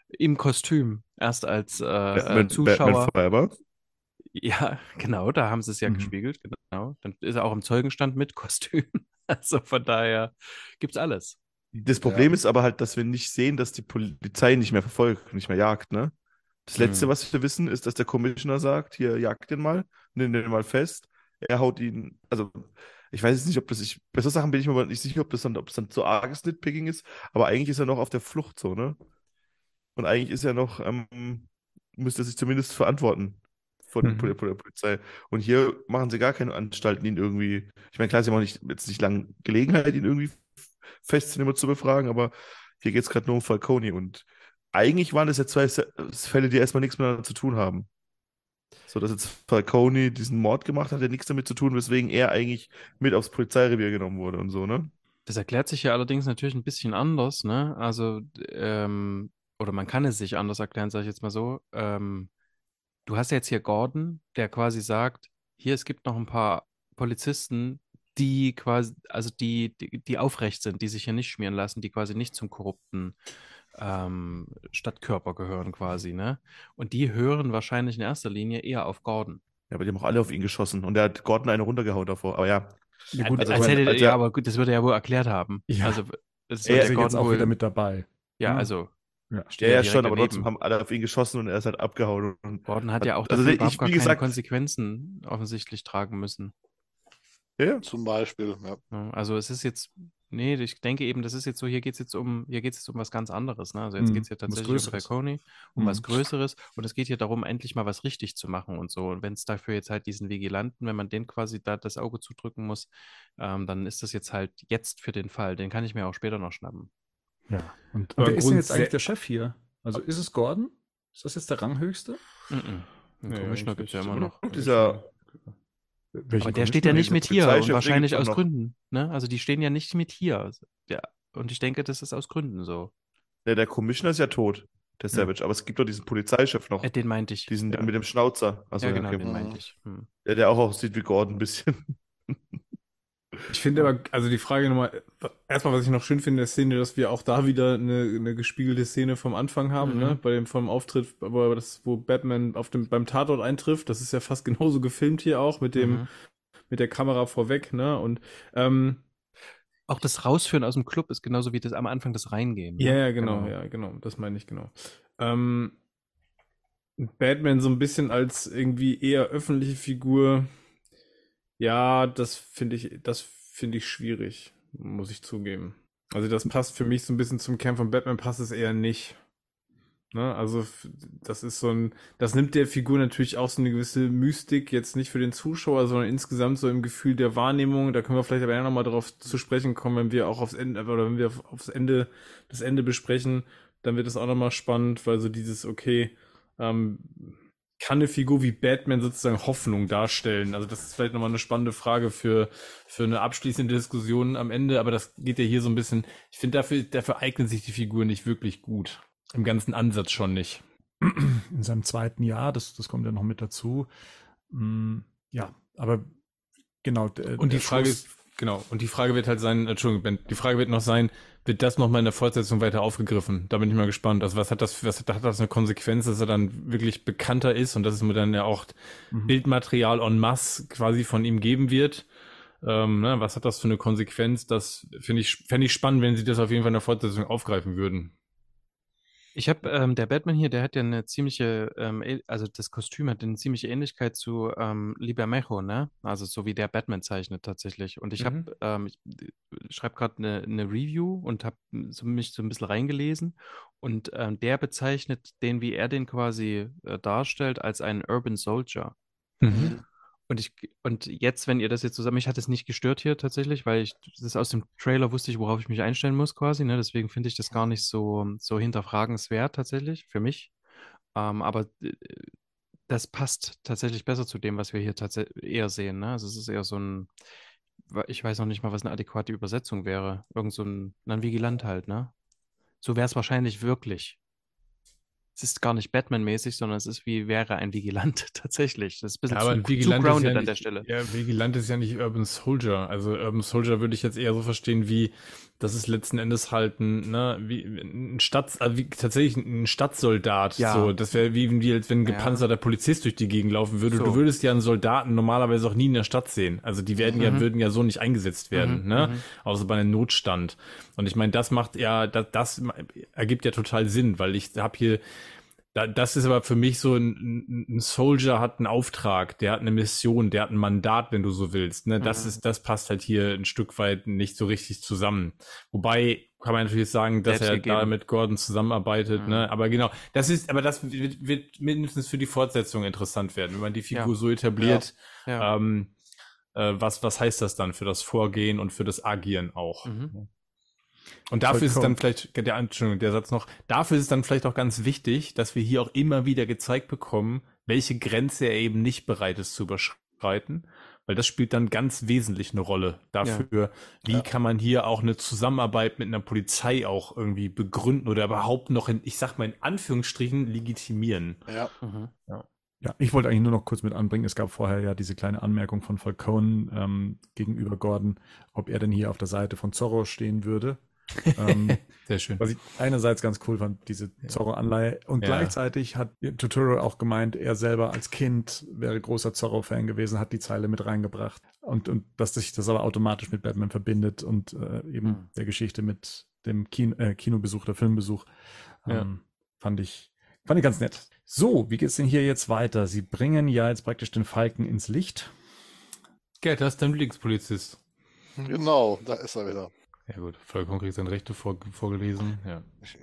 [0.09, 2.91] im Kostüm, erst als äh, Batman, äh, Zuschauer.
[2.93, 3.49] Batman Forever.
[4.33, 5.95] Ja, genau, da haben sie es ja Mhm.
[5.95, 6.95] gespiegelt, genau.
[7.01, 8.85] Dann ist er auch im Zeugenstand mit Kostüm.
[9.29, 10.33] Also von daher
[10.79, 11.37] gibt's alles.
[11.73, 15.33] Das Problem ist aber halt, dass wir nicht sehen, dass die Polizei nicht mehr verfolgt,
[15.33, 16.13] nicht mehr jagt, ne?
[16.65, 17.09] Das Letzte, Hm.
[17.09, 20.63] was wir wissen, ist, dass der Commissioner sagt, hier, jagt den mal, nimm den mal
[20.63, 21.09] fest.
[21.39, 22.51] Er haut ihn, also
[23.11, 25.01] ich weiß jetzt nicht, ob das, ich, bei so Sachen bin ich mir aber nicht
[25.01, 27.85] sicher, ob das dann, ob das dann so arges Nitpicking ist, aber eigentlich ist er
[27.85, 28.95] noch auf der Flucht so, ne?
[29.95, 31.47] Und eigentlich ist er noch, ähm,
[31.95, 33.41] müsste er sich zumindest verantworten
[33.87, 34.17] vor der, Mhm.
[34.17, 34.99] Der Polizei.
[35.29, 38.41] Und hier machen sie gar keine Anstalten, ihn irgendwie, ich meine, klar, sie haben auch
[38.41, 40.29] nicht, jetzt nicht lange Gelegenheit, ihn irgendwie
[41.03, 42.31] festzunehmen und zu befragen, aber
[42.81, 44.25] hier geht es gerade nur um Falcone und
[44.71, 47.87] eigentlich waren das ja zwei Fälle, die erstmal nichts miteinander zu tun haben.
[48.85, 52.31] So, dass jetzt Falcone diesen Mord gemacht hat, der nichts damit zu tun, weswegen er
[52.31, 54.89] eigentlich mit aufs Polizeirevier genommen wurde und so, ne?
[55.25, 57.75] Das erklärt sich ja allerdings natürlich ein bisschen anders, ne?
[57.77, 61.59] Also, ähm, oder man kann es sich anders erklären, sage ich jetzt mal so.
[61.73, 62.29] Ähm,
[63.05, 66.65] du hast jetzt hier Gordon, der quasi sagt, hier, es gibt noch ein paar
[66.95, 67.79] Polizisten,
[68.17, 71.89] die quasi, also die, die, die aufrecht sind, die sich hier nicht schmieren lassen, die
[71.89, 73.15] quasi nicht zum korrupten
[73.79, 76.39] ähm, Stadtkörper gehören quasi, ne?
[76.75, 79.41] Und die hören wahrscheinlich in erster Linie eher auf Gordon.
[79.69, 82.05] Ja, aber die haben auch alle auf ihn geschossen und er hat Gordon eine runtergehauen
[82.05, 82.35] davor.
[82.37, 82.67] Aber ja,
[83.11, 84.83] Ja, gut, als, also als hätte, als ja, er- aber gut, das würde er ja
[84.83, 85.61] wohl erklärt haben.
[85.67, 85.85] Ja.
[85.85, 88.05] Also, das er ist der ja jetzt auch wieder mit dabei.
[88.39, 88.57] ja, Ja.
[88.57, 88.89] also,
[89.29, 89.43] Ja.
[89.59, 90.29] ja, ja, schon, aber daneben.
[90.29, 92.35] trotzdem haben alle auf ihn geschossen und er ist halt abgehauen.
[92.43, 96.53] Und, Gordon hat ja auch Also ich- gar wie keine gesagt- Konsequenzen offensichtlich tragen müssen.
[97.59, 99.09] Ja, Zum Beispiel, ja.
[99.11, 99.91] Also es ist jetzt,
[100.29, 102.73] nee, ich denke eben, das ist jetzt so, hier geht es jetzt um, hier geht
[102.73, 103.73] es jetzt um was ganz anderes.
[103.73, 103.81] Ne?
[103.81, 105.03] Also jetzt Mhm, geht es ja um was tatsächlich um Größeres.
[105.03, 105.39] Falcone,
[105.73, 105.87] um Mhm.
[105.87, 109.09] was Größeres und es geht hier darum, endlich mal was richtig zu machen und so.
[109.09, 112.19] Und wenn es dafür jetzt halt diesen Vigilanten, wenn man den quasi da das Auge
[112.19, 112.89] zudrücken muss,
[113.37, 115.55] ähm, dann ist das jetzt halt jetzt für den Fall.
[115.55, 116.91] Den kann ich mir auch später noch schnappen.
[117.49, 117.59] Ja.
[117.93, 119.55] Und, Aber wer ist denn jetzt eigentlich der Chef hier?
[119.83, 120.71] Also ist es Gordon?
[121.13, 122.17] Ist das jetzt der Ranghöchste?
[122.49, 122.83] Mhm.
[123.21, 124.41] Den Nee, Commissioner gibt es ja immer noch.
[124.43, 125.03] Und dieser,
[126.25, 128.35] Welchen Aber der steht ja nicht mit hier und wahrscheinlich aus noch.
[128.35, 128.75] Gründen.
[128.89, 129.09] Ne?
[129.11, 130.51] Also die stehen ja nicht mit hier.
[130.89, 131.01] Ja.
[131.35, 132.91] Und ich denke, das ist aus Gründen so.
[133.45, 134.67] Der, der Commissioner ist ja tot,
[135.01, 135.43] der Savage.
[135.43, 136.83] Aber es gibt doch diesen Polizeichef noch.
[136.83, 137.45] Äh, den meinte ich.
[137.45, 137.81] Diesen ja.
[137.81, 138.65] mit dem Schnauzer.
[138.69, 139.17] Also, ja, genau, okay.
[139.19, 139.77] den meinte ich.
[139.83, 140.07] Hm.
[140.25, 141.85] der, der auch aussieht wie Gordon ein bisschen.
[143.51, 145.03] Ich finde aber, also die Frage nochmal,
[145.47, 148.01] erstmal, was ich noch schön finde in der Szene, dass wir auch da wieder eine,
[148.15, 149.99] eine gespiegelte Szene vom Anfang haben, Mhm.
[149.99, 150.19] ne?
[150.21, 154.11] Bei dem vom Auftritt, aber das, wo Batman auf dem, beim Tatort eintrifft, das ist
[154.13, 156.07] ja fast genauso gefilmt hier auch mit dem, Mhm.
[156.69, 157.97] mit der Kamera vorweg, ne?
[157.99, 158.19] Und
[158.53, 158.97] ähm,
[159.87, 162.77] Auch das Rausführen aus dem Club ist genauso wie das am Anfang das Reingehen.
[162.77, 162.99] Ja, ne?
[162.99, 164.69] ja, genau, ja, genau, das meine ich genau.
[165.19, 165.71] Ähm,
[167.19, 170.45] Batman so ein bisschen als irgendwie eher öffentliche Figur,
[171.57, 175.75] ja, das finde ich, das finde ich schwierig, muss ich zugeben.
[176.13, 178.73] Also das passt für mich so ein bisschen zum Kern von Batman, passt es eher
[178.73, 179.15] nicht.
[180.13, 180.33] Ne?
[180.35, 180.65] Also
[181.21, 184.95] das ist so ein, das nimmt der Figur natürlich auch so eine gewisse Mystik, jetzt
[184.95, 187.91] nicht für den Zuschauer, sondern insgesamt so im Gefühl der Wahrnehmung.
[187.91, 190.53] Da können wir vielleicht aber ja nochmal darauf zu sprechen kommen, wenn wir auch aufs
[190.53, 192.09] Ende, oder wenn wir auf- aufs Ende,
[192.47, 193.43] das Ende besprechen,
[193.81, 196.15] dann wird es auch nochmal spannend, weil so dieses, okay,
[196.57, 196.99] ähm,
[197.79, 200.55] kann eine Figur wie Batman sozusagen Hoffnung darstellen?
[200.55, 202.49] Also das ist vielleicht nochmal eine spannende Frage für,
[202.87, 206.37] für eine abschließende Diskussion am Ende, aber das geht ja hier so ein bisschen, ich
[206.39, 209.01] finde, dafür, dafür eignet sich die Figur nicht wirklich gut.
[209.33, 210.63] Im ganzen Ansatz schon nicht.
[211.01, 213.87] in seinem zweiten Jahr, das, das kommt ja noch mit dazu.
[214.49, 214.99] Mm,
[215.31, 216.03] ja, aber
[216.83, 217.09] genau.
[217.09, 220.19] der- Und die Frage Schluss- ist, genau, und die Frage wird halt sein, Entschuldigung, Ben,
[220.29, 221.09] die Frage wird noch sein,
[221.45, 223.45] wird das nochmal in der Fortsetzung weiter aufgegriffen?
[223.49, 224.21] Da bin ich mal gespannt.
[224.21, 227.55] Also was hat das, was hat, hat das eine Konsequenz, dass er dann wirklich bekannter
[227.55, 228.65] ist und dass es mir dann ja auch
[229.11, 229.27] Mhm.
[229.27, 232.05] Bildmaterial en masse quasi von ihm geben wird?
[232.65, 234.45] Ähm, ne, was hat das für eine Konsequenz?
[234.47, 237.25] Das finde ich, fände ich spannend, wenn sie das auf jeden Fall in der Fortsetzung
[237.25, 238.17] aufgreifen würden.
[239.37, 242.71] Ich habe, ähm, der Batman hier, der hat ja eine ziemliche, ähm, äh- also das
[242.71, 245.91] Kostüm hat eine ziemliche Ähnlichkeit zu ähm, Libermejo, ne?
[246.01, 248.01] Also so wie der Batman zeichnet tatsächlich.
[248.01, 248.25] Und ich Mhm.
[248.25, 248.97] habe, ähm, ich
[249.69, 251.57] schreibe gerade eine, eine Review und habe
[251.89, 253.37] so, mich so ein bisschen reingelesen.
[253.79, 258.95] Und ähm, der bezeichnet den, wie er den quasi äh, darstellt, als einen Urban Soldier.
[259.41, 259.86] Mhm.
[260.29, 260.53] Und ich,
[260.83, 263.81] und jetzt, wenn ihr das jetzt zusammen, mich hat es nicht gestört hier tatsächlich, weil
[263.81, 266.75] ich das aus dem Trailer wusste ich, worauf ich mich einstellen muss quasi, ne?
[266.75, 270.51] Deswegen finde ich das gar nicht so, so hinterfragenswert tatsächlich für mich.
[271.15, 271.93] Ähm, aber äh,
[272.87, 276.11] das passt tatsächlich besser zu dem, was wir hier tatsächlich eher sehen, ne?
[276.11, 277.07] Also es ist eher so ein,
[278.07, 280.25] ich weiß noch nicht mal, was eine adäquate Übersetzung wäre.
[280.35, 282.13] Irgend so ein, ein Vigilant halt, ne?
[282.81, 284.19] So wäre es wahrscheinlich wirklich.
[285.37, 289.01] Es ist gar nicht Batman-mäßig, sondern es ist wie wäre ein Vigilant tatsächlich.
[289.01, 290.53] Das ist ein bisschen Ja, aber zu, ein Vigilant zu ist grounded ja an der
[290.53, 290.83] nicht, Stelle.
[290.87, 292.89] Ja, Vigilant ist ja nicht Urban Soldier.
[292.89, 295.11] Also Urban Soldier würde ich jetzt eher so verstehen, wie
[295.59, 300.57] das ist letzten Endes halt ein, ne, wie ein Stadt, also wie, tatsächlich ein Stadtsoldat.
[300.59, 300.73] Ja.
[300.73, 302.15] So, das wäre wie, wie als wenn ein Ja.
[302.17, 303.97] gepanzerter Polizist durch die Gegend laufen würde.
[303.97, 304.05] So.
[304.05, 306.59] Du würdest ja einen Soldaten normalerweise auch nie in der Stadt sehen.
[306.63, 307.39] Also die werden ja, Mhm.
[307.39, 309.07] würden ja so nicht eingesetzt werden, Mhm, ne?
[309.11, 309.23] mhm.
[309.43, 310.57] Außer bei einem Notstand.
[310.95, 312.61] Und ich meine, das macht ja, das, das
[313.13, 314.99] ergibt ja total Sinn, weil ich habe hier
[315.77, 319.59] da, das ist aber für mich so ein, ein Soldier hat einen Auftrag, der hat
[319.61, 321.85] eine Mission, der hat ein Mandat, wenn du so willst.
[321.85, 321.99] Ne?
[321.99, 322.29] Das Mhm.
[322.29, 325.33] ist, das passt halt hier ein Stück weit nicht so richtig zusammen.
[325.71, 327.75] Wobei kann man natürlich sagen, dass Selbst er gegeben.
[327.77, 329.21] da mit Gordon zusammenarbeitet.
[329.23, 329.29] Mhm.
[329.29, 329.51] Ne?
[329.51, 333.61] Aber genau, das ist, aber das wird, wird mindestens für die Fortsetzung interessant werden, wenn
[333.61, 334.13] man die Figur Ja.
[334.15, 334.95] so etabliert.
[335.27, 335.55] Ja.
[335.57, 335.93] Ähm,
[336.55, 339.85] äh, was, was heißt das dann für das Vorgehen und für das Agieren auch?
[339.85, 340.27] Mhm.
[341.29, 341.97] Und dafür ist es dann Vollkommen.
[341.97, 345.55] vielleicht, der, Entschuldigung, der Satz noch, dafür ist es dann vielleicht auch ganz wichtig, dass
[345.55, 349.63] wir hier auch immer wieder gezeigt bekommen, welche Grenze er eben nicht bereit ist zu
[349.63, 350.67] überschreiten,
[351.05, 353.71] weil das spielt dann ganz wesentlich eine Rolle dafür,
[354.05, 354.21] wie Ja.
[354.21, 358.89] kann man hier auch eine Zusammenarbeit mit einer Polizei auch irgendwie begründen oder überhaupt noch
[358.89, 361.37] in, ich sag mal in Anführungsstrichen, legitimieren.
[361.47, 361.69] Ja.
[361.81, 362.09] Mhm.
[362.79, 364.23] Ja, ich wollte eigentlich nur noch kurz mit anbringen.
[364.23, 368.19] Es gab vorher ja diese kleine Anmerkung von Falcone ähm, gegenüber Gordon,
[368.53, 370.77] ob er denn hier auf der Seite von Zorro stehen würde.
[371.37, 371.77] ähm,
[372.07, 372.39] Sehr schön.
[372.39, 374.99] was ich einerseits ganz cool fand, diese Zorro-Anleihe.
[375.07, 375.37] Und Ja.
[375.37, 380.39] gleichzeitig hat Totoro auch gemeint, er selber als Kind wäre großer Zorro-Fan gewesen, hat die
[380.39, 381.41] Zeile mit reingebracht.
[381.61, 385.29] Und, und dass sich das aber automatisch mit Batman verbindet und äh, eben Hm.
[385.37, 388.25] der Geschichte mit dem Kino, äh, Kinobesuch, der Filmbesuch.
[388.85, 389.01] Ja.
[389.01, 389.21] Ähm,
[389.59, 390.11] fand ich,
[390.45, 391.07] fand ich ganz nett.
[391.25, 392.87] So, wie geht's denn hier jetzt weiter?
[392.87, 395.29] Sie bringen ja jetzt praktisch den Falken ins Licht.
[396.39, 397.79] Gerd, das ist dein Lieblingspolizist.
[398.47, 399.71] Genau, da ist er wieder.
[400.07, 402.39] Ja gut, vollkommen kriegt seine Rechte vor, vorgelesen.
[402.45, 402.63] Ja.
[402.81, 402.97] Ich,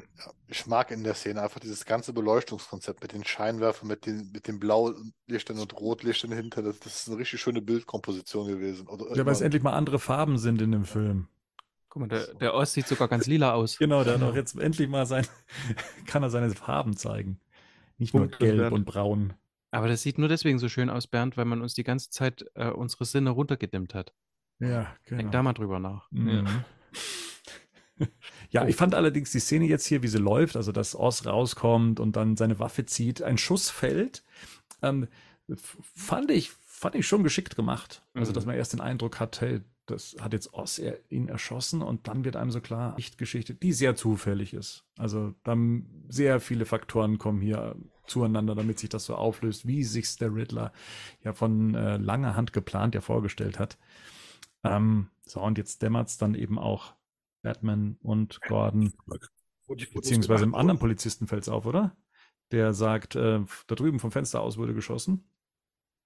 [0.49, 4.49] ich mag in der Szene einfach dieses ganze Beleuchtungskonzept mit den Scheinwerfern, mit den, mit
[4.49, 6.63] den Blaulichtern und Rotlichtern hinter.
[6.63, 8.89] Das, das ist eine richtig schöne Bildkomposition gewesen.
[8.89, 11.29] Oder Ja, weil es endlich mal andere Farben sind in dem Film.
[11.91, 13.77] Guck mal, der, der Ost sieht sogar ganz lila aus.
[13.79, 15.27] Genau, der hat auch jetzt endlich mal sein,
[16.07, 17.39] kann er seine Farben zeigen.
[17.99, 18.73] Nicht nur gelb Bernd.
[18.73, 19.35] und braun.
[19.71, 22.47] Aber das sieht nur deswegen so schön aus, Bernd, weil man uns die ganze Zeit
[22.55, 24.15] äh, unsere Sinne runtergedimmt hat.
[24.59, 25.19] Ja, genau.
[25.19, 26.11] Denk da mal drüber nach.
[26.11, 26.29] Mhm.
[26.29, 26.65] Ja,
[28.67, 32.17] ich fand allerdings die Szene jetzt hier, wie sie läuft, also dass Oz rauskommt und
[32.17, 34.25] dann seine Waffe zieht, ein Schuss fällt,
[34.83, 35.09] ähm,
[35.95, 38.03] fand ich, fand ich schon geschickt gemacht.
[38.15, 38.35] Also, Mhm.
[38.35, 42.09] dass man erst den Eindruck hat, hey, das hat jetzt Oz er, ihn erschossen und
[42.09, 44.85] dann wird einem so klar, nicht Geschichte, die sehr zufällig ist.
[44.97, 47.77] Also, dann sehr viele Faktoren kommen hier
[48.07, 50.73] zueinander, damit sich das so auflöst, wie sich's der Riddler
[51.23, 53.79] ja von äh, langer Hand geplant ja vorgestellt hat.
[54.63, 56.95] Ähm, so, und jetzt dämmert's dann eben auch
[57.43, 58.93] Batman und Gordon,
[59.67, 61.97] beziehungsweise im anderen Polizisten fällt's auf, oder?
[62.53, 65.29] Der sagt, äh, da drüben vom Fenster aus wurde geschossen.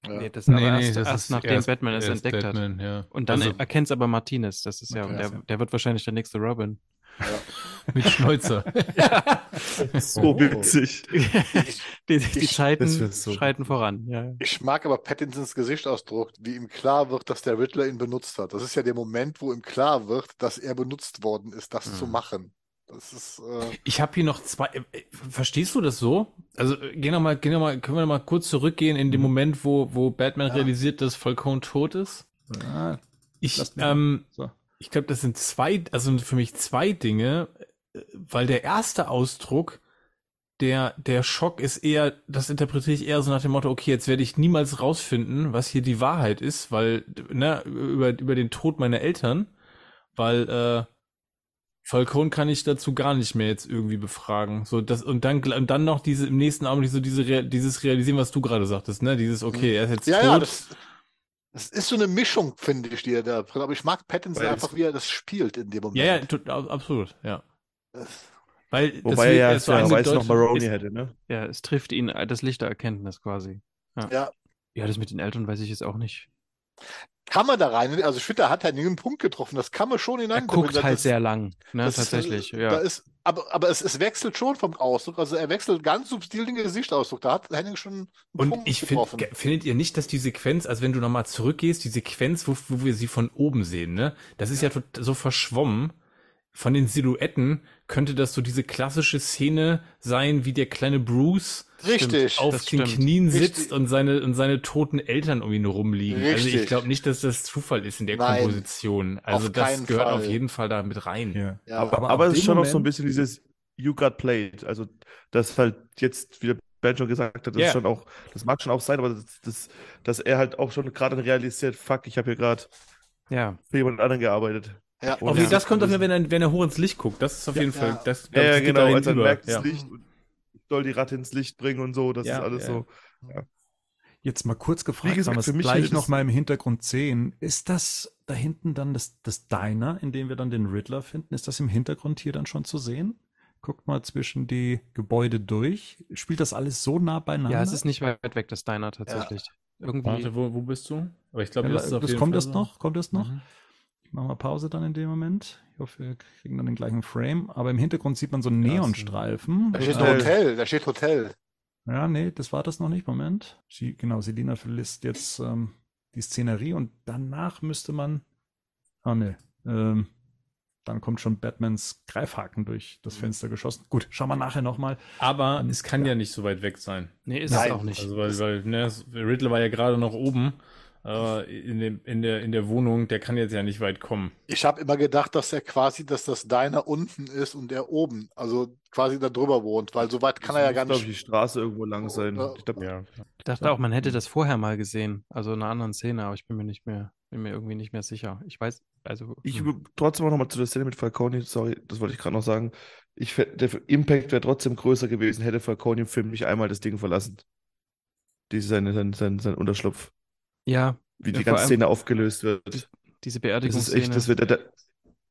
[0.06, 0.18] Ja.
[0.20, 2.36] Nee, das ist aber Nee, nee, erst, das erst ist nachdem erst- Batman es entdeckt
[2.44, 2.54] hat.
[2.54, 3.06] Batman, ja.
[3.10, 4.62] Und dann Also erkennt es aber Martinez.
[4.62, 5.44] Das ist ja, Martinez, der, ja.
[5.46, 6.78] der wird wahrscheinlich der nächste Robin.
[7.94, 8.64] Mit Schnäuzer.
[9.98, 11.02] So witzig.
[12.08, 14.06] die, die ich- Zeiten so- schreiten voran.
[14.08, 14.32] Ja.
[14.38, 18.52] Ich mag aber Pattinsons Gesichtsausdruck, wie ihm klar wird, dass der Riddler ihn benutzt hat.
[18.52, 21.98] Das ist ja der Moment, wo ihm klar wird, dass er benutzt worden ist, das
[21.98, 22.12] zu Mhm.
[22.12, 22.52] machen.
[22.86, 24.66] Das ist, äh, Ich habe hier noch zwei.
[24.72, 26.32] äh, Verstehst du das so?
[26.56, 29.10] Also äh, geh noch mal, geh noch mal, können wir noch mal kurz zurückgehen in
[29.10, 30.54] den Moment, wo, wo Batman Ja.
[30.54, 32.26] realisiert, dass Falcone tot ist?
[32.62, 32.98] Ja,
[33.40, 34.50] Ich, ähm, so.
[34.78, 37.48] Ich glaube, das sind zwei, also für mich zwei Dinge,
[38.14, 39.80] weil der erste Ausdruck,
[40.60, 44.08] der, der Schock ist eher, das interpretiere ich eher so nach dem Motto, okay, jetzt
[44.08, 48.80] werde ich niemals rausfinden, was hier die Wahrheit ist, weil, ne, über, über den Tod
[48.80, 49.46] meiner Eltern,
[50.16, 50.84] weil, äh,
[51.88, 54.66] Falcone kann ich dazu gar nicht mehr jetzt irgendwie befragen.
[54.66, 58.18] So, das, und dann, und dann noch diese, im nächsten Augenblick so diese, dieses Realisieren,
[58.18, 60.24] was du gerade sagtest, ne, dieses, okay, er ist jetzt ja, tot.
[60.24, 60.68] ja, das,
[61.52, 63.62] das ist so eine Mischung, finde ich, die er da bringt.
[63.62, 65.96] Aber ich mag Pattinson Weil einfach, wie er das spielt in dem Moment.
[65.98, 67.42] ja, ja, ab- absolut, ja.
[67.92, 68.26] Das-
[68.70, 71.14] Weil, Wobei er ja so fairerweise noch angedeutet- Maroni ist- hätte, ne?
[71.28, 73.60] ja, es trifft ihn äh, das Licht der Erkenntnis quasi.
[73.96, 74.30] Ja.
[74.74, 76.28] Ja, das mit den Eltern weiß ich jetzt auch nicht.
[77.30, 78.02] Kann man da rein?
[78.02, 79.56] Also ich finde, er hat ja nie einen Punkt getroffen.
[79.56, 80.64] Das kann man schon Er hineinbringen.
[80.66, 82.54] guckt halt das- sehr lang, ne, das ist, tatsächlich.
[82.54, 82.70] äh, ja.
[82.70, 85.18] Da ist, aber aber es, es wechselt schon vom Ausdruck.
[85.18, 87.20] Also er wechselt ganz subtil den Gesichtsausdruck.
[87.20, 89.18] Da hat Henning schon einen Und Punkt ich getroffen.
[89.18, 92.56] finde, findet ihr nicht, dass die Sequenz, also wenn du nochmal zurückgehst, die Sequenz, wo,
[92.68, 95.92] wo wir sie von oben sehen, ne, das ist ja, tot- so verschwommen.
[96.58, 102.40] Von den Silhouetten könnte das so diese klassische Szene sein, wie der kleine Bruce Richtig.
[102.40, 103.00] auf das den stimmt.
[103.00, 103.54] Knien Richtig.
[103.54, 106.20] sitzt und seine, und seine toten Eltern um ihn rumliegen.
[106.20, 106.66] Also ich Richtig.
[106.66, 109.20] glaube nicht, dass das Zufall ist in der Nein, Komposition.
[109.22, 110.14] Also das gehört Fall.
[110.14, 111.32] auf jeden Fall da mit rein.
[111.32, 111.60] Ja.
[111.66, 111.78] Ja.
[111.78, 113.40] Aber, aber aber, ab es ist schon noch so ein Moment- bisschen dieses
[113.76, 114.64] You got played.
[114.64, 114.86] Also,
[115.30, 118.60] das halt jetzt, wie der Ben schon gesagt hat, das ist schon auch, das mag
[118.60, 119.68] schon auch sein, aber das, das,
[120.02, 122.64] dass er halt auch schon gerade realisiert, fuck, ich habe hier gerade
[123.30, 123.56] ja.
[123.70, 124.74] für jemand anderen gearbeitet.
[125.02, 125.16] Ja.
[125.20, 125.48] Ja.
[125.48, 127.22] das kommt auf jeden Fall, wenn er, wenn er hoch ins Licht guckt.
[127.22, 127.78] Das ist auf jeden Ja.
[127.80, 129.56] Fall, das, Ja, ja, genau, als er merkt ja.
[129.56, 130.02] das Licht und
[130.54, 132.68] ich soll die Ratte ins Licht bringen und so, das Ja, ist alles ja.
[132.68, 132.86] so.
[134.22, 136.20] Jetzt mal kurz gefragt, gesagt, weil wir für es mich gleich ist noch es- mal
[136.20, 137.34] im Hintergrund sehen.
[137.40, 141.34] Ist das da hinten dann das, das Diner, in dem wir dann den Riddler finden?
[141.34, 143.20] Ist das im Hintergrund hier dann schon zu sehen?
[143.62, 146.04] Guckt mal zwischen die Gebäude durch.
[146.12, 147.56] Spielt das alles so nah beinander?
[147.56, 149.44] ja, es ist nicht weit weg, das Diner tatsächlich.
[149.78, 150.06] Irgendwie.
[150.10, 151.08] Warte, wo, wo bist du?
[151.32, 152.50] Aber ich glaube, Ja, das ist auf das jeden kommt Fall das so.
[152.52, 152.78] noch?
[152.80, 153.28] Kommt das noch?
[153.28, 153.40] Mhm.
[154.08, 155.62] Ich mache mal Pause dann in dem Moment.
[155.74, 157.50] Ich hoffe, wir kriegen dann den gleichen Frame.
[157.50, 159.72] Aber im Hintergrund sieht man so einen Neonstreifen.
[159.72, 160.08] Da steht Hotel.
[160.08, 160.56] ein Hotel.
[160.56, 161.30] Da steht Hotel.
[161.86, 163.06] Ja, nee, das war das noch nicht.
[163.06, 163.62] Moment.
[163.68, 165.74] Sie, genau, Selina verlässt jetzt ähm,
[166.14, 168.22] die Szenerie und danach müsste man.
[169.02, 169.36] Ah, nee.
[169.66, 170.06] Ähm,
[170.84, 173.84] dann kommt schon Batmans Greifhaken durch das Fenster geschossen.
[173.90, 174.96] Gut, schauen wir nachher nochmal.
[175.18, 176.08] Aber Und- es kann ja.
[176.08, 176.14] ja.
[176.14, 177.10] nicht so weit weg sein.
[177.24, 177.66] Nee, ist Nein.
[177.66, 178.00] es auch nicht.
[178.00, 180.54] Also, weil, weil ne, Riddler war ja gerade noch oben
[181.08, 183.08] äh, in, dem, in, der, in der Wohnung.
[183.08, 184.30] Der kann jetzt ja nicht weit kommen.
[184.46, 188.28] Ich habe immer gedacht, dass er quasi, dass das Diner unten ist und er oben,
[188.36, 191.20] also quasi da drüber wohnt, weil so weit kann er ja gar glaube ich, nicht.
[191.20, 192.36] die Straße irgendwo lang sein.
[192.36, 192.54] Ja.
[192.56, 193.04] Ich glaub, Ja.
[193.38, 195.24] Ich dachte auch, man hätte das vorher mal gesehen.
[195.30, 197.94] Also in einer anderen Szene, aber ich bin mir nicht mehr, bin mir irgendwie nicht
[197.94, 198.42] mehr sicher.
[198.46, 199.36] Ich weiß, also.
[199.42, 199.66] Ich hm.
[199.66, 202.42] will trotzdem auch nochmal zu der Szene mit Falcone, sorry, das wollte ich gerade noch
[202.42, 202.72] sagen.
[203.14, 206.98] Ich, der Impact wäre trotzdem größer gewesen, hätte Falcone im Film nicht einmal das Ding
[206.98, 207.38] verlassen.
[208.52, 210.12] Diese, sein, sein, sein, sein Unterschlupf,
[210.68, 212.88] Ja, wie die ganze Szene aufgelöst wird.
[213.24, 214.40] diese Das ist echt, das wird,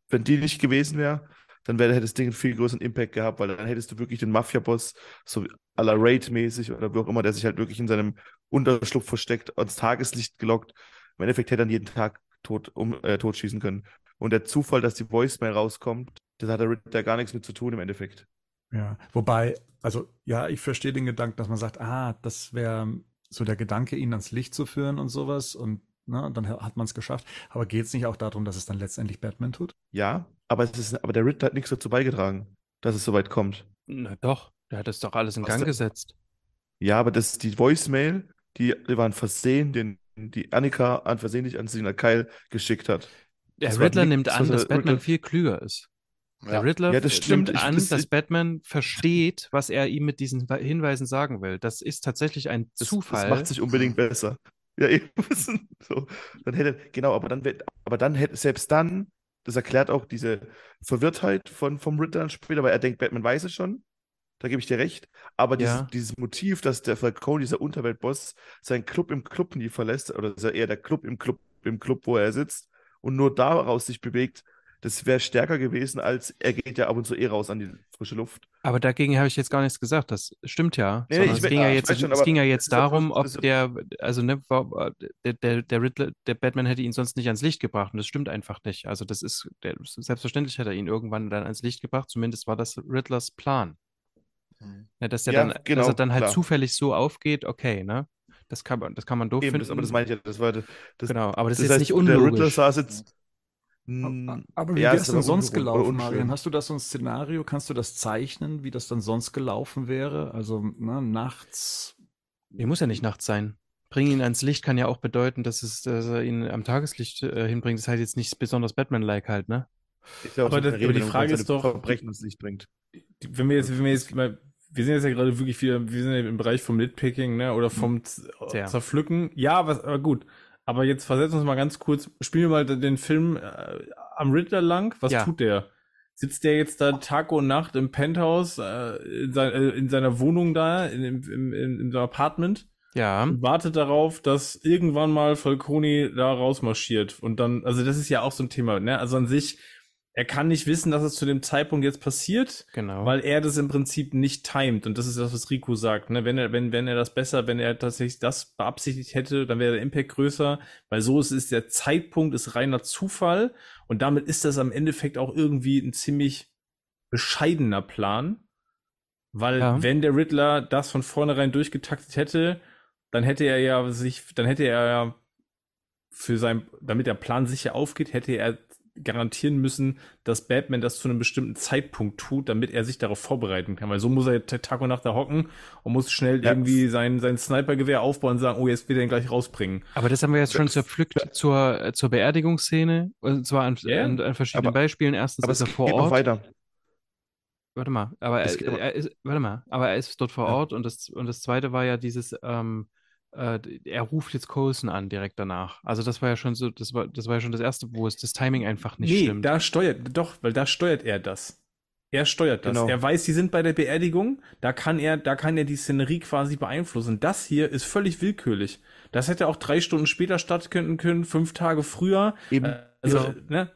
[0.10, 1.28] wenn die nicht gewesen wäre,
[1.64, 4.20] dann wäre hätte das Ding einen viel größeren Impact gehabt, weil dann hättest du wirklich
[4.20, 4.94] den Mafia-Boss,
[5.26, 8.16] so à la Raid-mäßig oder wie auch immer, der sich halt wirklich in seinem
[8.50, 10.74] Unterschlupf versteckt, ans Tageslicht gelockt.
[11.18, 13.86] Im Endeffekt hätte er dann jeden Tag tot, um, äh, totschießen können.
[14.18, 17.54] Und der Zufall, dass die Voicemail rauskommt, das hat der Ritter gar nichts mit zu
[17.54, 18.28] tun im Endeffekt.
[18.72, 23.44] Ja, wobei, also ja, ich verstehe den Gedanken, dass man sagt, ah, das wäre so
[23.44, 26.94] der Gedanke, ihn ans Licht zu führen und sowas und ne, dann hat man es
[26.94, 27.26] geschafft.
[27.50, 29.76] Aber geht es nicht auch darum, dass es dann letztendlich Batman tut?
[29.92, 32.48] Ja, aber, es ist, aber der Ritter hat nichts dazu beigetragen,
[32.82, 33.66] dass es so weit kommt.
[33.86, 35.68] Na doch, der hat das doch alles in Was Gang denn?
[35.68, 36.16] gesetzt.
[36.80, 41.68] Ja, aber das, die Voicemail, die, die waren versehen, den die Annika an versehentlich an
[41.68, 43.08] Selina Kyle geschickt hat.
[43.58, 45.90] Der Das Riddler nimmt an, dass Batman Riddler- viel klüger ist.
[46.46, 46.60] Der Ja.
[46.60, 47.50] Riddler Ja, das stimmt.
[47.50, 51.58] Ich- an, das- dass Batman versteht, was er ihm mit diesen Hinweisen sagen will.
[51.60, 53.28] Das ist tatsächlich ein Das, Zufall.
[53.30, 54.38] das macht sich unbedingt besser.
[54.80, 55.10] Ja, eben.
[55.82, 56.06] so.
[56.46, 57.42] Dann hätte, genau, aber dann,
[57.86, 59.08] aber dann hätte, selbst dann,
[59.44, 60.42] das erklärt auch diese
[60.84, 63.84] Verwirrtheit von, vom Riddler später, weil er denkt, Batman weiß es schon.
[64.40, 65.10] Da gebe ich dir recht.
[65.36, 65.88] Aber dieses, Ja.
[65.92, 70.68] dieses Motiv, dass der Falcone, dieser Unterweltboss, seinen Club im Club nie verlässt, oder eher
[70.68, 72.70] der Club im Club, im Club, wo er sitzt,
[73.02, 74.44] und nur daraus sich bewegt,
[74.82, 77.72] das wäre stärker gewesen, als er geht ja ab und zu eh raus an die
[77.98, 78.48] frische Luft.
[78.64, 80.12] Aber dagegen habe ich jetzt gar nichts gesagt.
[80.12, 81.08] Das stimmt ja.
[81.10, 84.22] Nee, ich es ging ja jetzt, schon, es ging ja jetzt darum, ob der, also
[84.22, 84.42] ne,
[85.24, 88.08] der, der, der Riddler, der Batman hätte ihn sonst nicht ans Licht gebracht und das
[88.08, 88.88] stimmt einfach nicht.
[88.88, 92.10] Also das ist, der, selbstverständlich hätte er ihn irgendwann dann ans Licht gebracht.
[92.10, 93.78] Zumindest war das Riddlers Plan.
[94.60, 94.90] Mhm.
[95.00, 96.34] Ja, dass, der Ja, dann, dass genau, er dann halt klar.
[96.34, 98.08] zufällig so aufgeht, okay, ne?
[98.50, 99.60] Das kann man, das kann man doof Eben, finden.
[99.60, 100.66] das, aber das meine ich ja, das war das,
[101.08, 102.52] genau, aber das, das ist heißt, jetzt nicht der Riddler unlogisch.
[102.52, 103.14] saß jetzt.
[103.88, 105.96] Hm, Aber wie ja, wäre es denn sonst gelaufen.
[105.96, 106.30] Marian?
[106.30, 107.44] Hast du da so ein Szenario?
[107.46, 110.34] Kannst du das zeichnen, wie das dann sonst gelaufen wäre?
[110.34, 111.96] Also ne, nachts.
[112.50, 113.56] Der muss ja nicht nachts sein.
[113.90, 117.24] Bringen ihn ans Licht kann ja auch bedeuten, dass, es, dass er ihn am Tageslicht
[117.24, 117.78] äh, hinbringt.
[117.80, 119.68] Das ist halt jetzt nicht besonders Batman-like halt, ne?
[120.26, 122.68] Ist ja Aber so das- aber die Frage ist doch- Verbrechen ins Licht bringt.
[123.30, 124.38] Wenn wir jetzt, wenn wir jetzt mal,
[124.70, 127.54] wir sind jetzt ja gerade wirklich wieder, wir sind ja im Bereich vom Nitpicking, ne,
[127.54, 128.26] oder vom Z.
[128.70, 129.32] Zerpflücken.
[129.36, 130.26] Ja, was, aber gut.
[130.68, 133.80] Aber jetzt versetzen wir uns mal ganz kurz, spielen wir mal den Film äh,
[134.16, 134.94] am Riddler lang.
[135.00, 135.24] Was Ja.
[135.24, 135.66] tut der?
[136.14, 140.20] Sitzt der jetzt da Tag und Nacht im Penthouse, äh, in, sein, äh, in seiner
[140.20, 142.68] Wohnung da, in, im, in, in seinem Apartment?
[142.96, 143.24] Ja.
[143.24, 147.20] und wartet darauf, dass irgendwann mal Falcone da rausmarschiert.
[147.22, 148.98] Und dann, also das ist ja auch so ein Thema, ne?
[148.98, 149.60] Also an sich,
[150.18, 153.06] er kann nicht wissen, dass es zu dem Zeitpunkt jetzt passiert, Genau.
[153.06, 154.88] weil er das im Prinzip nicht timet.
[154.88, 156.26] Und das ist das, was Rico sagt, ne?
[156.26, 159.74] Wenn er, wenn, wenn er das besser, wenn er tatsächlich das beabsichtigt hätte, dann wäre
[159.74, 160.60] der Impact größer,
[160.90, 163.54] weil so ist es, der Zeitpunkt ist reiner Zufall.
[163.86, 166.52] Und damit ist das am Endeffekt auch irgendwie ein ziemlich
[167.12, 168.38] bescheidener Plan.
[169.34, 169.84] Weil Ja.
[169.84, 172.60] wenn der Riddler das von vornherein durchgetaktet hätte,
[173.12, 175.16] dann hätte er ja sich, dann hätte er ja
[176.10, 178.67] für sein, damit der Plan sicher aufgeht, hätte er
[179.04, 183.76] garantieren müssen, dass Batman das zu einem bestimmten Zeitpunkt tut, damit er sich darauf vorbereiten
[183.76, 183.90] kann.
[183.90, 185.50] Weil so muss er t- Tag und Nacht da hocken
[185.84, 186.52] und muss schnell Ja.
[186.52, 189.84] irgendwie sein, sein Snipergewehr aufbauen und sagen, oh, jetzt will er ihn gleich rausbringen.
[189.96, 193.12] Aber das haben wir jetzt schon zerpflückt zur, zur Beerdigungsszene.
[193.20, 194.04] Und zwar an, Ja.
[194.04, 195.14] an, an verschiedenen Aber- Beispielen.
[195.14, 196.12] Erstens Aber ist es er vor geht noch Ort.
[196.12, 196.42] weiter.
[197.76, 200.54] Warte mal, aber Es er, er ist, warte mal, aber er ist dort vor Ja.
[200.56, 202.88] Ort und das, und das zweite war ja dieses, ähm,
[203.38, 205.82] äh, er ruft jetzt Coulson an direkt danach.
[205.84, 208.08] Also das war ja schon so, das war, das war ja schon das erste, wo
[208.08, 209.46] es das Timing einfach nicht nee, stimmt.
[209.46, 211.64] da steuert, doch, weil da steuert er das.
[212.12, 212.74] Er steuert das.
[212.74, 212.88] Genau.
[212.88, 216.20] Er weiß, sie sind bei der Beerdigung, da kann er, da kann er die Szenerie
[216.20, 217.20] quasi beeinflussen.
[217.20, 218.80] Das hier ist völlig willkürlich.
[219.12, 222.36] Das hätte auch drei Stunden später stattfinden können, fünf Tage früher.
[222.50, 223.36] Eben, Äh, also, Ja.
[223.50, 223.72] ne?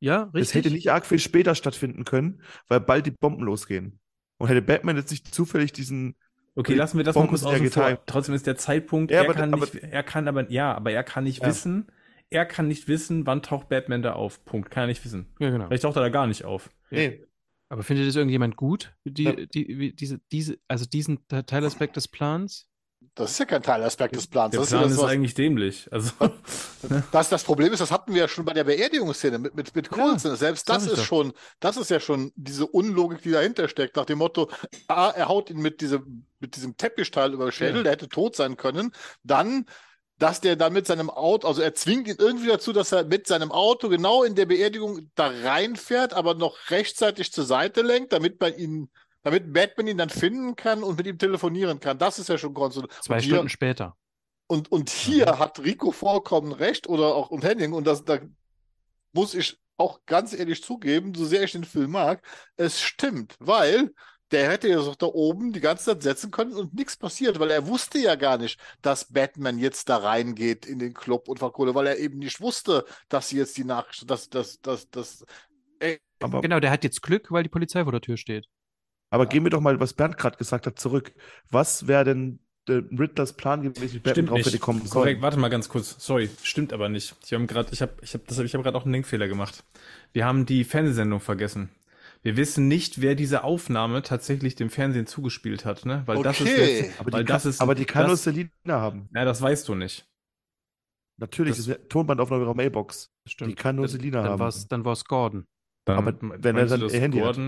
[0.00, 0.40] ja, richtig.
[0.42, 3.98] es hätte nicht arg viel später stattfinden können, weil bald die Bomben losgehen.
[4.38, 6.16] Und hätte Batman jetzt nicht zufällig diesen.
[6.56, 8.06] Okay, Die lassen wir das mal Bomben kurz sind ja außen vor.
[8.06, 10.92] Trotzdem ist der Zeitpunkt, Ja, er aber- kann aber- nicht, er kann aber, ja, aber
[10.92, 11.48] er kann nicht Ja.
[11.48, 11.88] wissen,
[12.30, 14.44] er kann nicht wissen, wann taucht Batman da auf.
[14.44, 14.70] Punkt.
[14.70, 15.26] Kann er nicht wissen.
[15.40, 15.66] Ja, genau.
[15.66, 16.70] Vielleicht taucht er da gar nicht auf.
[16.90, 17.24] Nee,
[17.70, 18.94] Aber findet das irgendjemand gut?
[19.04, 19.32] Die, Ja.
[19.32, 22.68] die, wie- diese, diese, also diesen Te- Teilaspekt des Plans?
[23.14, 24.50] Das ist ja kein Teilaspekt des Plans.
[24.50, 25.88] Der Das ist, Plan ja ist das, was, eigentlich dämlich.
[25.92, 26.10] Also,
[27.12, 29.90] das, das Problem ist, das hatten wir ja schon bei der Beerdigungsszene mit, mit, mit
[29.90, 30.34] Coulson.
[30.36, 31.04] Selbst sag das ist doch.
[31.04, 34.50] schon, das ist ja schon diese Unlogik, die dahinter steckt, nach dem Motto,
[34.88, 37.82] ah, er haut ihn mit diesem, mit diesem Teppichteil über den Schädel, Ja.
[37.84, 38.90] der hätte tot sein können.
[39.22, 39.66] Dann,
[40.18, 43.28] dass der dann mit seinem Auto, also er zwingt ihn irgendwie dazu, dass er mit
[43.28, 48.40] seinem Auto genau in der Beerdigung da reinfährt, aber noch rechtzeitig zur Seite lenkt, damit
[48.40, 48.90] man ihn,
[49.24, 51.98] damit Batman ihn dann finden kann und mit ihm telefonieren kann.
[51.98, 52.92] Das ist ja schon konstruiert.
[53.02, 53.96] Zwei hier- Stunden später.
[54.46, 58.18] und, und hier hat Rico vollkommen recht oder auch und Henning, und das, da
[59.12, 62.24] muss ich auch ganz ehrlich zugeben, so sehr ich den Film mag,
[62.56, 63.92] es stimmt, weil
[64.30, 67.50] der hätte ja so da oben die ganze Zeit setzen können und nichts passiert, weil
[67.50, 71.74] er wusste ja gar nicht, dass Batman jetzt da reingeht in den Club und Kohle,
[71.74, 75.24] weil er eben nicht wusste, dass sie jetzt die Nachricht, dass, dass, dass, dass,
[76.20, 78.46] aber, Genau, der hat jetzt Glück, weil die Polizei vor der Tür steht.
[79.14, 81.12] Aber gehen wir doch mal, was Bernd gerade gesagt hat, zurück.
[81.50, 85.22] Was wäre denn der Riddlers Plan gewesen, wie Batman Stimmt drauf hätte kommen Korrekt, sollen?
[85.22, 85.96] warte mal ganz kurz.
[85.98, 87.14] Sorry, stimmt aber nicht.
[87.24, 89.64] Ich habe gerade, ich habe, ich habe ich habe gerade auch einen Denkfehler gemacht.
[90.12, 91.68] Wir haben die Fernsehsendung vergessen.
[92.22, 96.04] Wir wissen nicht, wer diese Aufnahme tatsächlich dem Fernsehen zugespielt hat, ne?
[96.06, 96.78] Weil das ist Okay.
[96.86, 99.10] jetzt, Aber, weil die das kann, ist, aber die kann nur Selina haben.
[99.14, 100.06] ja, das weißt du nicht.
[101.18, 103.12] Natürlich, Das- das ist eine Tonbandaufnahme ihrer Mailbox.
[103.28, 103.50] Stimmt.
[103.50, 104.40] Die kann nur Selina dann haben.
[104.40, 105.46] war's, dann war's Gordon.
[105.84, 107.38] Dann, Aber wenn er sein Handy hat.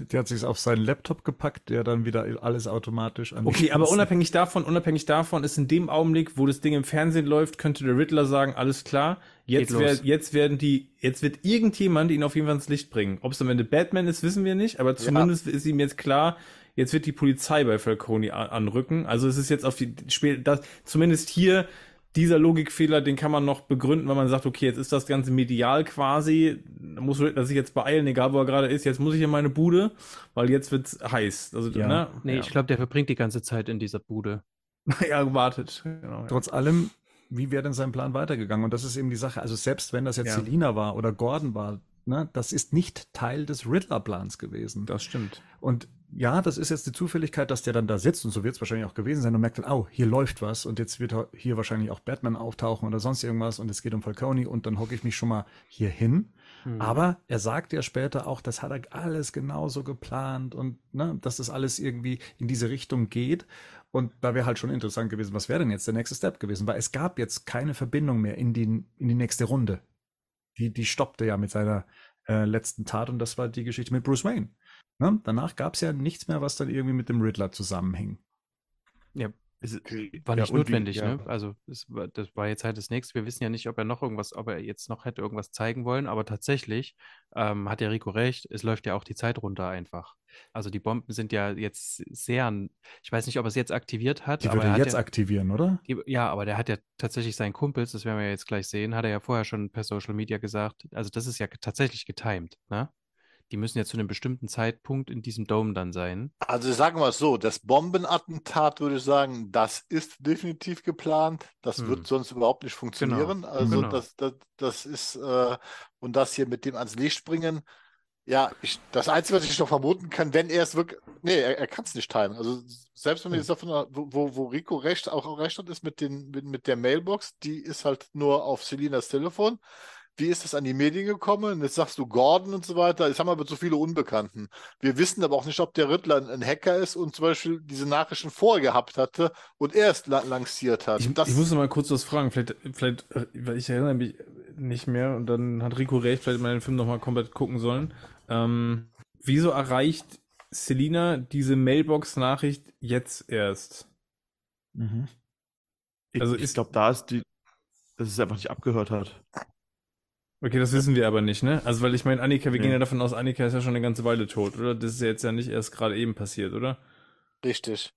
[0.00, 3.70] Der hat sich auf seinen Laptop gepackt, der dann wieder alles automatisch an die Okay,
[3.72, 7.58] aber unabhängig davon, unabhängig davon ist in dem Augenblick, wo das Ding im Fernsehen läuft,
[7.58, 12.22] könnte der Riddler sagen, alles klar, jetzt, wer, jetzt werden die, jetzt wird irgendjemand ihn
[12.22, 13.18] auf jeden Fall ins Licht bringen.
[13.20, 16.36] Ob es am Ende Batman ist, wissen wir nicht, aber zumindest ist ihm jetzt klar,
[16.76, 19.06] jetzt wird die Polizei bei Falcone anrücken.
[19.06, 19.94] Also es ist jetzt auf die,
[20.42, 21.66] das, zumindest hier,
[22.16, 25.30] dieser Logikfehler, den kann man noch begründen, wenn man sagt, okay, jetzt ist das Ganze
[25.30, 29.14] medial quasi, da muss Riddler sich jetzt beeilen, egal wo er gerade ist, jetzt muss
[29.14, 29.92] ich in meine Bude,
[30.34, 31.52] weil jetzt wird's heiß.
[31.54, 31.86] Also, Ja.
[31.86, 32.08] ne?
[32.24, 32.40] Nee, ja.
[32.40, 34.42] ich glaube, der verbringt die ganze Zeit in dieser Bude.
[35.08, 35.82] ja, wartet.
[35.84, 36.26] Genau, ja.
[36.26, 36.90] Trotz allem,
[37.28, 38.64] wie wäre denn sein Plan weitergegangen?
[38.64, 39.40] Und das ist eben die Sache.
[39.40, 40.34] Also selbst wenn das jetzt Ja.
[40.34, 44.84] Selina war oder Gordon war, ne, das ist nicht Teil des Riddler-Plans gewesen.
[44.86, 45.42] Das stimmt.
[45.60, 48.54] Und ja, das ist jetzt die Zufälligkeit, dass der dann da sitzt und so wird
[48.54, 51.14] es wahrscheinlich auch gewesen sein und merkt dann, oh, hier läuft was und jetzt wird
[51.34, 54.78] hier wahrscheinlich auch Batman auftauchen oder sonst irgendwas und es geht um Falcone und dann
[54.78, 56.32] hocke ich mich schon mal hier hin.
[56.64, 56.80] Hm.
[56.80, 61.36] Aber er sagt ja später auch, das hat er alles genauso geplant und ne, dass
[61.36, 63.46] das alles irgendwie in diese Richtung geht.
[63.92, 66.66] Und da wäre halt schon interessant gewesen, was wäre denn jetzt der nächste Step gewesen?
[66.66, 69.80] Weil es gab jetzt keine Verbindung mehr in die, in die nächste Runde.
[70.58, 71.86] Die, die stoppte ja mit seiner
[72.28, 74.50] äh, letzten Tat und das war die Geschichte mit Bruce Wayne.
[75.00, 75.18] Ne?
[75.24, 78.18] Danach gab es ja nichts mehr, was dann irgendwie mit dem Riddler zusammenhing.
[79.62, 79.84] Es ist-
[80.26, 81.16] War ja, nicht wie- notwendig, ja.
[81.16, 81.26] ne?
[81.26, 83.12] Also es war, das war jetzt halt das nächste.
[83.14, 85.84] Wir wissen ja nicht, ob er noch irgendwas, ob er jetzt noch hätte irgendwas zeigen
[85.84, 86.96] wollen, aber tatsächlich
[87.36, 90.14] ähm, hat ja Rico recht, es läuft ja auch die Zeit runter einfach.
[90.54, 92.70] Also die Bomben sind ja jetzt sehr, an-
[93.02, 94.94] ich weiß nicht, ob er es jetzt aktiviert hat, Die aber würde er hat jetzt
[94.94, 95.78] ja, aktivieren, oder?
[95.86, 98.66] die, ja, aber der hat ja tatsächlich seinen Kumpels, das werden wir ja jetzt gleich
[98.66, 100.88] sehen, hat er ja vorher schon per Social Media gesagt.
[100.92, 102.88] Also das ist ja tatsächlich getimed, ne?
[103.50, 106.32] Die müssen ja zu einem bestimmten Zeitpunkt in diesem Dome dann sein.
[106.38, 111.46] Also sagen wir es so, das Bombenattentat würde ich sagen, das ist definitiv geplant.
[111.62, 111.88] Das Hm.
[111.88, 113.44] wird sonst überhaupt nicht funktionieren.
[113.44, 113.88] Also Genau.
[113.88, 115.56] das, das, das ist, äh,
[115.98, 117.62] und das hier mit dem ans Licht springen,
[118.26, 121.58] ja, ich, das Einzige, was ich noch vermuten kann, wenn er es wirklich, nee, er,
[121.58, 122.36] er kann es nicht timen.
[122.36, 122.62] Also
[122.94, 126.00] selbst wenn wir jetzt davon, wo, wo, Rico recht, auch auch recht hat, ist mit,
[126.00, 129.58] den, mit, mit der Mailbox, die ist halt nur auf Selinas Telefon.
[130.16, 131.62] Wie ist das an die Medien gekommen?
[131.62, 133.08] Jetzt sagst du Gordon und so weiter.
[133.08, 134.48] Jetzt haben wir aber zu viele Unbekannten.
[134.80, 137.86] Wir wissen aber auch nicht, ob der Riddler ein, Hacker ist und zum Beispiel diese
[137.86, 141.00] Nachrichten vorgehabt hatte und erst la lanciert hat.
[141.00, 142.30] Ich, das, ich muss noch mal kurz was fragen.
[142.30, 144.14] Vielleicht, vielleicht, weil ich erinnere mich
[144.56, 147.58] nicht mehr und dann hat Rico recht, vielleicht man den Film noch mal komplett gucken
[147.58, 147.94] sollen.
[148.28, 148.90] Ähm,
[149.22, 150.20] wieso erreicht
[150.50, 153.88] Selina diese Mailbox-Nachricht jetzt erst?
[154.74, 155.08] Mhm.
[156.12, 157.22] Ich, Also ich glaube, da ist die,
[157.96, 159.22] dass es einfach nicht abgehört hat.
[160.42, 161.60] Okay, das wissen wir aber nicht, ne?
[161.66, 162.58] Also, weil ich meine, Annika, wir Nee.
[162.60, 164.74] gehen ja davon aus, Annika ist ja schon eine ganze Weile tot, oder?
[164.74, 166.78] Das ist ja jetzt ja nicht erst gerade eben passiert, oder?
[167.44, 167.92] richtig.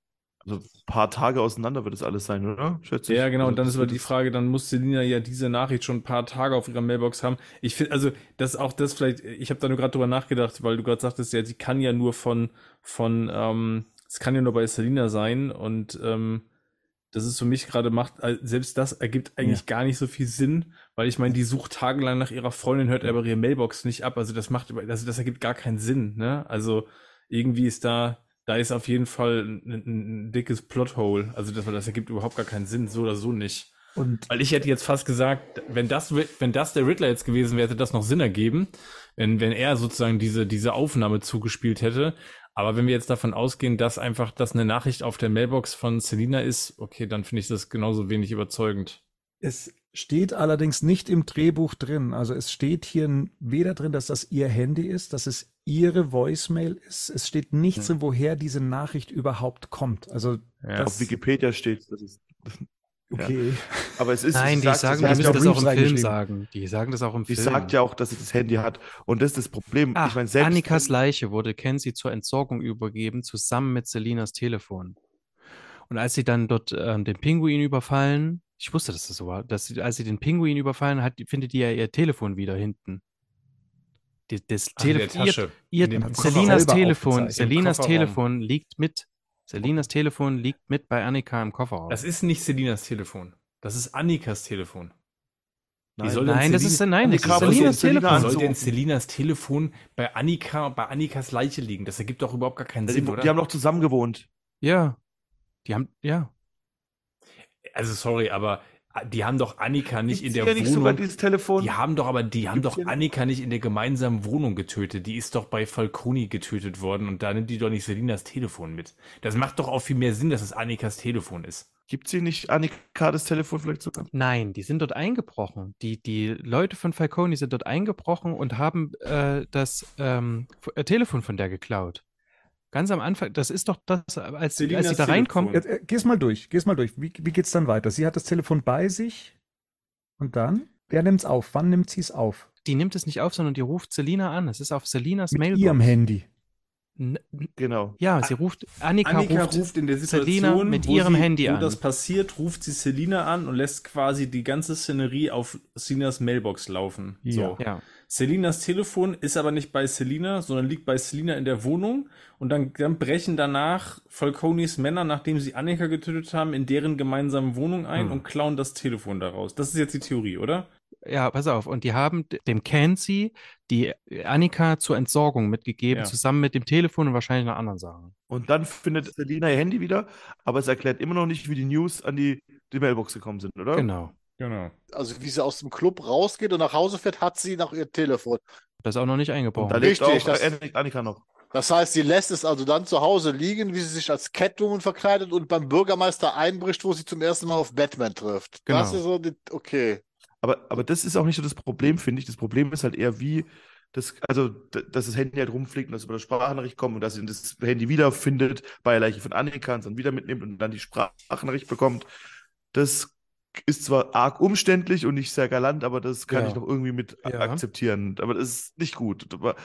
[0.45, 2.80] Also ein paar Tage auseinander wird es alles sein, oder?
[2.82, 3.18] Schätze ich.
[3.20, 3.45] Ja, genau.
[3.45, 5.98] Also Und dann ist aber wird die Frage, dann muss Selina ja diese Nachricht schon
[5.98, 7.38] ein paar Tage auf ihrer Mailbox haben.
[7.61, 10.76] Ich finde, also, das auch das vielleicht, ich habe da nur gerade drüber nachgedacht, weil
[10.76, 12.49] du gerade sagtest, ja, sie kann ja nur von,
[12.82, 16.41] von, ähm, es kann ja nur bei Selina sein und ähm,
[17.14, 20.26] das ist für mich gerade macht, äh, selbst das ergibt eigentlich gar nicht so viel
[20.26, 24.03] Sinn, weil ich meine, die sucht tagelang nach ihrer Freundin, hört aber ihre Mailbox nicht
[24.03, 24.18] ab.
[24.18, 26.49] Also das macht, also das ergibt gar keinen Sinn, ne?
[26.49, 26.88] Also
[27.30, 31.31] irgendwie ist da, da ist auf jeden Fall ein, ein, ein dickes Plothole.
[31.35, 33.72] Also das, das ergibt überhaupt gar keinen Sinn, so oder so nicht.
[33.95, 37.57] Und Weil ich hätte jetzt fast gesagt, wenn das, wenn das der Riddler jetzt gewesen
[37.57, 38.68] wäre, hätte das noch Sinn ergeben,
[39.15, 42.15] wenn, wenn er sozusagen diese, diese Aufnahme zugespielt hätte.
[42.56, 46.00] Aber wenn wir jetzt davon ausgehen, dass einfach das eine Nachricht auf der Mailbox von
[46.00, 49.04] Selina ist, okay, dann finde ich das genauso wenig überzeugend.
[49.40, 52.14] es steht allerdings nicht im Drehbuch drin.
[52.14, 56.74] Also es steht hier weder drin, dass das ihr Handy ist, dass es ihre Voicemail
[56.88, 57.10] ist.
[57.10, 60.12] Es steht nichts drin, woher diese Nachricht überhaupt kommt.
[60.12, 60.84] Also Ja.
[60.84, 62.22] Auf Wikipedia steht, das ist.
[63.14, 63.53] Okay.
[63.98, 64.34] Aber es ist.
[64.35, 66.48] Nein, sie die sagt- sagen, sie die müssen ja das auch im Film sagen.
[66.53, 67.45] Die sagen das auch im Die Film.
[67.45, 68.80] sagt ja auch, dass sie das Handy hat.
[69.06, 69.94] Und das ist das Problem.
[69.95, 70.48] Ach, ich meine, selbst.
[70.48, 74.95] Annikas Leiche wurde Kenzie zur Entsorgung übergeben, zusammen mit Selinas Telefon.
[75.90, 79.44] Und als sie dann dort ähm, den Pinguin überfallen, ich wusste, dass das so war,
[79.44, 83.02] dass sie, als sie den Pinguin überfallen hat, findet die ja ihr Telefon wieder hinten.
[84.31, 85.52] Die, das Ach, in der Telefon, Tasche.
[85.69, 87.30] ihr, ihr Selinas Telefon.
[87.30, 87.77] Selinas.
[87.77, 89.06] Telefon liegt mit,
[89.45, 91.90] Selinas Telefon liegt mit bei Annika im Kofferraum.
[91.90, 93.36] Das ist nicht Selinas Telefon.
[93.61, 94.94] Das ist Annikas Telefon.
[95.95, 98.18] Wie Nein, soll denn nein, das ist nein, das ist Selinas Telefon.
[98.18, 98.56] Wie soll denn.
[98.56, 101.86] Selinas Telefon bei Annika, bei Annikas Leiche liegen?
[101.86, 103.22] Das ergibt doch überhaupt gar keinen die, Sinn, oder?
[103.22, 104.28] die haben doch zusammen gewohnt.
[104.60, 104.98] Ja.
[105.68, 106.34] Die haben, ja.
[107.74, 108.61] also sorry, aber
[109.11, 110.98] die haben doch Annika nicht in Gibt's der hier nicht sogar Wohnung.
[110.98, 111.64] dieses Telefon?
[111.64, 112.86] Die haben doch aber, die haben Gibt's doch?
[112.86, 115.07] Annika nicht in der gemeinsamen Wohnung getötet.
[115.07, 118.76] Die ist doch bei Falconi getötet worden und da nimmt die doch nicht Selinas Telefon
[118.76, 118.94] mit.
[119.22, 121.72] Das macht doch auch viel mehr Sinn, dass es Annikas Telefon ist.
[121.88, 124.06] Gibt sie nicht Annika das Telefon vielleicht sogar?
[124.11, 125.76] Nein, die sind dort eingebrochen.
[125.82, 131.22] Die, die Leute von Falcone sind dort eingebrochen und haben äh, das ähm, äh, Telefon
[131.22, 132.03] von der geklaut.
[132.74, 135.54] Ganz am Anfang, das ist doch das, als, als sie da reinkommen.
[135.54, 135.72] Telefon.
[135.72, 137.00] Jetzt, äh, geh's mal durch, geh's mal durch.
[137.00, 137.91] Wie, wie geht's dann weiter?
[137.91, 139.38] Sie hat das Telefon bei sich
[140.20, 140.70] und dann?
[140.90, 141.54] Wer nimmt's auf?
[141.54, 142.50] Wann nimmt sie es auf?
[142.66, 144.48] Die nimmt es nicht auf, sondern die ruft Selina an.
[144.48, 145.62] Es ist auf Selinas Mit Mailbox.
[145.62, 146.26] ihrem Handy.
[147.56, 147.95] Genau.
[147.99, 151.20] Ja, sie ruft, Annika, Annika ruft, ruft, in der Situation, Selina mit wo ihrem sie,
[151.22, 151.60] Handy wo an.
[151.60, 156.70] das passiert, ruft sie Selina an und lässt quasi die ganze Szenerie auf Selinas Mailbox
[156.70, 157.18] laufen.
[157.24, 157.57] So.
[157.60, 157.82] Ja.
[158.07, 162.10] Selinas Telefon ist aber nicht bei Selina, sondern liegt bei Selina in der Wohnung.
[162.38, 167.56] Und dann, dann brechen danach Falconis Männer, nachdem sie Annika getötet haben, in deren gemeinsamen
[167.56, 168.11] Wohnung ein Hm.
[168.11, 169.56] und klauen das Telefon daraus.
[169.56, 170.68] Das ist jetzt die Theorie, oder?
[171.06, 171.68] Ja, pass auf.
[171.68, 173.34] Und die haben dem Kenzie
[173.70, 173.94] die
[174.24, 176.10] Annika zur Entsorgung mitgegeben, Ja.
[176.10, 178.16] zusammen mit dem Telefon und wahrscheinlich noch anderen Sachen.
[178.28, 180.08] Und dann findet Selina ihr Handy wieder,
[180.46, 183.52] aber es erklärt immer noch nicht, wie die News an die, die Mailbox gekommen sind,
[183.60, 183.76] oder?
[183.76, 184.12] Genau.
[184.38, 184.72] Genau.
[184.92, 187.92] Also wie sie aus dem Club rausgeht und nach Hause fährt, hat sie noch ihr
[187.92, 188.40] Telefon.
[188.82, 189.70] Das ist auch noch nicht eingebrochen.
[189.70, 191.22] da lebt Richtig, auch das- Annika- Annika noch.
[191.52, 194.82] Das heißt, sie lässt es also dann zu Hause liegen, wie sie sich als Catwoman
[194.82, 198.62] verkleidet und beim Bürgermeister einbricht, wo sie zum ersten Mal auf Batman trifft.
[198.68, 198.98] Das Genau.
[198.98, 200.02] ist so, die, okay.
[200.44, 202.28] Aber, aber das ist auch nicht so das Problem, finde ich.
[202.28, 203.45] Das Problem ist halt eher, wie
[203.94, 207.15] das, also, dass das Handy halt rumfliegt und dass über das Sprachnachricht kommt und dass
[207.15, 210.60] sie das Handy wiederfindet bei der Leiche von Annika und es dann wieder mitnimmt und
[210.60, 212.06] dann die Sprachnachricht bekommt.
[212.74, 213.15] Das
[213.68, 216.49] ist zwar arg umständlich und nicht sehr galant, aber das kann Ja.
[216.49, 217.40] ich noch irgendwie mit Ja.
[217.41, 218.15] akzeptieren.
[218.22, 219.34] Aber das ist nicht gut.
[219.34, 219.56] Aber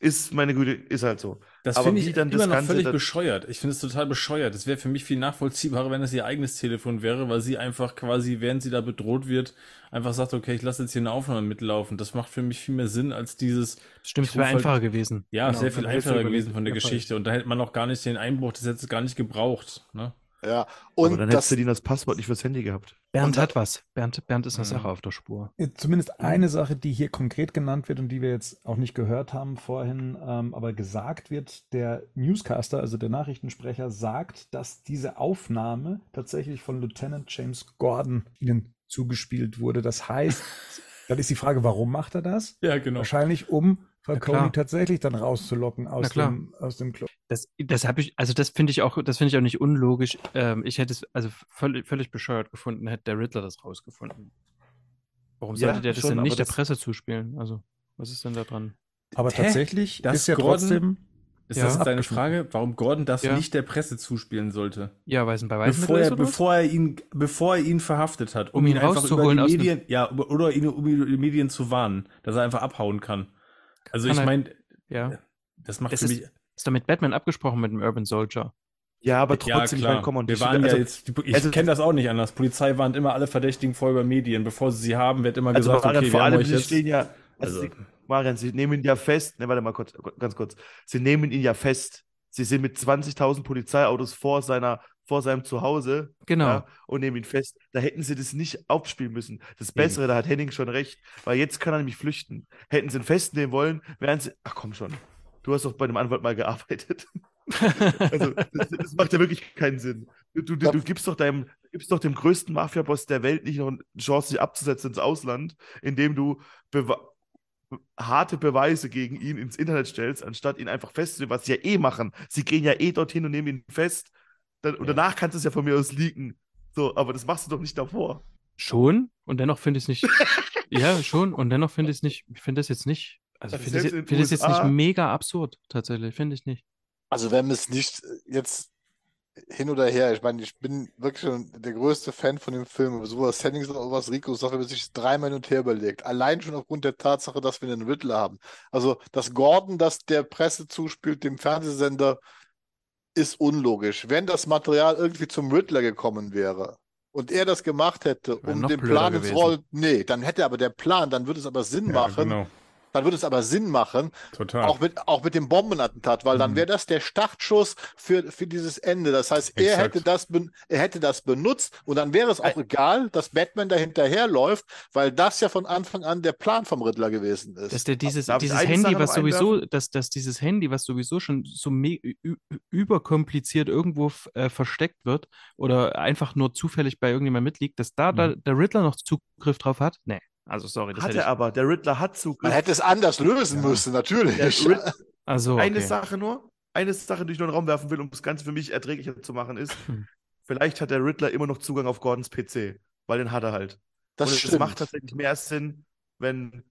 [0.00, 1.40] ist, meine Güte, ist halt so.
[1.64, 3.46] Das Aber finde wie ich dann immer das noch Ganze völlig bescheuert.
[3.48, 4.54] Ich finde es total bescheuert.
[4.54, 7.96] Es wäre für mich viel nachvollziehbarer, wenn es ihr eigenes Telefon wäre, weil sie einfach
[7.96, 9.54] quasi, während sie da bedroht wird,
[9.90, 11.96] einfach sagt, okay, ich lasse jetzt hier eine Aufnahme mitlaufen.
[11.96, 15.24] Das macht für mich viel mehr Sinn als dieses, Stimmt, es wäre einfacher gewesen.
[15.32, 16.74] ja, Genau, sehr viel einfacher gewesen von der.
[16.74, 17.16] Geschichte.
[17.16, 19.84] Und da hätte man auch gar nicht den Einbruch des Sätzes gar nicht gebraucht.
[19.92, 20.12] Ne?
[20.44, 20.60] Ja.
[20.62, 22.96] aber Und dann hätte das, Selina das Passwort nicht fürs Handy gehabt.
[23.12, 23.82] Bernd hat was.
[23.94, 24.70] Bernd, Bernd ist eine Mhm.
[24.70, 25.52] Sache auf der Spur.
[25.74, 29.32] Zumindest eine Sache, die hier konkret genannt wird und die wir jetzt auch nicht gehört
[29.32, 36.00] haben vorhin, ähm, aber gesagt wird, der Newscaster, also der Nachrichtensprecher, sagt, dass diese Aufnahme
[36.12, 39.82] tatsächlich von Lieutenant James Gordon ihnen zugespielt wurde.
[39.82, 40.42] Das heißt,
[41.08, 42.58] dann ist die Frage, warum macht er das?
[42.62, 42.98] Ja, genau.
[42.98, 47.10] Wahrscheinlich, um Falcone tatsächlich dann rauszulocken aus dem, aus dem Club.
[47.28, 50.16] Das, das habe ich, also das finde ich auch, das finde ich auch nicht unlogisch.
[50.34, 54.30] Ähm, ich hätte es also völlig, völlig bescheuert gefunden, hätte der Riddler das rausgefunden.
[55.38, 57.38] Warum Ja, sollte der das schon, denn nicht der Presse zuspielen?
[57.38, 57.62] Also,
[57.96, 58.74] was ist denn da dran?
[59.14, 59.42] Aber Hä?
[59.42, 60.96] tatsächlich Das ist ja Gordon- trotzdem.
[61.50, 61.64] Ist Ja.
[61.64, 62.02] das deine.
[62.02, 63.34] Frage, warum Gordon das Ja.
[63.34, 64.90] nicht der Presse zuspielen sollte?
[65.06, 68.52] Ja, weil es ein Beweismittel Bevor er, bevor er ihn, bevor er ihn verhaftet hat,
[68.52, 71.48] um, Um ihn ihn einfach über rauszuholen die Medien, ja, oder ihn über die Medien
[71.48, 73.28] zu warnen, dass er einfach abhauen kann.
[73.92, 74.44] Also Kann ich meine,
[74.90, 75.18] Ja.
[75.56, 76.20] das macht Das für ist- mich.
[76.22, 76.32] Ist
[76.66, 78.52] doch mit Batman abgesprochen mit dem Urban Soldier.
[79.00, 79.94] Ja, aber Ja, trotzdem, ich klar.
[79.94, 81.92] meine, komm, und Wir ich- waren also, ja jetzt, die, ich also- kenne das auch
[81.92, 82.32] nicht anders.
[82.32, 84.42] Polizei warnt immer alle Verdächtigen vor über Medien.
[84.44, 86.46] Bevor sie sie haben, wird immer Also gesagt, Marian, okay, vor wir haben allem, euch
[86.48, 86.64] sie jetzt.
[86.66, 86.98] stehen ja,
[87.38, 87.70] also, Also- sie,
[88.08, 90.56] Marian, sie nehmen ihn ja fest, ne, warte mal kurz, ganz kurz,
[90.86, 92.04] sie nehmen ihn ja fest.
[92.30, 96.46] Sie sind mit 20.000 Polizeiautos vor seiner, vor seinem Zuhause Genau.
[96.46, 97.56] ja, und nehmen ihn fest.
[97.72, 99.42] Da hätten sie das nicht aufspielen müssen.
[99.58, 102.46] Das Bessere, da hat Henning schon recht, weil jetzt kann er nämlich flüchten.
[102.68, 104.92] Hätten sie ihn festnehmen wollen, wären sie, ach komm schon,
[105.48, 107.06] du hast doch bei einem Anwalt mal gearbeitet.
[107.98, 110.06] Also, das, das macht ja wirklich keinen Sinn.
[110.34, 113.68] Du, du, du, gibst doch deinem, gibst doch dem größten Mafia-Boss der Welt nicht noch
[113.68, 117.08] eine Chance, sich abzusetzen ins Ausland, indem du bewa
[117.98, 121.78] harte Beweise gegen ihn ins Internet stellst, anstatt ihn einfach festzunehmen, was sie ja eh
[121.78, 122.12] machen.
[122.28, 124.10] Sie gehen ja eh dorthin und nehmen ihn fest.
[124.60, 124.92] Dann, und Ja.
[124.92, 126.38] danach kannst du es ja von mir aus leaken.
[126.74, 128.24] So, aber das machst du doch nicht davor.
[128.58, 129.10] Schon?
[129.24, 130.02] Und dennoch finde ich es nicht.
[130.68, 131.32] ja, schon.
[131.32, 132.26] Und dennoch finde ich es nicht.
[132.34, 133.20] Ich finde das jetzt nicht.
[133.40, 136.14] Also ich finde das, finde das jetzt nicht mega absurd, tatsächlich.
[136.14, 136.64] Finde ich nicht.
[137.08, 138.70] Also wenn es nicht jetzt
[139.48, 142.96] hin oder her, ich meine, ich bin wirklich schon der größte Fan von dem Film,
[142.96, 145.60] aber sowas Hennings oder was Rico sagt, wenn man sich das dreimal hin und her
[145.60, 146.04] überlegt.
[146.04, 148.38] Allein schon aufgrund der Tatsache, dass wir einen Riddler haben.
[148.72, 152.18] Also, dass Gordon das der Presse zuspielt, dem Fernsehsender,
[153.14, 154.08] ist unlogisch.
[154.08, 156.76] Wenn das Material irgendwie zum Riddler gekommen wäre
[157.12, 159.32] und er das gemacht hätte, um den Plan ins.
[159.32, 162.46] Rollen, nee, dann hätte aber der Plan, dann würde es aber Sinn Ja, machen, genau.
[162.92, 164.64] Dann würde es aber Sinn machen, Total.
[164.64, 166.56] auch mit, auch mit dem Bombenattentat, weil dann Mhm.
[166.56, 169.12] wäre das der Startschuss für, für dieses Ende.
[169.12, 169.94] Das heißt, er Exakt.
[169.94, 173.68] hätte das, ben- er hätte das benutzt und dann wäre es auch egal, dass Batman
[173.68, 177.72] da hinterherläuft, weil das ja von Anfang an der Plan vom Riddler gewesen ist.
[177.72, 181.44] Dass der dieses, Darf dieses Handy, was sowieso, dass, dass dieses Handy, was sowieso schon
[181.44, 181.70] so
[182.70, 188.34] überkompliziert irgendwo äh, versteckt wird oder einfach nur zufällig bei irgendjemandem mitliegt, dass da, da
[188.34, 189.98] der Riddler noch Zugriff drauf hat?
[190.04, 190.18] Nee.
[190.48, 191.28] Also sorry, das Hat hätte er ich.
[191.28, 191.52] aber.
[191.52, 192.52] Der Riddler hat Man Zugriff.
[192.52, 193.68] hätte es anders lösen Ja.
[193.68, 194.36] müssen, natürlich.
[194.36, 194.92] Der Rid-
[195.26, 195.86] Also, Eine okay.
[195.86, 198.44] Sache nur, eine Sache, die ich nur in den Raum werfen will, um das Ganze
[198.44, 200.06] für mich erträglicher zu machen, ist, Hm.
[200.44, 203.78] vielleicht hat der Riddler immer noch Zugang auf Gordons PC, weil den hat er halt.
[204.16, 204.58] Das Und es stimmt.
[204.60, 205.84] macht tatsächlich mehr Sinn,
[206.18, 206.64] wenn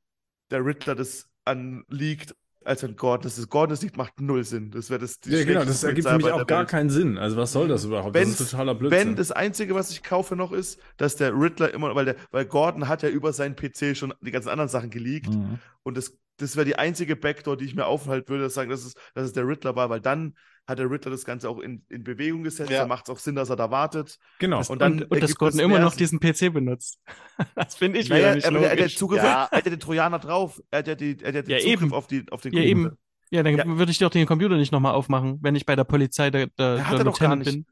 [0.49, 2.35] der Riddler das anliegt,
[2.67, 3.49] als wenn Gordon das ist.
[3.49, 4.71] Gordon das liegt, macht null Sinn.
[4.71, 6.69] Das wäre das die Ja, genau, das ergibt für mich auch gar Welt.
[6.69, 7.17] keinen Sinn.
[7.17, 8.15] Also was soll das überhaupt?
[8.15, 8.99] das Wenn's- ist totaler Blödsinn.
[8.99, 12.45] Wenn das Einzige, was ich kaufe noch ist, dass der Riddler immer, weil der, weil
[12.45, 15.59] Gordon hat ja über seinen PC schon die ganzen anderen Sachen geleakt Mhm.
[15.83, 18.85] und das, das wäre die einzige Backdoor, die ich mir aufhalten würde, dass sagen, dass
[18.85, 20.35] es, dass es der Riddler war, weil dann
[20.67, 22.79] hat der Riddler das Ganze auch in, in Bewegung gesetzt, Ja.
[22.79, 24.17] dann macht es auch Sinn, dass er da wartet.
[24.39, 24.57] genau.
[24.57, 26.99] das- Und, Und dann und, dass ergibt Gordon immer noch diesen PC benutzt.
[27.55, 28.97] Das finde ich Naja, wieder nicht aber der, der logisch.
[28.97, 29.43] Zugriff, Ja.
[29.45, 31.59] er hat ja den Trojaner drauf, er hat ja, die, er hat ja den Ja,
[31.59, 31.93] Zugriff eben.
[31.93, 32.87] auf, die, auf den Ja, Computer.
[32.89, 32.97] eben.
[33.29, 33.77] Ja, dann Ja.
[33.77, 36.75] würde ich doch den Computer nicht nochmal aufmachen, wenn ich bei der Polizei der, der,
[36.77, 37.51] Ja, hat der er doch gar nicht.
[37.51, 37.65] bin.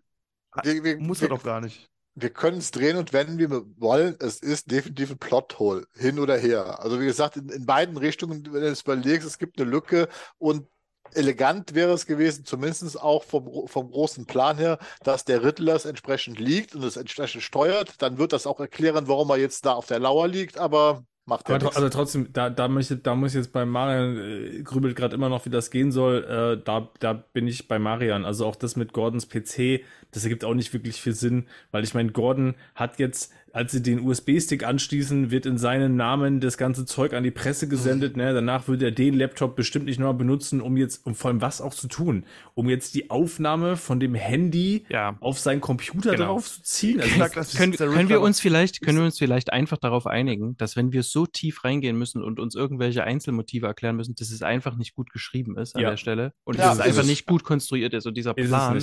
[0.63, 1.89] Wir, wir, Muss wir, er doch gar nicht.
[2.15, 4.15] Wir können es drehen und wenden, wie wir wollen.
[4.19, 6.79] Es ist definitiv ein Plothole, hin oder her.
[6.79, 10.07] Also wie gesagt, in, in beiden Richtungen, wenn du es überlegst, es gibt eine Lücke
[10.37, 10.67] und
[11.13, 15.85] elegant wäre es gewesen, zumindest auch vom, vom großen Plan her, dass der Riddler es
[15.85, 18.01] entsprechend liegt und es entsprechend steuert.
[18.01, 21.49] Dann wird das auch erklären, warum er jetzt da auf der Lauer liegt, aber macht
[21.49, 24.95] Aber tro- also trotzdem, da, da, möchte, da muss ich jetzt bei Marian, äh, grübelt
[24.95, 26.23] gerade immer noch, wie das gehen soll.
[26.59, 28.25] Äh, da, da bin ich bei Marian.
[28.25, 31.93] Also auch das mit Gordons PC, das ergibt auch nicht wirklich viel Sinn, weil ich
[31.93, 36.85] meine, Gordon hat jetzt, als sie den USB-Stick anschließen, wird in seinen Namen das ganze
[36.85, 38.17] Zeug an die Presse gesendet.
[38.17, 38.33] Ne?
[38.33, 41.61] Danach würde er den Laptop bestimmt nicht nochmal benutzen, um jetzt, um vor allem was
[41.61, 45.15] auch zu tun, um jetzt die Aufnahme von dem Handy Ja.
[45.21, 46.33] auf seinen Computer Genau.
[46.33, 46.99] drauf zu ziehen.
[46.99, 50.57] Also das, das Können, können wir uns vielleicht, können wir uns vielleicht einfach darauf einigen,
[50.57, 54.41] dass wenn wir so tief reingehen müssen und uns irgendwelche Einzelmotive erklären müssen, dass es
[54.41, 55.91] einfach nicht gut geschrieben ist an Ja.
[55.91, 58.81] der Stelle und Ja, dass es ist einfach nicht gut konstruiert ist und dieser Plan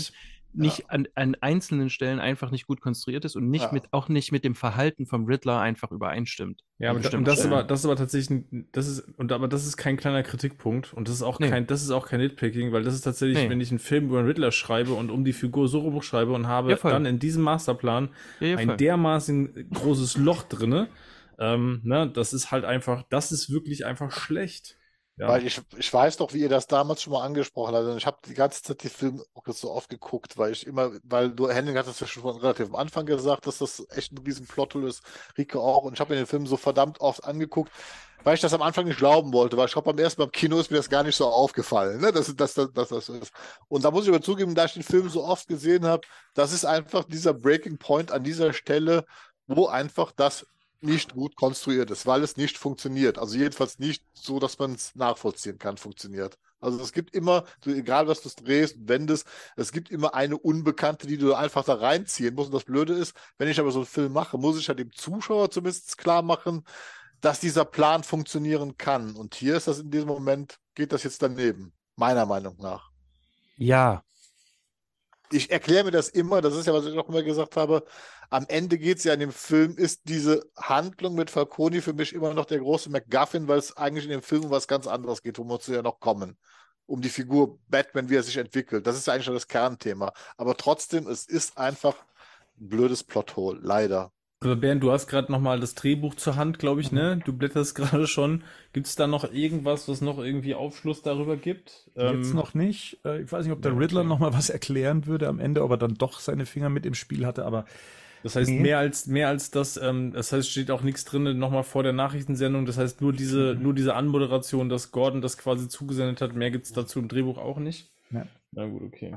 [0.55, 0.79] nicht.
[0.79, 3.73] nicht an, an einzelnen Stellen einfach nicht gut konstruiert ist und nicht Ja.
[3.73, 6.61] mit, auch nicht mit dem Verhalten vom Riddler einfach übereinstimmt.
[6.79, 9.33] Ja, aber, da, und das ist aber, das ist aber tatsächlich, ein- das ist, und
[9.33, 11.49] aber das ist kein kleiner Kritikpunkt und das ist auch Nee.
[11.49, 13.51] kein, das ist auch kein Nitpicking, weil das ist tatsächlich, Nee.
[13.51, 16.33] wenn ich einen Film über einen Riddler schreibe und um die Figur so rum schreibe
[16.33, 18.11] und habe Ja, dann in diesem Masterplan
[18.41, 20.89] Ja, ja, ein dermaßen großes Loch drinne,
[21.39, 24.77] ähm, ne, das ist halt einfach, das ist wirklich einfach schlecht.
[25.17, 25.29] Ja.
[25.29, 27.87] Weil ich, ich weiß doch, wie ihr das damals schon mal angesprochen habt.
[27.87, 30.91] Und ich habe die ganze Zeit die Filme auch so oft geguckt, weil ich immer,
[31.05, 34.19] weil du, Henning hat es ja schon relativ am Anfang gesagt, dass das echt ein
[34.19, 35.03] riesen Plothole ist,
[35.37, 35.83] Rico auch.
[35.83, 37.71] Und ich habe mir den Film so verdammt oft angeguckt,
[38.25, 40.33] weil ich das am Anfang nicht glauben wollte, weil ich glaube, beim ersten Mal im
[40.33, 42.13] Kino ist mir das gar nicht so aufgefallen, ne?
[42.13, 43.33] dass, dass, dass, dass das ist.
[43.69, 46.53] Und da muss ich aber zugeben, da ich den Film so oft gesehen habe, das
[46.53, 49.05] ist einfach dieser Breaking Point an dieser Stelle,
[49.47, 50.47] wo einfach das
[50.83, 53.19] nicht gut konstruiert ist, weil es nicht funktioniert.
[53.19, 56.39] Also jedenfalls nicht so, dass man es nachvollziehen kann, funktioniert.
[56.61, 59.27] Also es gibt immer, egal was du drehst wendest,
[59.57, 62.49] es gibt immer eine Unbekannte, die du einfach da reinziehen musst.
[62.49, 64.93] Und das Blöde ist, wenn ich aber so einen Film mache, muss ich ja dem
[64.93, 66.65] Zuschauer zumindest klar machen,
[67.21, 69.17] dass dieser Plan funktionieren kann.
[69.17, 72.91] Und hier ist das in diesem Moment, geht das jetzt daneben, meiner Meinung nach.
[73.57, 74.03] Ja,
[75.33, 77.85] ich erkläre mir das immer, das ist ja, was ich auch immer gesagt habe,
[78.31, 82.13] am Ende geht es ja in dem Film, ist diese Handlung mit Falcone für mich
[82.15, 85.23] immer noch der große MacGuffin, weil es eigentlich in dem Film um was ganz anderes
[85.23, 86.39] geht, wo wir zu ja noch kommen.
[86.87, 88.87] Um die Figur Batman, wie er sich entwickelt.
[88.87, 90.13] Das ist eigentlich schon das Kernthema.
[90.37, 91.97] Aber trotzdem, es ist einfach
[92.61, 94.13] ein blödes Plothole, leider.
[94.45, 97.21] Also Bernd, du hast gerade noch mal das Drehbuch zur Hand, glaube ich, ne?
[97.25, 98.43] Du blätterst gerade schon.
[98.73, 101.91] Gibt es da noch irgendwas, was noch irgendwie Aufschluss darüber gibt?
[101.95, 102.99] Jetzt Ähm, noch nicht.
[103.05, 104.09] Äh, Ich weiß nicht, ob der Riddler okay.
[104.09, 106.95] noch mal was erklären würde am Ende, ob er dann doch seine Finger mit im
[106.95, 107.65] Spiel hatte, aber
[108.25, 108.61] Das heißt, Nee.
[108.61, 111.93] mehr als, mehr als das, ähm, das heißt, steht auch nichts drin nochmal vor der
[111.93, 112.67] Nachrichtensendung.
[112.67, 113.63] Das heißt, nur diese, Mhm.
[113.63, 116.35] nur diese Anmoderation, dass Gordon das quasi zugesendet hat.
[116.37, 117.91] Mehr gibt's dazu im Drehbuch auch nicht.
[118.13, 118.27] Ja.
[118.53, 119.17] Na gut, okay.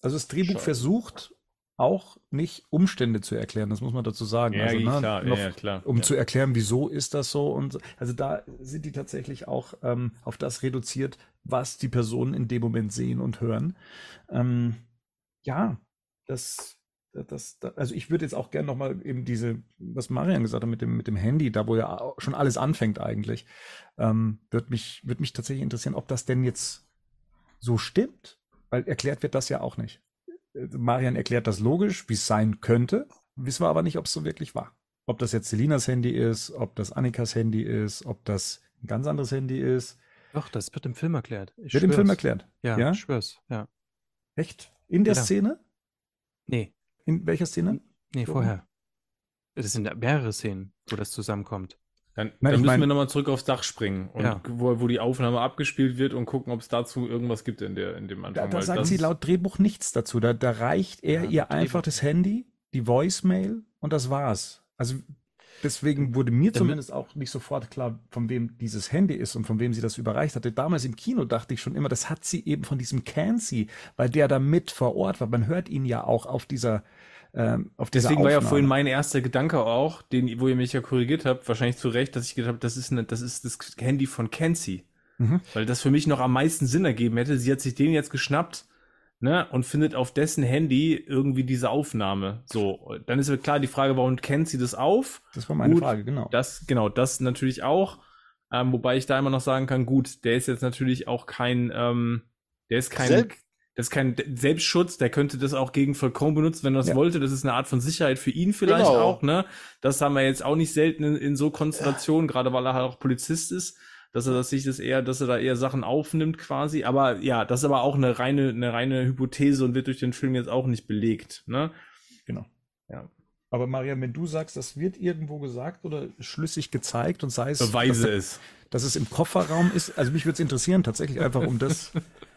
[0.00, 0.64] Also das Drehbuch Schade.
[0.64, 1.34] versucht
[1.76, 4.54] auch nicht Umstände zu erklären, das muss man dazu sagen.
[4.54, 5.82] Ja, also, ne, klar, noch, ja, klar.
[5.84, 6.02] um ja.
[6.02, 7.80] zu erklären, wieso ist das so und so.
[7.98, 12.62] also da sind die tatsächlich auch ähm, auf das reduziert, was die Personen in dem
[12.62, 13.76] Moment sehen und hören.
[14.30, 14.76] Ähm,
[15.42, 15.78] ja,
[16.26, 16.78] das,
[17.12, 20.62] das, das, also ich würde jetzt auch gerne noch mal eben diese, was Marian gesagt
[20.62, 23.44] hat mit dem mit dem Handy, da wo ja schon alles anfängt eigentlich,
[23.98, 26.88] ähm, wird mich wird mich tatsächlich interessieren, ob das denn jetzt
[27.58, 28.38] so stimmt,
[28.70, 30.02] weil erklärt wird das ja auch nicht.
[30.76, 34.24] Marian erklärt das logisch, wie es sein könnte, wissen wir aber nicht, ob es so
[34.24, 34.74] wirklich war.
[35.06, 39.06] Ob das jetzt Selinas Handy ist, ob das Annikas Handy ist, ob das ein ganz
[39.06, 39.98] anderes Handy ist.
[40.32, 41.52] doch, das wird im Film erklärt.
[41.56, 41.94] Ich Wird im schwör's.
[41.96, 42.48] Film erklärt.
[42.62, 42.90] Ja, Ja?
[42.92, 43.38] ich schwör's.
[43.48, 43.68] Ja.
[44.34, 44.72] Echt?
[44.88, 45.22] In der Ja.
[45.22, 45.60] Szene?
[46.46, 46.74] Nee,
[47.04, 47.80] In welcher Szene?
[48.14, 48.66] nee, vorher.
[49.54, 51.78] Das sind mehrere Szenen, wo das zusammenkommt.
[52.16, 54.40] Dann, Nein, dann müssen mein- wir nochmal zurück aufs Dach springen und Ja.
[54.48, 57.96] wo, wo die Aufnahme abgespielt wird und gucken, ob es dazu irgendwas gibt in der
[57.96, 58.50] in dem Da, Anfang.
[58.50, 60.18] da weil sagt das- sie laut Drehbuch nichts dazu.
[60.18, 61.50] Da, da reicht er Ja, ihr Drehbuch.
[61.50, 64.62] einfach das Handy, die Voicemail und das war's.
[64.78, 64.96] Also
[65.62, 69.46] deswegen wurde mir Damit- zumindest auch nicht sofort klar, von wem dieses Handy ist und
[69.46, 70.52] von wem sie das überreicht hatte.
[70.52, 74.08] Damals im Kino dachte ich schon immer, das hat sie eben von diesem Cancy, weil
[74.10, 75.28] der da mit vor Ort war.
[75.28, 76.82] Man hört ihn ja auch auf dieser
[77.36, 80.80] ähm, auf Deswegen war ja vorhin mein erster Gedanke auch, den, wo ihr mich ja
[80.80, 83.58] korrigiert habt, wahrscheinlich zu Recht, dass ich gedacht habe, das ist, eine, das ist das
[83.78, 84.84] Handy von Kenzie.
[85.18, 85.40] Mhm.
[85.54, 87.38] Weil das für mich noch am meisten Sinn ergeben hätte.
[87.38, 88.66] Sie hat sich den jetzt geschnappt,
[89.20, 92.42] ne, und findet auf dessen Handy irgendwie diese Aufnahme.
[92.46, 95.22] So, dann ist ja klar die Frage, warum kennt sie das auf?
[95.34, 96.28] Das war meine Gut, Frage, genau.
[96.30, 97.98] Das, genau, das natürlich auch.
[98.52, 101.72] Ähm, wobei ich da immer noch sagen kann, gut, der ist jetzt natürlich auch kein,
[101.74, 102.22] ähm,
[102.70, 103.34] der ist kein, Selb-
[103.76, 106.94] das ist kein Selbstschutz, der könnte das auch gegen Vollkommen benutzen, wenn er das Ja.
[106.96, 107.20] wollte.
[107.20, 109.00] Das ist eine Art von Sicherheit für ihn vielleicht Genau.
[109.00, 109.44] auch, ne?
[109.80, 112.84] Das haben wir jetzt auch nicht selten in, in so Konstellationen, gerade weil er halt
[112.84, 113.76] auch Polizist ist,
[114.12, 116.84] dass er das sich das eher, dass er da eher Sachen aufnimmt quasi.
[116.84, 120.14] Aber ja, das ist aber auch eine reine, eine reine Hypothese und wird durch den
[120.14, 121.70] Film jetzt auch nicht belegt, ne?
[122.24, 122.46] Genau.
[122.88, 123.10] Ja.
[123.50, 127.58] Aber Marian, wenn du sagst, das wird irgendwo gesagt oder schlüssig gezeigt und sei es,
[127.58, 128.40] Beweise dass, es.
[128.70, 131.92] dass es im Kofferraum ist, also mich würde es interessieren, tatsächlich einfach, um das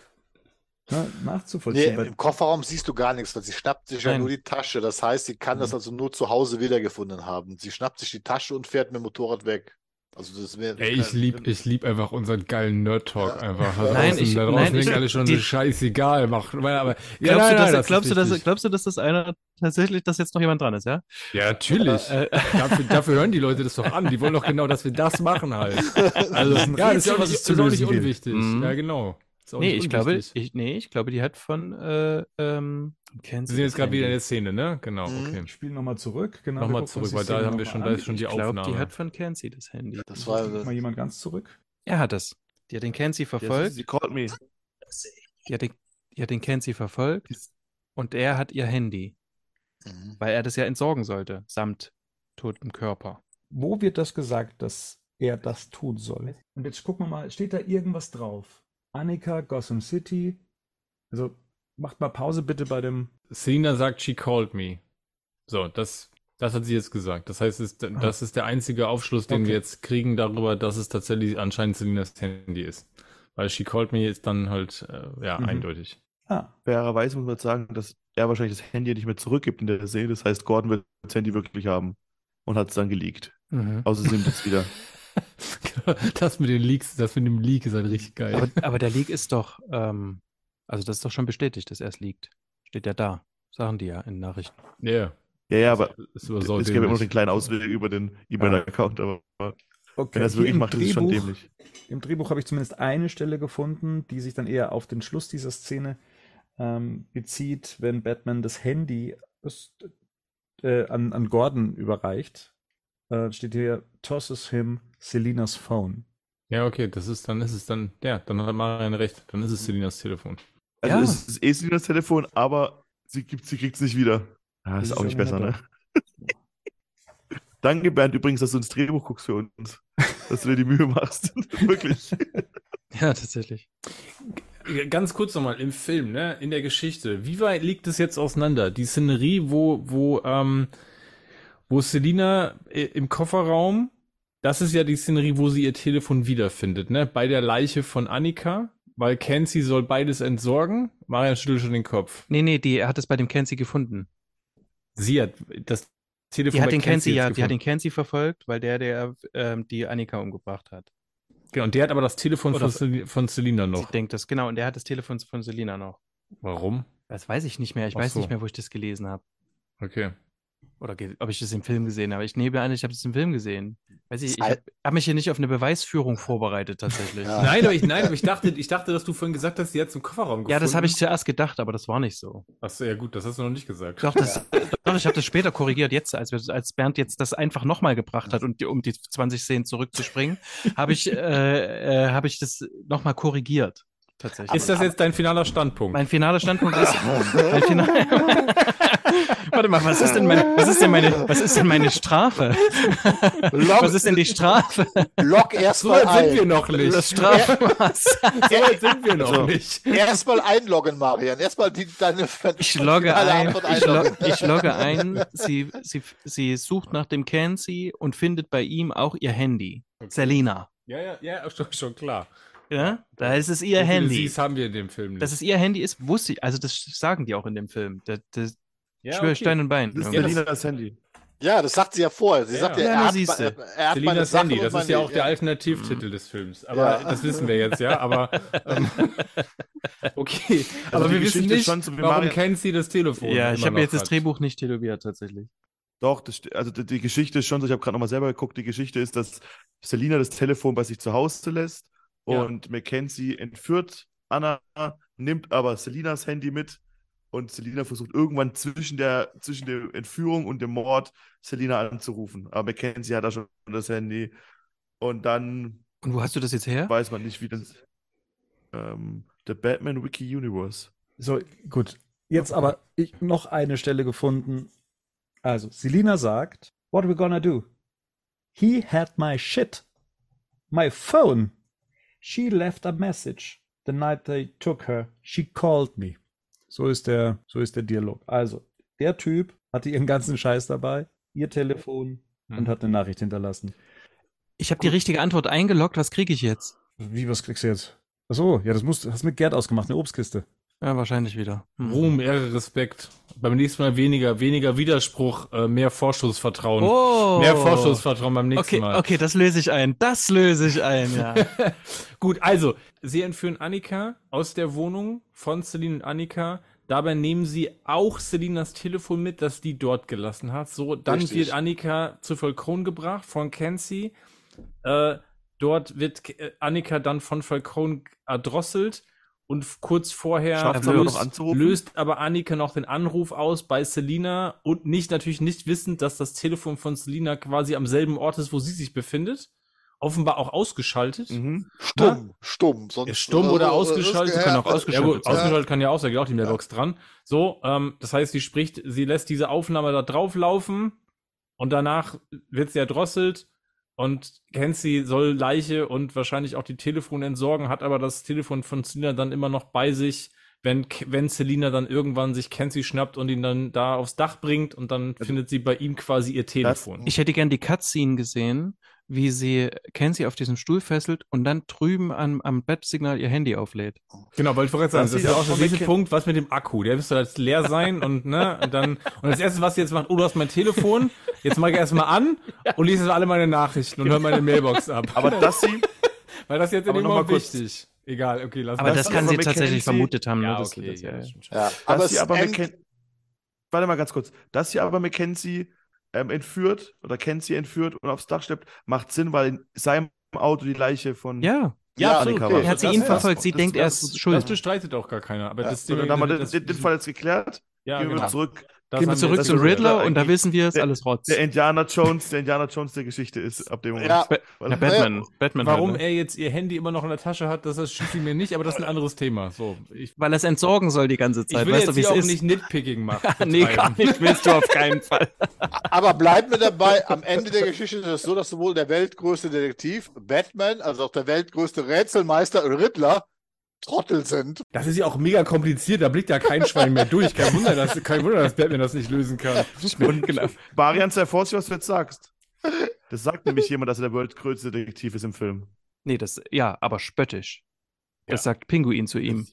[0.91, 1.97] ne, Nee, nachzuvollziehen.
[1.97, 4.21] weil- im Kofferraum siehst du gar nichts, weil sie schnappt sich ja Nein.
[4.21, 4.81] nur die Tasche.
[4.81, 7.57] Das heißt, sie kann das also nur zu Hause wiedergefunden haben.
[7.57, 9.75] Sie schnappt sich die Tasche und fährt mit dem Motorrad weg.
[10.15, 10.77] Also das wäre.
[10.79, 13.49] Ey, ich lieb, ich lieb einfach unseren geilen Nerd-Talk Ja.
[13.49, 13.73] einfach.
[13.77, 16.75] Da Nein, draußen, ich- da draußen nein, ich- alle schon, die- scheißegal, mach, aber, ja,
[16.83, 19.33] Glaubst, nein, du, nein, dass, das ist glaubst, du, dass, glaubst du, dass das einer
[19.61, 21.01] tatsächlich, dass jetzt noch jemand dran ist, ja?
[21.31, 22.09] Ja, natürlich.
[22.09, 24.09] Äh, dafür, dafür hören die Leute das doch an.
[24.09, 25.77] Die wollen doch genau, dass wir das machen halt.
[26.33, 28.33] Also, ist ein ja, das ist es zu ist auch nicht unwichtig.
[28.33, 28.63] Mhm.
[28.63, 29.17] Ja, genau.
[29.49, 32.93] Ist auch nee, ich glaube, ich, nee, ich glaube, die hat von, äh, ähm,
[33.23, 34.77] Wir sind jetzt gerade wieder in der Szene, ne?
[34.83, 35.25] Genau, Mhm.
[35.25, 35.41] okay.
[35.43, 36.41] Ich spiele nochmal zurück.
[36.43, 38.53] Genau, Nochmal zurück, die weil da haben wir schon, da ist schon die Ich glaube,
[38.53, 38.77] die Aufnahme.
[38.77, 39.99] hat von Kenzie das Handy.
[40.05, 41.59] Das war Guck mal jemand ganz zurück.
[41.85, 42.35] Er hat es.
[42.69, 43.73] Die hat den Kenzie verfolgt.
[43.73, 44.27] Sie called me.
[45.47, 45.73] Die hat den,
[46.15, 47.27] die hat den Kenzie verfolgt.
[47.95, 49.15] Und er hat ihr Handy,
[49.83, 50.15] Mhm.
[50.19, 51.91] weil er das ja entsorgen sollte, samt
[52.35, 53.23] totem Körper.
[53.49, 56.35] Wo wird das gesagt, dass er das tun soll?
[56.53, 58.58] Und jetzt gucken wir mal, steht da irgendwas drauf?
[58.91, 60.39] Annika, Gotham City.
[61.11, 61.35] Also
[61.77, 63.09] macht mal Pause bitte bei dem.
[63.29, 64.79] Selina sagt, she called me.
[65.47, 67.29] So, das, das hat sie jetzt gesagt.
[67.29, 69.47] Das heißt, es, das ist der einzige Aufschluss, den Okay.
[69.49, 72.87] wir jetzt kriegen darüber, dass es tatsächlich anscheinend Selinas Handy ist.
[73.35, 75.45] Weil she called me ist dann halt, äh, ja, Mhm.
[75.45, 76.01] eindeutig.
[76.25, 79.67] Ah, Fairerweise muss man jetzt sagen, dass er wahrscheinlich das Handy nicht mehr zurückgibt in
[79.67, 80.09] der Szene.
[80.09, 81.95] Das heißt, Gordon wird das Handy wirklich haben
[82.45, 83.33] und hat es dann geleakt.
[83.83, 84.63] Außer sie nimmt es wieder.
[86.19, 88.35] das mit den Leaks, das mit dem Leak ist halt richtig geil.
[88.35, 90.21] Aber, aber der Leak ist doch, ähm,
[90.67, 92.29] also das ist doch schon bestätigt, dass er es liegt.
[92.63, 93.25] Steht ja da.
[93.51, 94.61] Sagen die ja in Nachrichten.
[94.79, 95.11] Ja,
[95.49, 98.99] Ja, ja, aber ist aber es gäbe immer noch den kleinen Ausweg über den E-Mail-Account.
[98.99, 99.21] Aber
[99.95, 100.15] okay.
[100.15, 101.49] wenn er es Hier wirklich im macht, ist es schon Drehbuch- dämlich.
[101.89, 105.27] Im Drehbuch habe ich zumindest eine Stelle gefunden, die sich dann eher auf den Schluss
[105.27, 105.97] dieser Szene
[106.59, 109.73] ähm, bezieht, wenn Batman das Handy das,
[110.61, 112.53] äh, an, an Gordon überreicht.
[113.09, 116.05] Äh, steht hier, tosses him Selinas phone.
[116.49, 119.23] Ja, okay, das ist, dann ist es dann, ja, dann hat Marian recht.
[119.27, 120.37] Dann ist es Selinas Telefon.
[120.81, 121.03] Also Ja.
[121.03, 124.27] es ist eh Selinas Telefon, aber sie, gibt, sie kriegt es nicht wieder.
[124.63, 125.45] Ah, Das ist ist auch nicht besser, ne?
[125.47, 125.55] nett.
[127.61, 129.79] Danke, Bernd, übrigens, dass du ins Drehbuch guckst für uns.
[130.29, 131.33] Dass du dir die Mühe machst.
[131.67, 132.11] Wirklich.
[132.99, 133.69] Ja, tatsächlich.
[134.89, 137.23] Ganz kurz nochmal im Film, ne, in der Geschichte.
[137.23, 138.71] Wie weit liegt es jetzt auseinander?
[138.71, 140.67] Die Szenerie, wo, wo, ähm,
[141.69, 143.91] wo Selina äh, im Kofferraum,
[144.41, 148.07] das ist ja die Szenerie, wo sie ihr Telefon wiederfindet, ne, bei der Leiche von
[148.07, 150.91] Annika, weil Kenzie soll beides entsorgen.
[151.07, 152.25] Marian schüttelt schon den Kopf.
[152.29, 154.07] Nee, nee, die, er hat es bei dem Kenzie gefunden.
[154.95, 155.33] Sie hat
[155.65, 155.89] das
[156.29, 157.59] Telefon Die hat den Kenzie, ja, die hat den.
[157.59, 160.91] Kenzie verfolgt, weil der, der ähm, die Annika umgebracht hat.
[161.51, 163.89] Genau, und der hat aber das Telefon Oder- von, von Selina noch.
[163.89, 165.99] denkt das, genau, und der hat das Telefon von Selina noch.
[166.41, 166.85] Warum?
[167.07, 167.87] Das weiß ich nicht mehr.
[167.87, 168.19] Ich Ach weiß so.
[168.19, 169.23] nicht mehr, wo ich das gelesen habe.
[169.81, 170.11] Okay.
[170.79, 172.23] Oder ob ich das im Film gesehen habe.
[172.23, 173.77] Ich nehme an, ich habe das im Film gesehen.
[174.07, 177.27] Weiß ich, ich Al- habe hab mich hier nicht auf eine Beweisführung vorbereitet, tatsächlich.
[177.27, 177.43] Ja.
[177.43, 179.81] Nein, aber ich, nein, aber ich dachte, ich dachte, dass du vorhin gesagt hast, sie
[179.81, 180.51] hat zum Kofferraum gefunden.
[180.51, 182.45] Ja, das habe ich zuerst gedacht, aber das war nicht so.
[182.61, 184.01] Achso, ja gut, das hast du noch nicht gesagt.
[184.03, 184.45] Doch, das,
[184.85, 185.91] doch ich habe das später korrigiert.
[185.91, 188.93] Jetzt, als, wir, als Bernd jetzt das einfach nochmal gebracht hat, und die, um die
[188.93, 190.37] 20 Szenen zurückzuspringen,
[190.77, 193.83] habe ich, äh, äh, habe ich das nochmal korrigiert.
[194.17, 194.55] Tatsächlich.
[194.55, 195.93] Ist das jetzt dein finaler Standpunkt?
[195.93, 196.93] mein finaler Standpunkt ist.
[197.51, 197.87] mein final
[199.51, 202.55] Warte mal, was ist denn meine, was ist denn meine, was ist denn meine Strafe?
[203.51, 204.85] Log, Was ist denn die Strafe?
[205.21, 206.47] log so erstmal weit sind wir ein.
[206.47, 206.93] noch nicht.
[206.93, 208.03] Das Strafmaß.
[208.03, 209.85] so weit sind wir noch Also, nicht.
[209.85, 211.39] Erstmal einloggen, Marian.
[211.39, 212.27] Erstmal die, deine
[212.57, 217.93] Ich logge ein, ich, log, ich logge ein, sie, sie, sie sucht nach dem Kenzie
[217.97, 219.83] und findet bei ihm auch ihr Handy.
[220.07, 220.69] Selina.
[220.85, 222.27] Ja, ja, ja, schon, schon klar.
[222.71, 224.15] Ja, da ist es ihr So Handy.
[224.15, 225.21] Sie's haben wir in dem Film nicht.
[225.23, 226.43] Dass es ihr Handy ist, wusste ich.
[226.43, 228.01] Also das sagen die auch in dem Film.
[228.05, 228.57] Das, das
[229.01, 229.93] ja, schwöre ich Stein und Bein.
[229.93, 230.97] Das ist Ja, das- Selinas Handy.
[231.41, 232.45] Ja, das sagt sie ja vorher.
[232.45, 232.59] Sie Ja.
[232.59, 234.89] sagt ja, Ja, er na, hat, er, er hat meine Selinas Sachen Handy, das ist
[234.89, 235.23] ja auch der ja.
[235.23, 236.65] Alternativtitel des Films.
[236.65, 237.03] Aber Ja.
[237.09, 237.97] das wissen wir jetzt, ja.
[237.99, 238.29] Aber
[238.65, 238.89] ähm,
[240.15, 240.65] okay.
[240.91, 243.29] Also aber wir wissen Geschichte ist nicht, schon wie warum kennt sie das Telefon.
[243.29, 244.09] Ja, ich habe jetzt das hat.
[244.11, 245.47] Drehbuch nicht tätowiert, tatsächlich.
[246.01, 248.57] Doch, das, also die, die Geschichte ist schon so, ich habe gerade nochmal selber geguckt,
[248.57, 249.39] die Geschichte ist, dass
[249.81, 251.85] Selina das Telefon bei sich zu Hause lässt
[252.27, 252.41] Ja.
[252.43, 254.59] und Mackenzie entführt Anna,
[255.17, 256.79] nimmt aber Selinas Handy mit
[257.31, 262.47] und Selina versucht irgendwann zwischen der, zwischen der Entführung und dem Mord Selina anzurufen.
[262.51, 264.31] Aber Mackenzie hat da schon das Handy
[264.99, 266.89] und dann Und wo hast du das jetzt her?
[266.89, 267.75] weiß man nicht, wie das.
[268.73, 270.89] Ähm, der Batman Wiki Universe.
[271.17, 271.39] So,
[271.69, 271.97] gut.
[272.29, 274.69] Jetzt aber ich, noch eine Stelle gefunden.
[275.41, 277.63] Also, Selina sagt, what are we gonna do?
[278.53, 279.83] He had my shit.
[280.69, 281.51] My phone.
[282.19, 283.61] She left a message.
[283.85, 286.17] The night they took her, she called me.
[286.69, 288.21] So ist der, so ist der Dialog.
[288.27, 288.65] Also,
[288.99, 292.67] der Typ hatte ihren ganzen Scheiß dabei, ihr Telefon und Hm.
[292.67, 293.73] hat eine Nachricht hinterlassen.
[294.57, 295.97] Ich habe die richtige Antwort eingeloggt.
[295.97, 296.77] Was kriege ich jetzt?
[296.97, 297.97] Wie, was kriegst du jetzt?
[298.27, 300.45] Ach so, ja, das musst, hast mit Gerd ausgemacht, eine Obstkiste.
[300.81, 301.65] Ja, wahrscheinlich wieder.
[301.77, 301.91] Hm.
[301.91, 303.09] Ruhm, Ehre, Respekt.
[303.35, 306.83] Beim nächsten Mal weniger, weniger Widerspruch, äh, mehr Vorschussvertrauen.
[306.83, 307.39] Oh.
[307.39, 308.95] Mehr Vorschussvertrauen beim nächsten Okay, Mal.
[308.97, 309.97] okay, das löse ich ein.
[309.99, 311.35] Das löse ich ein, ja.
[312.19, 316.61] Gut, also, sie entführen Annika aus der Wohnung von Celine und Annika.
[316.87, 320.69] Dabei nehmen sie auch Selinas Telefon mit, das die dort gelassen hat.
[320.69, 321.37] So, dann Richtig.
[321.37, 324.13] wird Annika zu Falcone gebracht von Kenzie.
[324.83, 325.17] Äh,
[325.59, 329.03] dort wird äh, Annika dann von Falcone erdrosselt
[329.49, 335.09] und kurz vorher löst, löst aber Annika noch den Anruf aus bei Selina und nicht
[335.09, 338.71] natürlich nicht wissend, dass das Telefon von Selina quasi am selben Ort ist, wo sie
[338.71, 339.49] sich befindet.
[339.99, 341.31] Offenbar auch ausgeschaltet.
[341.31, 341.65] Mhm.
[341.79, 342.89] Stumm, stumm.
[342.91, 344.37] Sonst, Ist stumm oder äh, ausgeschaltet?
[344.37, 345.33] äh, kann auch äh, Ja ausgeschaltet gut, sein.
[345.35, 346.99] ausgeschaltet kann ja auch sein, geht auch die Mailbox dran.
[347.23, 350.93] So, ähm, das heißt, sie spricht, sie lässt diese Aufnahme da drauf laufen
[351.57, 352.19] und danach
[352.49, 353.47] wird sie erdrosselt
[353.99, 358.85] und Kenzie soll Leiche und wahrscheinlich auch die Telefone entsorgen, hat aber das Telefon von
[358.85, 360.31] Selina dann immer noch bei sich,
[360.63, 364.73] wenn, wenn Selina dann irgendwann sich Kenzie schnappt und ihn dann da aufs Dach bringt
[364.73, 367.01] und dann findet sie bei ihm quasi ihr Telefon.
[367.07, 368.77] Ich hätte gern die Cutscene gesehen,
[369.11, 373.55] wie sie Kenzie auf diesem Stuhl fesselt und dann drüben am, am Bettsignal ihr Handy
[373.55, 373.97] auflädt.
[374.35, 376.25] Genau, weil ich wollte gerade sagen, Das das, ist ja auch nächste weg- Punkt, was
[376.27, 376.83] mit dem Akku.
[376.83, 378.91] Der müsste jetzt leer sein und ne, und dann
[379.21, 381.09] und das erste, was sie jetzt macht, oh, du hast mein Telefon,
[381.43, 382.37] jetzt mache ich erstmal an
[382.75, 385.07] und lese jetzt alle meine Nachrichten und höre meine Mailbox ab.
[385.15, 385.81] Aber dass sie,
[386.47, 387.87] weil das ist jetzt in aber dem noch mal Moment wichtig.
[388.05, 388.95] Egal, okay, lass Aber mal.
[388.95, 390.41] das, Das kann aber sie tatsächlich vermutet haben.
[390.43, 390.57] ja, ne?
[390.59, 391.31] Das, okay, das, ja, ja, das.
[391.51, 392.73] Ja, aber sie aber Macken-
[393.71, 394.31] Warte mal ganz kurz.
[394.51, 395.71] Dass sie aber Mackenzie
[396.13, 400.65] ähm, entführt oder Kenzie entführt und aufs Dach schleppt, macht Sinn, weil in seinem Auto
[400.65, 401.41] die Leiche von.
[401.41, 401.75] ja.
[401.97, 402.41] Ja, Ja, absolut.
[402.41, 402.61] Annika war.
[402.63, 403.41] Er hat sie Das- ihn verfolgt.
[403.41, 404.37] Sie das- denkt, er das- ist das- schuld.
[404.37, 405.49] Das bestreitet auch gar keiner.
[405.51, 405.69] Aber Ja.
[405.71, 407.61] das So, dann haben wir den, den, den Fall jetzt geklärt.
[407.83, 408.27] ja, Gehen wir genau.
[408.29, 408.63] zurück.
[408.91, 411.27] Das Gehen wir zurück zum ist- Riddler und da wissen wir, es der- alles Rotz.
[411.27, 414.09] Der Indiana Jones, der Indiana Jones der Geschichte ist ab dem Moment.
[414.09, 414.25] Ja.
[414.27, 414.41] Weil-
[414.71, 415.23] Ja, Batman.
[415.37, 416.05] Batman Warum halt, ne?
[416.07, 418.55] er jetzt ihr Handy immer noch in der Tasche hat, das erschließt sie mir nicht,
[418.55, 419.51] aber das ist ein anderes Thema.
[419.51, 421.67] So, ich, Weil er es entsorgen soll die ganze ich Zeit.
[421.67, 422.25] will weißt jetzt du, wie es auch ist?
[422.25, 423.27] nicht Nitpicking machen.
[423.51, 424.19] nee, gar nicht.
[424.19, 425.29] Willst du auf keinen Fall.
[425.91, 429.51] Aber bleiben wir dabei, am Ende der Geschichte ist es so, dass sowohl der weltgrößte
[429.51, 433.23] Detektiv Batman als auch der weltgrößte Rätselmeister Riddler
[433.81, 434.61] Trottel sind.
[434.71, 437.33] Das ist ja auch mega kompliziert, da blickt ja kein Schwein mehr durch.
[437.33, 439.65] Kein Wunder, dass, kein Wunder, dass Batman das nicht lösen kann.
[439.99, 440.25] Und
[440.75, 442.33] Marian, sei vorsichtig, was du jetzt sagst.
[443.09, 445.67] Das sagt nämlich jemand, dass er der weltgrößte Detektiv ist im Film.
[446.03, 447.63] Nee, das, ja, aber spöttisch.
[448.27, 448.51] Das Ja.
[448.51, 449.47] sagt Pinguin zu ihm.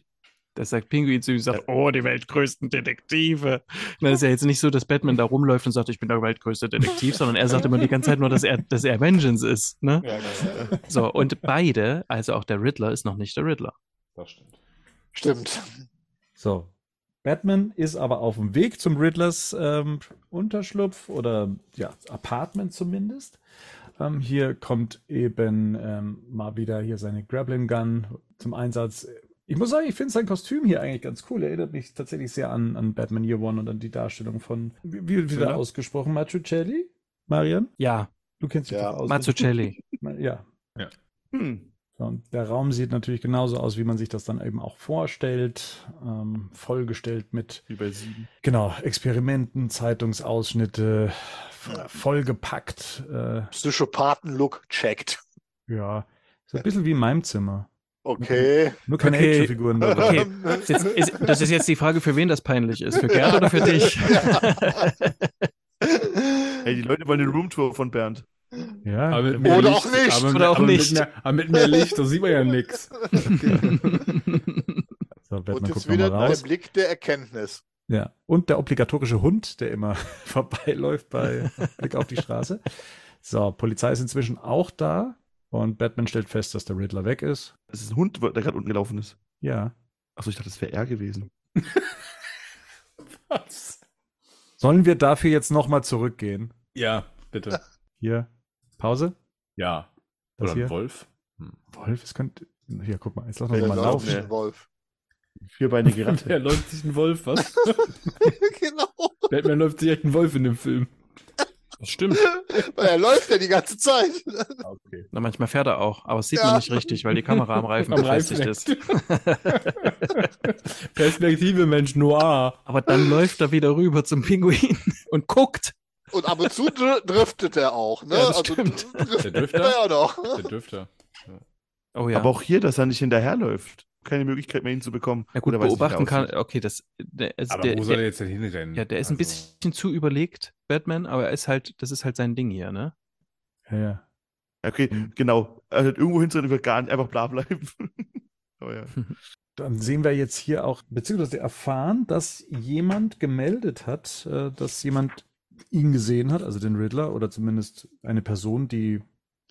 [0.54, 3.62] Das sagt Pinguin zu ihm, sagt, oh, die weltgrößten Detektive.
[4.00, 6.08] Na, das ist ja jetzt nicht so, dass Batman da rumläuft und sagt, ich bin
[6.08, 8.98] der weltgrößte Detektiv, sondern er sagt immer die ganze Zeit nur, dass er, dass er
[8.98, 9.82] Vengeance ist.
[9.82, 10.00] Ne?
[10.04, 10.80] Ja, genau.
[10.88, 13.74] So, und beide, also auch der Riddler, ist noch nicht der Riddler.
[14.16, 14.58] Das stimmt.
[15.12, 15.62] Stimmt.
[16.34, 16.68] So.
[17.22, 19.98] Batman ist aber auf dem Weg zum Riddlers ähm,
[20.30, 23.40] Unterschlupf oder ja, Apartment zumindest.
[23.98, 28.06] Ähm, hier kommt eben ähm, mal wieder hier seine Grappling Gun
[28.38, 29.08] zum Einsatz.
[29.46, 31.42] Ich muss sagen, ich finde sein Kostüm hier eigentlich ganz cool.
[31.42, 34.72] Er erinnert mich tatsächlich sehr an, an Batman Year One und an die Darstellung von,
[34.82, 35.50] wie, wie wird Thriller?
[35.50, 36.12] er ausgesprochen?
[36.12, 36.90] Mazzucchelli?
[37.26, 37.68] Marian?
[37.78, 39.08] Ja, Du kennst dich Ja, aus.
[39.08, 39.82] Mazzucchelli.
[40.18, 40.44] Ja.
[41.32, 41.72] Hm.
[41.98, 44.76] So, und der Raum sieht natürlich genauso aus, wie man sich das dann eben auch
[44.76, 45.86] vorstellt.
[46.02, 48.28] Ähm, vollgestellt mit bei sieben.
[48.42, 51.10] Genau, Experimenten, Zeitungsausschnitte,
[51.86, 53.02] vollgepackt.
[53.10, 55.20] Äh, Psychopathen-Look checkt.
[55.68, 56.06] ja,
[56.44, 57.70] so ein bisschen wie in meinem Zimmer.
[58.04, 58.72] Okay.
[58.86, 59.30] Nur keine Okay.
[59.30, 60.20] Actionfiguren dabei.
[60.20, 62.98] Okay, das ist, jetzt, ist, das ist jetzt die Frage, für wen das peinlich ist.
[63.00, 63.98] Für Gerd oder für dich?
[66.64, 68.24] Hey, die Leute wollen eine Roomtour von Bernd.
[68.84, 70.12] Ja, Aber mit mehr Oder Licht, auch nicht.
[70.12, 70.90] Aber, Oder auch aber nicht.
[70.92, 72.88] Mit mehr, aber mit mehr Licht, da sieht man ja nichts.
[75.28, 76.36] so, Und jetzt wieder der.
[76.42, 77.64] Blick der Erkenntnis.
[77.88, 79.94] Ja, und der obligatorische Hund, der immer
[80.24, 82.60] vorbeiläuft bei Blick auf die Straße.
[83.20, 85.16] So, Polizei ist inzwischen auch da
[85.50, 87.54] und Batman stellt fest, dass der Riddler weg ist.
[87.68, 89.16] Das ist ein Hund, der gerade unten gelaufen ist.
[89.40, 89.72] Ja.
[90.14, 91.30] Achso, ich dachte, das wäre er gewesen.
[93.28, 93.80] Was?
[94.56, 96.54] Sollen wir dafür jetzt nochmal zurückgehen?
[96.74, 97.60] Ja, bitte.
[97.98, 98.28] Hier,
[98.78, 99.14] Pause.
[99.56, 99.90] Ja.
[100.38, 100.64] Das Oder hier?
[100.66, 101.06] ein Wolf.
[101.72, 102.46] Wolf, es könnte.
[102.82, 104.16] Hier, guck mal, jetzt lass noch mal läuft laufen.
[104.16, 104.68] ein Wolf.
[105.48, 106.38] Vierbeinige Ratte.
[106.38, 107.54] läuft sich ein Wolf, was?
[108.60, 108.88] genau.
[109.30, 110.88] Batman läuft sich echt ein Wolf in dem Film.
[111.78, 112.16] Das stimmt.
[112.74, 114.10] Weil er läuft ja die ganze Zeit.
[114.64, 115.04] Okay.
[115.10, 116.46] Na, manchmal fährt er auch, aber es sieht Ja.
[116.46, 118.76] man nicht richtig, weil die Kamera am Reifen Am befestigt Reifen ist.
[120.94, 122.54] Perspektive, Mensch, Noir.
[122.64, 124.78] aber dann läuft er wieder rüber zum Pinguin
[125.10, 125.74] und guckt.
[126.12, 128.14] Und ab und zu dr driftet er auch, ne?
[128.14, 128.86] Ja, das also stimmt.
[128.94, 129.58] Der Drifter?
[129.60, 130.22] er ja noch.
[130.36, 130.88] Der Dürfter.
[131.94, 132.18] Oh ja.
[132.18, 133.86] Aber auch hier, dass er nicht hinterherläuft.
[134.04, 135.26] Keine Möglichkeit mehr, ihn zu bekommen.
[135.34, 136.30] ja gut, Oder beobachten er kann.
[136.36, 138.74] Okay, das, der, ist, Aber der, wo soll er der, jetzt denn hinrennen?
[138.76, 139.18] ja, der ist ein Also,
[139.58, 142.94] bisschen zu überlegt, Batman, aber er ist halt, das ist halt sein Ding hier, ne?
[143.70, 144.08] Ja, ja.
[144.64, 145.12] Okay, Mhm.
[145.16, 145.62] genau.
[145.70, 147.68] Also irgendwo hinzurennen wird gar nicht, einfach bla bleiben.
[148.60, 148.84] oh ja.
[149.56, 155.24] Dann sehen wir jetzt hier auch, beziehungsweise erfahren, dass jemand gemeldet hat, äh, dass jemand
[155.70, 159.02] ihn gesehen hat, also den Riddler, oder zumindest eine Person, die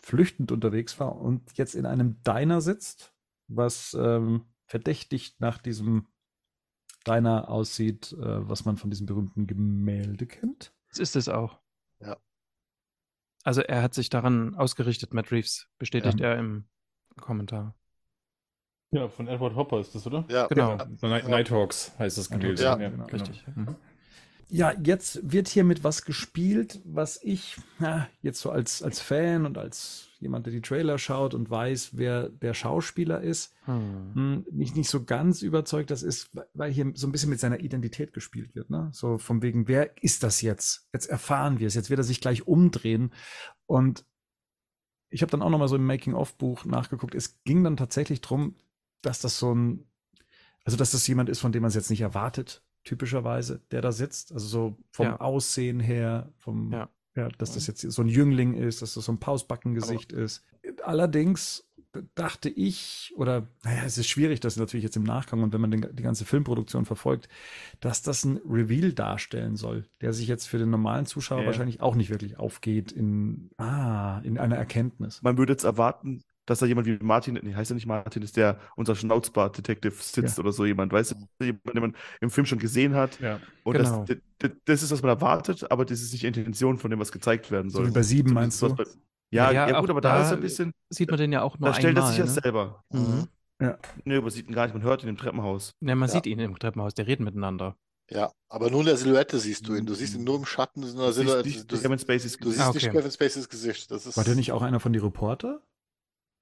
[0.02, 3.14] flüchtend unterwegs war und jetzt in einem Diner sitzt,
[3.48, 6.08] was ähm, verdächtig nach diesem
[7.08, 10.74] Diner aussieht, äh, was man von diesem berühmten Gemälde kennt.
[10.90, 11.60] Das ist es auch.
[12.00, 12.18] Ja.
[13.44, 16.66] Also er hat sich daran ausgerichtet, Matt Reeves, bestätigt er im
[17.20, 17.76] Kommentar.
[18.92, 20.26] Ja, von Edward Hopper ist das, oder?
[20.30, 20.78] Ja, Genau.
[20.78, 21.28] Ja.
[21.28, 22.64] Nighthawks heißt das Gemälde.
[22.64, 23.06] Ja, genau.
[23.06, 23.46] Richtig.
[23.56, 23.76] Mhm.
[24.50, 29.46] Ja, jetzt wird hier mit was gespielt, was ich ja, jetzt so als, als Fan
[29.46, 34.12] und als jemand, der die Trailer schaut und weiß, wer der Schauspieler ist, Hm.
[34.14, 37.60] hm, mich nicht so ganz überzeugt, das ist, weil hier so ein bisschen mit seiner
[37.60, 38.70] Identität gespielt wird.
[38.70, 38.90] Ne?
[38.94, 40.88] So von wegen, wer ist das jetzt?
[40.94, 43.12] Jetzt erfahren wir es, jetzt wird er sich gleich umdrehen.
[43.66, 44.06] Und
[45.10, 47.16] ich habe dann auch noch mal so im Making-of-Buch nachgeguckt.
[47.16, 48.56] Es ging dann tatsächlich drum,
[49.02, 49.86] dass das so ein,
[50.64, 53.92] also dass das jemand ist, von dem man es jetzt nicht erwartet, typischerweise, der da
[53.92, 54.32] sitzt.
[54.32, 55.20] Also so vom Ja.
[55.20, 56.90] Aussehen her, vom, Ja.
[57.16, 60.44] ja, dass das jetzt so ein Jüngling ist, dass das so ein Pausbackengesicht ist.
[60.84, 61.64] Allerdings
[62.16, 65.72] dachte ich, oder naja, es ist schwierig, das natürlich jetzt im Nachgang und wenn man
[65.72, 67.30] den, die ganze Filmproduktion verfolgt,
[67.80, 71.46] dass das ein Reveal darstellen soll, der sich jetzt für den normalen Zuschauer Ja.
[71.46, 75.22] wahrscheinlich auch nicht wirklich aufgeht in, ah, in einer Erkenntnis.
[75.22, 78.38] Man würde jetzt erwarten, dass da jemand wie Martin, nee, heißt er nicht Martin, ist
[78.38, 80.44] der unser Schnauzbart-Detective sitzt Ja.
[80.44, 83.20] oder so jemand, weißt du, jemand, den man im Film schon gesehen hat.
[83.20, 83.40] Ja.
[83.64, 84.06] Und Genau.
[84.06, 87.00] das, das, das ist, was man erwartet, aber das ist nicht die Intention von dem,
[87.00, 87.88] was gezeigt werden So soll.
[87.88, 88.74] wie bei sieben meinst du?
[88.76, 88.84] bei-
[89.32, 91.42] Ja, Ja, ja, gut, aber da, da ist er ein bisschen, Sieht man den ja
[91.42, 92.32] auch nur da stellt er sich ja ne?
[92.32, 92.84] selber.
[92.92, 93.28] Mhm.
[94.04, 95.72] Nee, man sieht ihn gar nicht, man hört ihn im Treppenhaus.
[95.82, 96.14] Ja, man Ja.
[96.14, 97.76] sieht ihn im Treppenhaus, der reden miteinander.
[98.12, 99.86] Ja, aber nur in der Silhouette siehst du ihn.
[99.88, 101.48] Du siehst ihn nur im Schatten in einer Du siehst Silhouette.
[101.50, 102.92] nicht Du, Kevin Spaceys du siehst Ah, nicht.
[102.92, 103.90] Kevin Spaceys Gesicht.
[103.90, 105.62] Das ist, War der nicht auch einer von die Reporter?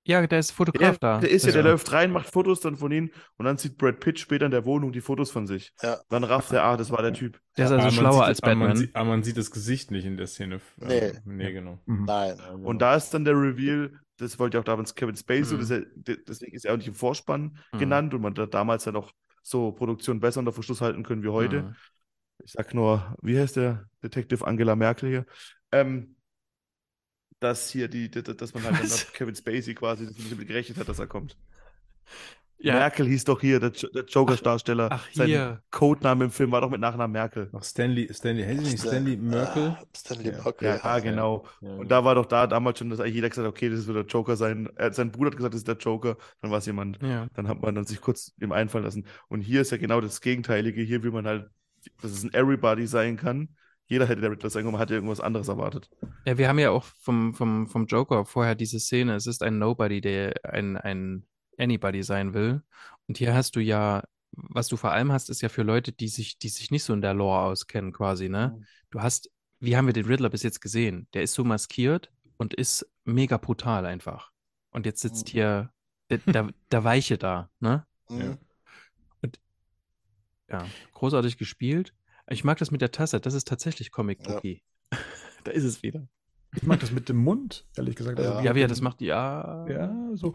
[0.05, 1.19] Ja, der ist Ja, Fotograf da.
[1.19, 1.69] der ist ja, der Ja.
[1.71, 4.65] läuft rein, macht Fotos dann von ihm und dann sieht Brad Pitt später in der
[4.65, 5.71] Wohnung die Fotos von sich.
[5.81, 5.99] Ja.
[6.09, 7.39] Dann rafft er, ah, das war der Typ.
[7.57, 8.77] Der ist Aber also man schlauer als aber man, Batman.
[8.77, 10.59] sieht, aber man sieht das Gesicht nicht in der Szene.
[10.77, 10.97] Nee.
[10.97, 11.79] Ähm, nee, genau.
[11.85, 12.05] Mhm.
[12.05, 12.35] Nein.
[12.37, 12.49] Ja.
[12.51, 15.59] Und da ist dann der Reveal, das wollte ja auch damals Kevin Spacey, Mhm.
[15.61, 17.77] das ist ja, deswegen ist er auch nicht im Vorspann Mhm.
[17.79, 19.11] genannt und man hat damals dann auch
[19.41, 21.61] so Produktion besser unter Verschluss halten können wie heute.
[21.63, 21.75] Mhm.
[22.43, 25.25] Ich sag nur, wie heißt der Detective Angela Merkel hier?
[25.71, 26.15] Ähm,
[27.43, 30.89] dass hier die, dass man halt dann auf Kevin Spacey quasi nicht damit gerechnet hat,
[30.89, 31.37] dass er kommt.
[32.59, 34.87] Ja, Merkel hieß doch hier, der, Jo- der Joker-Darsteller.
[34.89, 35.61] ach, Sein hier.
[35.69, 37.49] Codename im Film war doch mit Nachnamen Merkel.
[37.51, 39.75] Ach, Stanley, Stanley, heißt nicht Stan- Stanley Merkel?
[39.77, 40.41] Ah, Stanley Ja.
[40.43, 40.67] Merkel.
[40.81, 41.45] Ja, genau.
[41.59, 43.85] Ja, Und da war doch da damals schon, dass eigentlich jeder gesagt hat, okay, das
[43.85, 44.69] wird der Joker sein.
[44.77, 46.15] Er, sein Bruder hat gesagt, das ist der Joker.
[46.41, 47.01] Dann war es jemand.
[47.01, 47.27] Ja.
[47.33, 49.07] Dann hat man dann sich kurz dem einfallen lassen.
[49.27, 50.81] Und hier ist ja genau das Gegenteilige.
[50.81, 51.49] Hier will man halt,
[52.01, 53.49] dass es ein Everybody sein kann.
[53.87, 55.89] Jeder hätte der Riddler sein können, man hatte irgendwas anderes erwartet.
[56.25, 59.59] Ja, wir haben ja auch vom, vom, vom Joker vorher diese Szene, es ist ein
[59.59, 61.25] Nobody, der ein, ein
[61.57, 62.63] Anybody sein will.
[63.07, 66.07] Und hier hast du ja, was du vor allem hast, ist ja für Leute, die
[66.07, 68.55] sich, die sich nicht so in der Lore auskennen, quasi, ne?
[68.57, 68.65] Mhm.
[68.89, 69.29] Du hast,
[69.59, 71.07] wie haben wir den Riddler bis jetzt gesehen?
[71.13, 74.31] Der ist so maskiert und ist mega brutal einfach.
[74.71, 75.31] Und jetzt sitzt Mhm.
[75.31, 75.73] hier
[76.09, 77.85] der, der, der Weiche da, ne?
[78.09, 78.37] Mhm.
[80.49, 81.93] Ja, großartig gespielt.
[82.33, 84.33] Ich mag das mit der Tasse, das ist tatsächlich Comic Ja.
[84.35, 84.61] Bookie.
[85.43, 86.07] da ist es wieder.
[86.55, 88.19] Ich mag das mit dem Mund, ehrlich gesagt.
[88.19, 88.41] Ja.
[88.41, 89.65] Ja, wie er das macht, ja.
[89.67, 90.33] Ja, so.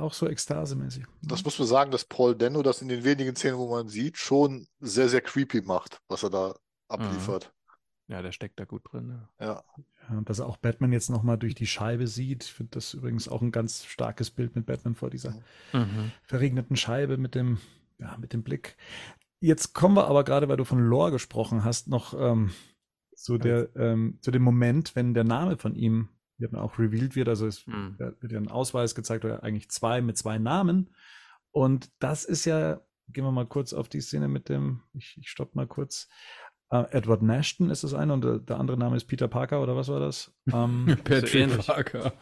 [0.00, 1.04] Auch so ekstasemäßig.
[1.22, 4.18] Das muss man sagen, dass Paul Dano das in den wenigen Szenen, wo man sieht,
[4.18, 6.54] schon sehr, sehr creepy macht, was er da
[6.88, 7.52] abliefert.
[8.08, 9.22] Ja, der steckt da gut drin.
[9.40, 9.46] Ja.
[9.46, 9.64] Ja.
[10.10, 12.44] Ja, und dass er auch Batman jetzt nochmal durch die Scheibe sieht.
[12.44, 15.34] Ich finde das übrigens auch ein ganz starkes Bild mit Batman vor dieser
[15.72, 16.12] Mhm.
[16.24, 17.58] verregneten Scheibe mit dem,
[17.98, 18.76] ja, mit dem Blick.
[19.42, 22.52] Jetzt kommen wir aber gerade, weil du von Lore gesprochen hast, noch ähm,
[23.16, 26.08] zu, der, ähm, zu dem Moment, wenn der Name von ihm
[26.38, 27.28] dann auch revealed wird.
[27.28, 27.96] Also es Hm.
[27.98, 30.90] wird ja ein Ausweis gezeigt oder eigentlich zwei mit zwei Namen.
[31.50, 35.28] Und das ist ja, gehen wir mal kurz auf die Szene mit dem, ich, ich
[35.28, 36.08] stopp mal kurz.
[36.70, 39.76] Äh, Edward Nashton ist das eine und der, der andere Name ist Peter Parker oder
[39.76, 40.32] was war das?
[40.52, 41.66] Ähm, Patrick ähnlich.
[41.66, 42.12] Parker.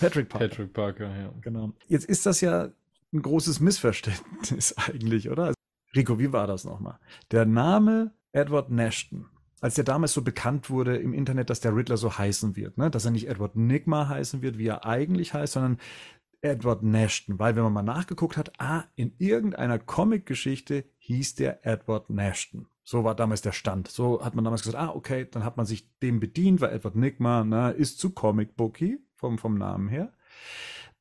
[0.00, 0.48] Patrick Parker.
[0.48, 1.32] Patrick Parker, ja.
[1.40, 1.72] Genau.
[1.88, 2.70] Jetzt ist das ja
[3.12, 5.52] ein großes Missverständnis eigentlich, oder?
[5.96, 6.98] Rico, wie war das nochmal?
[7.30, 9.26] Der Name Edward Nashton,
[9.60, 12.90] als der damals so bekannt wurde im Internet, dass der Riddler so heißen wird, ne?
[12.90, 15.78] dass er nicht Edward Nigma heißen wird, wie er eigentlich heißt, sondern
[16.42, 22.10] Edward Nashton, weil wenn man mal nachgeguckt hat, ah, in irgendeiner Comic-Geschichte hieß der Edward
[22.10, 22.68] Nashton.
[22.84, 23.88] So war damals der Stand.
[23.88, 26.94] So hat man damals gesagt, ah, okay, dann hat man sich dem bedient, weil Edward
[26.94, 30.12] Nigma na, ist zu Comic-Booky vom, vom Namen her.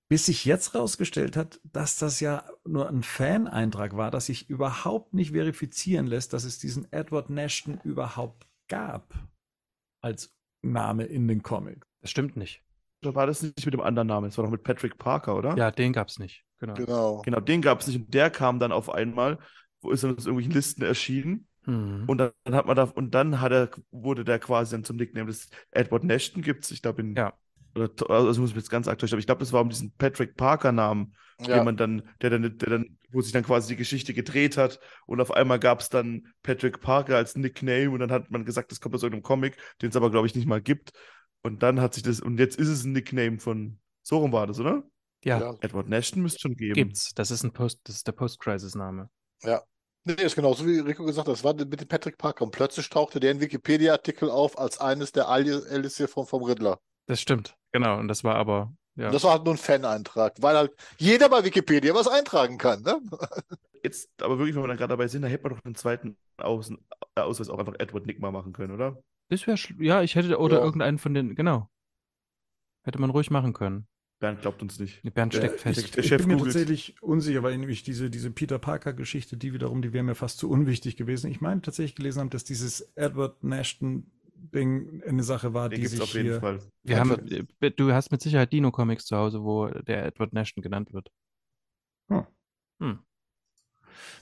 [0.08, 5.16] Bis sich jetzt rausgestellt hat, dass das ja nur ein Fan-Eintrag war, dass sich überhaupt
[5.16, 9.14] nicht verifizieren lässt, dass es diesen Edward Nashton überhaupt gab
[10.02, 11.88] als Name in den Comics.
[12.02, 12.62] Das stimmt nicht.
[13.02, 15.56] Da war das nicht mit dem anderen Namen, es war doch mit Patrick Parker, oder?
[15.58, 16.44] Ja, den gab's nicht.
[16.60, 16.74] Genau.
[16.76, 17.22] Genau.
[17.24, 19.40] Genau, den gab es nicht und der kam dann auf einmal,
[19.82, 22.04] wo ist er aus irgendwelchen Listen erschienen Mhm.
[22.06, 25.26] und dann hat man da und dann hat er, wurde der quasi dann zum Nickname.
[25.32, 27.34] Das Edward Nashton gibt es, ich glaube in Ja.
[27.76, 29.92] Oder also ich muss mich jetzt ganz aktuell, aber ich glaube, das war um diesen
[29.98, 31.56] Patrick Parker Namen, Ja.
[31.58, 34.80] den man dann, der dann, der dann, wo sich dann quasi die Geschichte gedreht hat
[35.06, 38.72] und auf einmal gab es dann Patrick Parker als Nickname und dann hat man gesagt,
[38.72, 40.92] das kommt aus irgendeinem Comic, den es aber glaube ich nicht mal gibt
[41.44, 44.48] und dann hat sich das und jetzt ist es ein Nickname von so rum war
[44.48, 44.84] das, oder?
[45.24, 45.56] ja, Ja.
[45.62, 46.74] Edward Nashton müsste schon geben.
[46.76, 47.14] gibt's.
[47.16, 49.10] Das ist ein Post, das ist der Post-Crisis-Name.
[50.08, 52.46] Nee, ist genauso wie Rico gesagt hat, das war mit dem Patrick Parker.
[52.46, 56.44] Und plötzlich tauchte der in Wikipedia-Artikel auf als eines der Ali- Alice hier vom, vom
[56.44, 56.80] Riddler.
[57.08, 57.58] Das stimmt.
[57.76, 58.00] Genau.
[58.00, 59.12] Und das war aber, ja.
[59.12, 62.82] Das war halt nur ein Fan-Eintrag, weil halt jeder bei Wikipedia was eintragen kann.
[62.84, 63.02] Ne?
[63.84, 66.16] Jetzt, aber wirklich, wenn wir dann gerade dabei sind, da hätte man doch den zweiten
[66.38, 66.78] Außen,
[67.16, 68.98] äh, Ausweis auch einfach Edward Nigma machen können, oder?
[69.30, 70.64] Das wäre, ja, ich hätte, oder Ja.
[70.64, 71.68] irgendeinen von den, genau.
[72.84, 73.88] Hätte man ruhig machen können.
[74.22, 75.02] Bernd glaubt uns nicht.
[75.14, 75.80] Bernd Der- steckt fest.
[75.80, 76.54] Ich, Der ich Chef bin mir googelt.
[76.54, 80.50] tatsächlich unsicher, weil nämlich diese, diese Peter Parker-Geschichte, die wiederum, die wäre mir fast zu
[80.50, 81.30] unwichtig gewesen.
[81.30, 83.44] Ich meine tatsächlich gelesen haben, dass dieses Edward
[84.36, 86.40] Nashton-Ding eine Sache war, Den die gibt es sich auf jeden hier.
[86.40, 86.60] Fall.
[86.84, 90.94] Wir haben, äh, du hast mit Sicherheit Dino-Comics zu Hause, wo der Edward Nashton genannt
[90.94, 91.12] wird.
[92.10, 92.26] Hm.
[92.80, 93.00] Hm.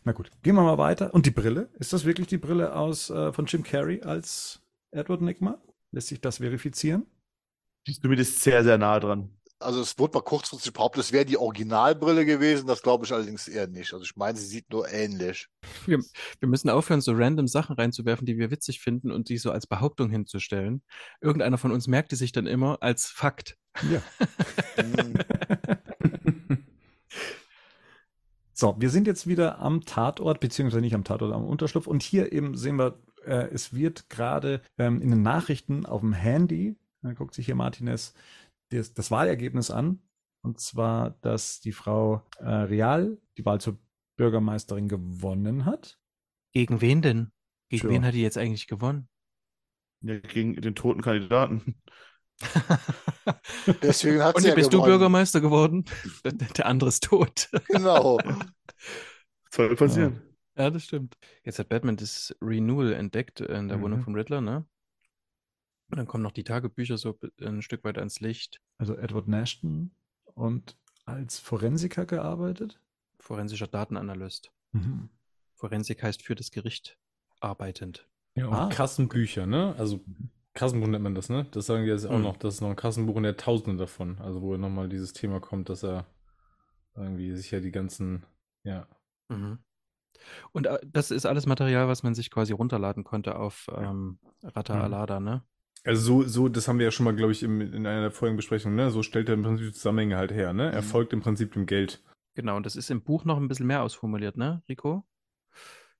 [0.04, 1.14] Na gut, gehen wir mal weiter.
[1.14, 1.70] Und die Brille?
[1.80, 4.62] Ist das wirklich die Brille aus äh, von Jim Carrey als
[4.92, 5.62] Edward Nigma?
[5.92, 7.06] Lässt sich das verifizieren?
[7.88, 9.30] Die ist zumindest sehr, sehr nah dran.
[9.64, 12.68] Also es wurde mal kurzfristig behauptet, es wäre die Originalbrille gewesen.
[12.68, 13.94] Das glaube ich allerdings eher nicht.
[13.94, 15.48] Also ich meine, sie sieht nur ähnlich.
[15.86, 16.00] Wir,
[16.40, 19.68] wir müssen aufhören, so random Sachen reinzuwerfen, die wir witzig finden und die so als
[19.68, 20.84] Behauptung hinzustellen.
[21.22, 23.58] Irgendeiner von uns merkt die sich dann immer als Fakt.
[23.92, 24.02] Ja.
[28.56, 31.88] So, wir sind jetzt wieder am Tatort, beziehungsweise nicht am Tatort, am Unterschlupf.
[31.88, 36.14] Und hier eben sehen wir, äh, es wird gerade ähm, in den Nachrichten auf dem
[36.14, 38.14] Handy, da guckt sich hier Martinez
[38.78, 40.02] das, das Wahlergebnis an.
[40.42, 43.78] Und zwar, dass die Frau äh, Real die Wahl zur
[44.18, 46.00] Bürgermeisterin gewonnen hat.
[46.52, 47.32] Gegen wen denn?
[47.70, 47.90] Gegen Tja.
[47.90, 49.08] wen hat die jetzt eigentlich gewonnen?
[50.02, 51.82] Ja, gegen den toten Kandidaten.
[53.82, 54.92] Deswegen hat Und sie ja bist du gewonnen.
[54.92, 55.86] Bürgermeister geworden?
[56.26, 57.50] Der, der andere ist tot.
[57.68, 58.20] Genau.
[59.52, 60.22] Soll passieren.
[60.58, 61.18] Ja, das stimmt.
[61.44, 63.82] Jetzt hat Batman das Renewal entdeckt in der Mhm.
[63.82, 64.66] Wohnung vom Riddler, ne?
[65.90, 68.62] Und dann kommen noch die Tagebücher so ein Stück weit ans Licht.
[68.78, 69.92] Also Edward Nashton
[70.34, 72.80] und als Forensiker gearbeitet.
[73.20, 74.52] Forensischer Datenanalyst.
[74.72, 75.10] Mhm.
[75.56, 76.98] Forensik heißt für das Gericht
[77.40, 78.08] arbeitend.
[78.36, 78.70] Ja, und Ah.
[78.70, 79.76] Kassenbücher, ne?
[79.78, 80.04] Also
[80.54, 81.46] Kassenbuch nennt man das, ne?
[81.52, 82.22] Das sagen die jetzt auch Hm.
[82.24, 82.38] noch.
[82.38, 84.18] Das ist noch ein Kassenbuch und der Tausende davon.
[84.20, 86.06] Also wo nochmal dieses Thema kommt, dass er
[86.96, 88.26] irgendwie sich ja die ganzen,
[88.64, 88.88] ja.
[89.30, 89.60] Mhm.
[90.52, 94.76] Und äh, das ist alles Material, was man sich quasi runterladen konnte auf ähm, Rata
[94.76, 94.82] Mhm.
[94.82, 95.44] Alada, ne?
[95.86, 98.12] Also so, so, das haben wir ja schon mal, glaube ich, im, in einer der
[98.12, 98.92] vorigen Besprechung, ne?
[98.92, 100.72] So stellt er im Prinzip die Zusammenhänge halt her, ne?
[100.72, 100.84] Er Mhm.
[100.84, 102.02] folgt im Prinzip dem Geld.
[102.36, 105.04] Genau, und das ist im Buch noch ein bisschen mehr ausformuliert, ne, Rico?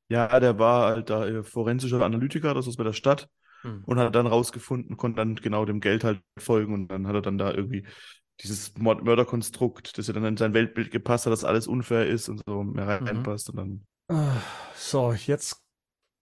[0.10, 3.30] Ja, der war halt da äh, forensischer Analytiker, das ist bei der Stadt,
[3.64, 3.84] Hm.
[3.86, 7.22] und hat dann rausgefunden, konnte dann genau dem Geld halt folgen und dann hat er
[7.22, 7.86] dann da irgendwie
[8.42, 12.30] dieses Mord Mörderkonstrukt, das ja dann in sein Weltbild gepasst hat, dass alles unfair ist
[12.30, 14.42] und so mehr reinpasst und dann Ah,
[14.76, 15.62] So, jetzt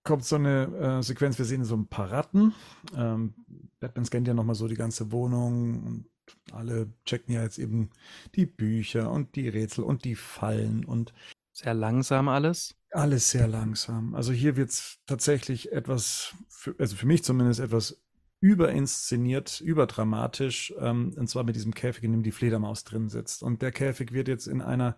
[0.04, 1.38] kommt so eine äh, Sequenz.
[1.38, 2.54] Wir sehen so ein paar Ratten.
[2.96, 3.34] Ähm,
[3.80, 6.06] Batman scannt ja nochmal so die ganze Wohnung und
[6.52, 7.90] alle checken ja jetzt eben
[8.36, 11.14] die Bücher und die Rätsel und die Fallen und
[11.52, 12.76] Sehr langsam alles.
[12.92, 14.16] alles sehr langsam.
[14.16, 18.02] Also hier wird es tatsächlich etwas, für, also für mich zumindest etwas
[18.40, 23.44] überinszeniert, überdramatisch, ähm, und zwar mit diesem Käfig, in dem die Fledermaus drin sitzt.
[23.44, 24.98] Und der Käfig wird jetzt in einer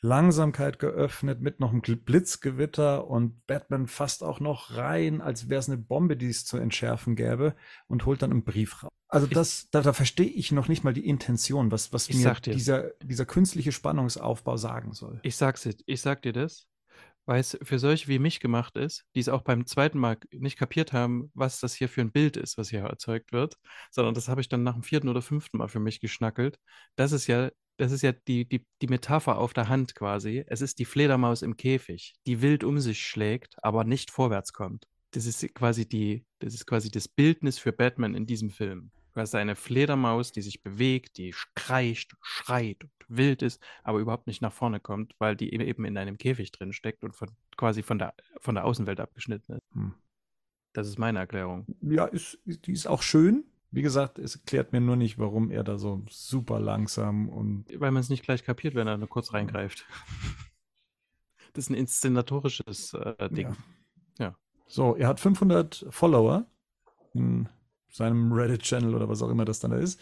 [0.00, 5.68] Langsamkeit geöffnet mit noch einem Blitzgewitter und Batman fasst auch noch rein, als wäre es
[5.68, 7.54] eine Bombe, die es zu entschärfen gäbe
[7.86, 8.90] und holt dann einen Brief raus.
[9.08, 12.34] Also das, da, da verstehe ich noch nicht mal die Intention, was, was Ich mir
[12.34, 12.52] dir.
[12.52, 15.20] dieser, dieser künstliche Spannungsaufbau sagen soll.
[15.22, 16.66] Ich sag's dir, ich sag dir das,
[17.24, 20.58] weil es für solche wie mich gemacht ist, die es auch beim zweiten Mal nicht
[20.58, 23.56] kapiert haben, was das hier für ein Bild ist, was hier erzeugt wird,
[23.90, 26.58] sondern das habe ich dann nach dem vierten oder fünften Mal für mich geschnackelt.
[26.96, 30.44] Das ist ja, das ist ja die, die, die Metapher auf der Hand quasi.
[30.46, 34.86] Es ist die Fledermaus im Käfig, die wild um sich schlägt, aber nicht vorwärts kommt.
[35.12, 38.90] Das ist quasi die, das ist quasi das Bildnis für Batman in diesem Film.
[39.14, 44.26] Du hast eine Fledermaus, die sich bewegt, die kreischt, schreit und wild ist, aber überhaupt
[44.26, 47.82] nicht nach vorne kommt, weil die eben in einem Käfig drin steckt und von, quasi
[47.82, 49.62] von der, von der Außenwelt abgeschnitten ist.
[49.72, 49.94] Hm.
[50.74, 51.64] Das ist meine Erklärung.
[51.80, 53.44] Ja, ist, die ist auch schön.
[53.76, 57.90] Wie gesagt, es erklärt mir nur nicht, warum er da so super langsam und Weil
[57.90, 59.84] man es nicht gleich kapiert, wenn er nur kurz reingreift.
[61.52, 63.54] Das ist ein inszenatorisches äh, Ding.
[64.18, 64.28] Ja.
[64.28, 64.36] Ja.
[64.66, 66.46] So, er hat 500 Follower
[67.12, 67.50] in
[67.90, 70.00] seinem Reddit-Channel oder was auch immer das dann da ist.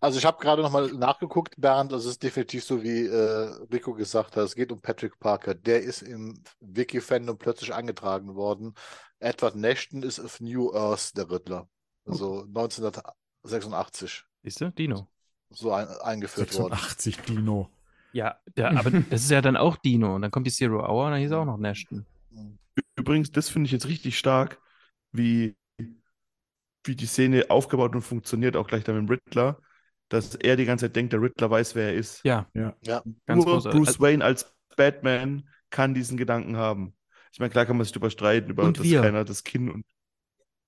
[0.00, 4.34] Also ich habe gerade nochmal nachgeguckt, Bernd, das ist definitiv so, wie äh, Rico gesagt
[4.34, 5.54] hat, es geht um Patrick Parker.
[5.54, 8.72] Der ist im Wiki-Fandom plötzlich eingetragen worden.
[9.18, 11.68] Edward Nashton ist auf New Earth der Riddler.
[12.06, 14.70] Also 1986 Siehst du?
[14.70, 15.08] Dino.
[15.50, 16.74] so ein, eingeführt worden.
[16.74, 17.70] 86 Dino.
[18.12, 20.14] Ja, der, aber das ist ja dann auch Dino.
[20.14, 22.06] Und dann kommt die Zero Hour und dann hieß auch noch Nashton.
[22.96, 24.60] Übrigens, das finde ich jetzt richtig stark,
[25.12, 25.56] wie,
[26.84, 29.58] wie die Szene aufgebaut und funktioniert, auch gleich dann mit dem Riddler,
[30.08, 32.24] dass er die ganze Zeit denkt, der Riddler weiß, wer er ist.
[32.24, 32.48] Ja,
[32.82, 33.80] Ja, ganz Nur großartig.
[33.80, 36.94] Bruce Wayne als Batman kann diesen Gedanken haben.
[37.32, 39.84] Ich meine, klar kann man sich darüber streiten, über Und das keiner, das Kind und.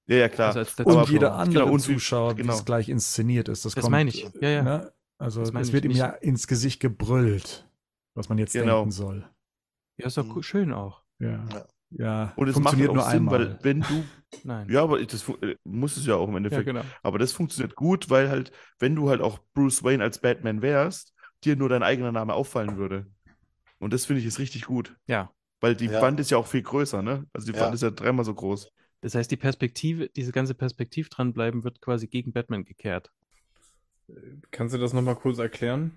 [0.09, 0.49] Ja, ja, klar.
[0.49, 2.55] Also als der Und jeder andere Genau, und wie- Zuschauer, wie genau.
[2.55, 3.65] es gleich inszeniert ist.
[3.65, 4.29] Das, Das kommt, meine ich.
[4.41, 4.63] Ja, ja.
[4.63, 4.93] Ne?
[5.19, 7.69] Also es wird ihm ja ins Gesicht gebrüllt,
[8.15, 8.77] was man jetzt Genau.
[8.81, 9.29] denken soll.
[9.99, 11.03] Ja, ist doch cool- schön auch.
[11.19, 11.45] Ja.
[11.51, 11.67] Ja.
[11.91, 13.39] Ja, Und es macht funktioniert auch nur Sinn, einmal.
[13.39, 14.05] weil wenn du,
[14.45, 14.69] Nein.
[14.69, 16.67] ja, aber das äh, muss es ja auch im Ja, Endeffekt.
[16.67, 16.83] genau.
[17.05, 18.51] Aber das funktioniert gut, weil halt,
[18.81, 21.15] wenn du halt auch Bruce Wayne als Batman wärst,
[21.45, 23.07] dir nur dein eigener Name auffallen würde.
[23.79, 24.97] Und das finde ich ist richtig gut.
[25.07, 25.31] Ja.
[25.61, 26.03] Weil die Ja.
[26.03, 27.25] Wand ist ja auch viel größer, ne?
[27.33, 27.65] Also die Ja.
[27.65, 28.69] Wand ist ja dreimal so groß.
[29.03, 33.13] Das heißt, die Perspektive, diese ganze Perspektiv dranbleiben, wird quasi gegen Batman gekehrt.
[34.51, 35.93] Kannst du das nochmal kurz erklären?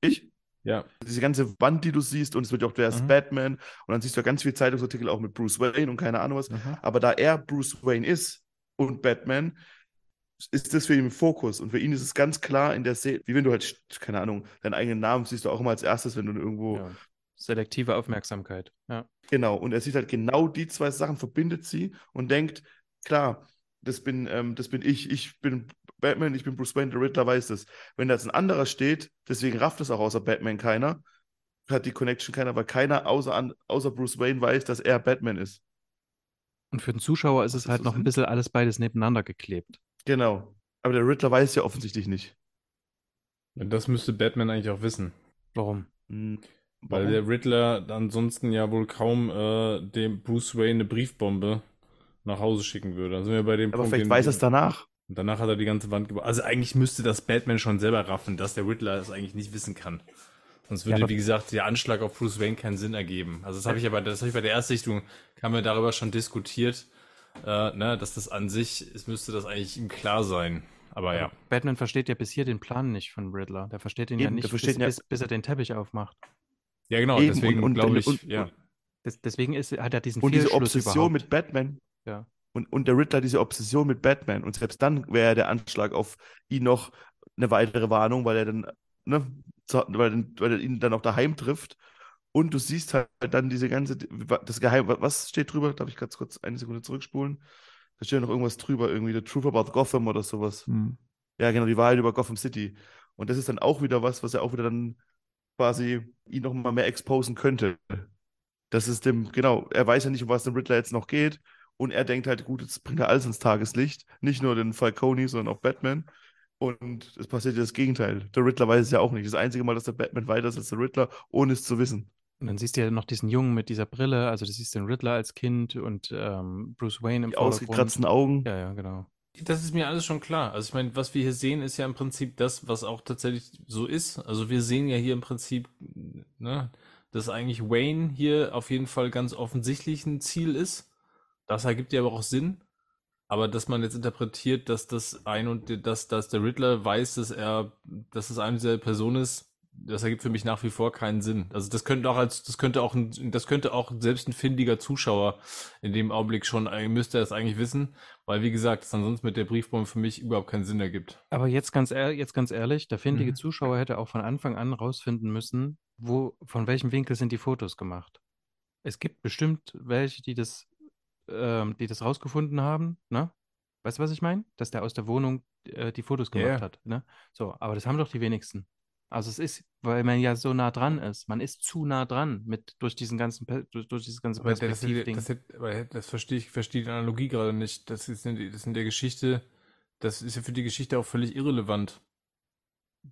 [0.00, 0.30] Ich,
[0.62, 0.84] Ja.
[1.06, 3.08] diese ganze Wand, die du siehst, und es wird ja auch, der ist Mhm.
[3.08, 6.20] Batman, und dann siehst du ja ganz viele Zeitungsartikel auch mit Bruce Wayne und keine
[6.20, 6.50] Ahnung was.
[6.82, 8.42] Aber da er Bruce Wayne ist
[8.76, 9.56] und Batman,
[10.52, 11.60] ist das für ihn im Fokus.
[11.60, 14.20] Und für ihn ist es ganz klar in der Szene, wie wenn du halt, keine
[14.20, 16.76] Ahnung, deinen eigenen Namen siehst du auch immer als erstes, wenn du irgendwo.
[16.76, 16.90] Ja.
[17.34, 18.72] Selektive Aufmerksamkeit.
[18.88, 19.08] Ja.
[19.30, 19.56] Genau.
[19.56, 22.62] Und er sieht halt genau die zwei Sachen, verbindet sie und denkt,
[23.04, 23.46] klar,
[23.82, 25.66] das bin, ähm, das bin ich, ich bin
[25.98, 27.66] Batman, ich bin Bruce Wayne, der Riddler weiß das.
[27.96, 31.02] Wenn da jetzt ein anderer steht, deswegen rafft es auch außer Batman keiner,
[31.68, 35.62] hat die Connection keiner, weil keiner außer, außer Bruce Wayne weiß, dass er Batman ist.
[36.70, 39.80] Und für den Zuschauer ist es halt noch ein bisschen alles beides nebeneinander geklebt.
[40.04, 40.54] Genau.
[40.82, 42.36] Aber der Riddler weiß ja offensichtlich nicht.
[43.54, 45.12] Das müsste Batman eigentlich auch wissen.
[45.54, 45.86] Warum?
[46.82, 47.12] Weil warum?
[47.12, 51.62] der Riddler ansonsten ja wohl kaum äh, dem Bruce Wayne eine Briefbombe
[52.24, 53.16] nach Hause schicken würde.
[53.16, 54.86] Da sind wir bei dem Aber Punkt, vielleicht weiß er es danach.
[55.08, 56.24] Und danach hat er die ganze Wand gebaut.
[56.24, 59.74] Also eigentlich müsste das Batman schon selber raffen, dass der Riddler es eigentlich nicht wissen
[59.74, 60.02] kann.
[60.68, 63.40] Sonst würde, Ja, wie gesagt, der Anschlag auf Bruce Wayne keinen Sinn ergeben.
[63.42, 65.02] Also das habe ich aber, das habe ich bei der Erstsichtung,
[65.42, 66.86] haben wir darüber schon diskutiert,
[67.46, 70.62] äh, ne, dass das an sich, es müsste das eigentlich ihm klar sein.
[70.90, 71.30] Aber ja.
[71.48, 73.68] Batman versteht ja bis hier den Plan nicht von Riddler.
[73.68, 75.42] Der versteht ihn ja Eben, der nicht, versteht bis, ihn ja- bis, bis er den
[75.42, 76.16] Teppich aufmacht.
[76.88, 78.50] Ja, genau, Eben, deswegen und- und- glaube ich, und- ja.
[79.04, 81.12] Das, deswegen ist, hat er diesen Und diese Obsession überhaupt.
[81.12, 81.78] mit Batman.
[82.04, 82.26] Ja.
[82.52, 84.42] Und, und der Riddler diese Obsession mit Batman.
[84.44, 86.16] Und selbst dann wäre der Anschlag auf
[86.48, 86.90] ihn noch
[87.36, 88.66] eine weitere Warnung, weil er dann,
[89.04, 89.26] ne,
[89.66, 91.76] zu- weil, er- weil er ihn dann auch daheim trifft.
[92.32, 95.72] Und du siehst halt dann diese ganze, das Geheim, was steht drüber?
[95.72, 97.42] Darf ich ganz kurz eine Sekunde zurückspulen?
[97.98, 100.66] Da steht noch irgendwas drüber, irgendwie The Truth About Gotham oder sowas.
[100.66, 100.98] Hm.
[101.38, 102.76] Ja, genau, die Wahrheit über Gotham City.
[103.16, 104.96] Und das ist dann auch wieder was, was er auch wieder dann
[105.58, 107.76] quasi ihn noch mal mehr exposen könnte.
[108.70, 111.40] Das ist dem, genau, er weiß ja nicht, um was dem Riddler jetzt noch geht.
[111.76, 114.06] Und er denkt halt, gut, jetzt bringt er alles ins Tageslicht.
[114.20, 116.04] Nicht nur den Falcone, sondern auch Batman.
[116.58, 118.28] Und es passiert ja das Gegenteil.
[118.34, 119.26] Der Riddler weiß es ja auch nicht.
[119.26, 122.10] Das einzige Mal, dass der Batman weiter ist als der Riddler, ohne es zu wissen.
[122.40, 124.84] Und dann siehst du ja noch diesen Jungen mit dieser Brille, also du siehst den
[124.84, 128.44] Riddler als Kind und ähm, Bruce Wayne im Die ausgekratzten Augen.
[128.46, 129.06] Ja, ja, genau.
[129.44, 130.52] Das ist mir alles schon klar.
[130.52, 133.60] Also ich meine, was wir hier sehen, ist ja im Prinzip das, was auch tatsächlich
[133.66, 134.18] so ist.
[134.18, 135.68] Also wir sehen ja hier im Prinzip,
[136.38, 136.70] ne,
[137.10, 140.90] dass eigentlich Wayne hier auf jeden Fall ganz offensichtlich ein Ziel ist.
[141.46, 142.62] Das ergibt ja aber auch Sinn.
[143.28, 147.30] Aber dass man jetzt interpretiert, dass das ein und dass, dass der Riddler weiß, dass
[147.30, 147.72] er,
[148.10, 151.46] dass es eine dieser Person ist, das ergibt für mich nach wie vor keinen Sinn.
[151.52, 154.78] Also das könnte auch als, das könnte auch, ein, das könnte auch selbst ein findiger
[154.78, 155.38] Zuschauer
[155.82, 157.94] in dem Augenblick schon, äh, müsste er es eigentlich wissen,
[158.28, 161.24] weil wie gesagt, es ansonsten mit der Briefbombe für mich überhaupt keinen Sinn ergibt.
[161.30, 163.36] Aber jetzt ganz, ehr, jetzt ganz ehrlich, der findige Mhm.
[163.36, 167.78] Zuschauer hätte auch von Anfang an rausfinden müssen, wo, von welchem Winkel sind die Fotos
[167.78, 168.20] gemacht.
[168.82, 170.66] Es gibt bestimmt welche, die das,
[171.30, 173.32] ähm, die das rausgefunden haben, ne?
[173.82, 174.44] Weißt du, was ich meine?
[174.58, 176.60] Dass der aus der Wohnung äh, die Fotos gemacht ja.
[176.60, 177.04] hat, ne?
[177.32, 178.66] So, aber das haben doch die wenigsten.
[179.10, 181.28] Also es ist, weil man ja so nah dran ist.
[181.28, 184.60] Man ist zu nah dran mit durch diesen ganzen durch, durch dieses ganze Aber das,
[184.60, 185.16] das, Perspektivding.
[185.16, 187.88] das, das verstehe ich, verstehe die Analogie gerade nicht.
[187.88, 189.42] Das ist, in, das in der Geschichte,
[189.98, 192.00] das ist ja für die Geschichte auch völlig irrelevant.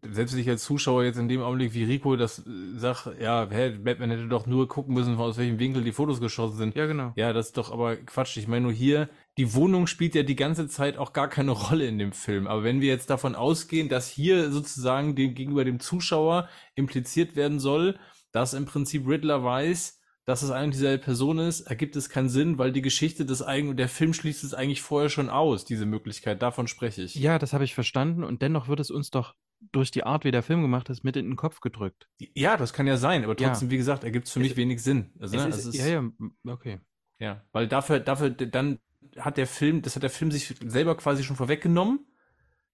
[0.03, 2.43] Selbst ich als Zuschauer jetzt in dem Augenblick wie Rico das äh,
[2.77, 6.59] sag, ja, hä, Batman hätte doch nur gucken müssen, aus welchem Winkel die Fotos geschossen
[6.59, 6.77] sind.
[6.77, 7.13] ja, genau.
[7.17, 8.37] Ja, das ist doch aber Quatsch.
[8.37, 9.09] Ich meine nur hier,
[9.39, 12.47] die Wohnung spielt ja die ganze Zeit auch gar keine Rolle in dem Film.
[12.47, 17.59] Aber wenn wir jetzt davon ausgehen, dass hier sozusagen dem, gegenüber dem Zuschauer impliziert werden
[17.61, 17.99] soll,
[18.33, 22.59] dass im Prinzip Riddler weiß, dass es eine dieselbe Person ist, ergibt es keinen Sinn,
[22.59, 26.43] weil die Geschichte des eigenen, der Film schließt es eigentlich vorher schon aus, diese Möglichkeit.
[26.43, 27.15] Davon spreche ich.
[27.15, 29.35] Ja, das habe ich verstanden und dennoch wird es uns doch
[29.73, 32.09] durch die Art, wie der Film gemacht ist, mit in den Kopf gedrückt.
[32.35, 33.49] Ja, das kann ja sein, aber Ja.
[33.51, 35.13] trotzdem, wie gesagt, ergibt es für mich Es- wenig Sinn.
[35.21, 36.81] Also, ne, ist, ist- ja, ja, m- okay.
[37.21, 38.81] Ja, weil dafür, dafür, dann
[39.19, 42.07] hat der Film, das hat der Film sich selber quasi schon vorweggenommen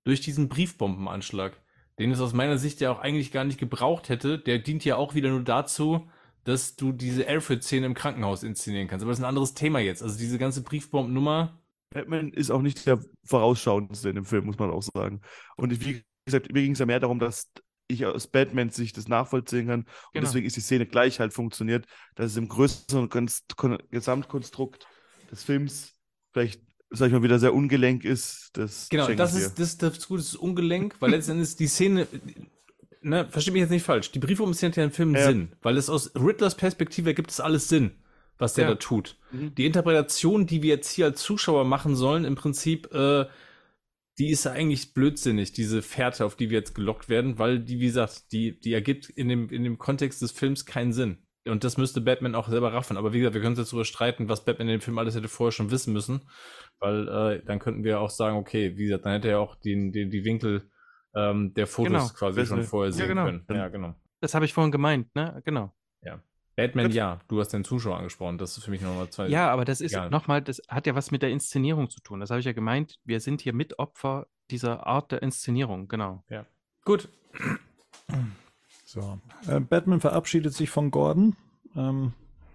[0.04, 1.60] durch diesen Briefbombenanschlag,
[1.98, 4.38] den es aus meiner Sicht ja auch eigentlich gar nicht gebraucht hätte.
[4.38, 6.08] Der dient ja auch wieder nur dazu,
[6.44, 9.04] dass du diese Alfred-Szene im Krankenhaus inszenieren kannst.
[9.04, 10.02] Aber das ist ein anderes Thema jetzt.
[10.02, 11.60] Also diese ganze Briefbombennummer.
[11.90, 15.20] Batman ist auch nicht der vorausschauendste in dem Film, muss man auch sagen.
[15.56, 17.52] Und wie gesagt, mir ging es ja mehr darum, dass
[17.86, 19.80] ich aus Batmans Sicht das nachvollziehen kann.
[19.80, 20.26] Und Genau.
[20.26, 24.86] deswegen ist die Szene gleich halt funktioniert, dass es im größeren Konst Kon Gesamtkonstrukt
[25.30, 25.94] des Films
[26.32, 26.60] vielleicht,
[26.90, 28.50] sag ich mal, wieder sehr ungelenk ist.
[28.54, 32.06] Das Genau, das ist, das, das ist gut, das ist ungelenk, weil letztendlich die Szene,
[33.02, 35.26] ne, versteht mich jetzt nicht falsch, die Briefbombe hat ja im Film Ja.
[35.26, 37.92] Sinn, weil es aus Riddlers Perspektive ergibt es alles Sinn,
[38.38, 38.70] was der Ja.
[38.70, 39.16] da tut.
[39.32, 39.54] Mhm.
[39.54, 43.26] Die Interpretation, die wir jetzt hier als Zuschauer machen sollen, im Prinzip, äh,
[44.18, 47.80] die ist ja eigentlich blödsinnig, diese Fährte, auf die wir jetzt gelockt werden, weil die,
[47.80, 51.18] wie gesagt, die, die ergibt in dem, in dem Kontext des Films keinen Sinn.
[51.48, 52.96] Und das müsste Batman auch selber raffen.
[52.96, 55.14] Aber wie gesagt, wir können uns jetzt darüber streiten, was Batman in dem Film alles
[55.16, 56.28] hätte vorher schon wissen müssen.
[56.78, 59.92] Weil äh, dann könnten wir auch sagen, okay, wie gesagt, dann hätte er auch den,
[59.92, 60.70] den, die Winkel
[61.14, 62.08] ähm, der Fotos Genau.
[62.08, 62.56] quasi Besser.
[62.56, 63.24] schon vorher Ja, sehen genau.
[63.24, 63.44] können.
[63.50, 63.94] Ja, genau.
[64.20, 65.42] Das habe ich vorhin gemeint, ne?
[65.44, 65.72] Genau.
[66.54, 66.94] Batman, Gut.
[66.94, 68.36] ja, du hast den Zuschauer angesprochen.
[68.36, 69.26] Das ist für mich nochmal zwei.
[69.28, 72.20] Ja, aber das ist nochmal, das hat ja was mit der Inszenierung zu tun.
[72.20, 72.98] Das habe ich ja gemeint.
[73.04, 76.22] Wir sind hier Mitopfer dieser Art der Inszenierung, genau.
[76.84, 77.08] Gut.
[78.92, 79.18] So.
[79.46, 81.34] Äh, Batman verabschiedet sich von Gordon.
[81.74, 82.12] Ähm,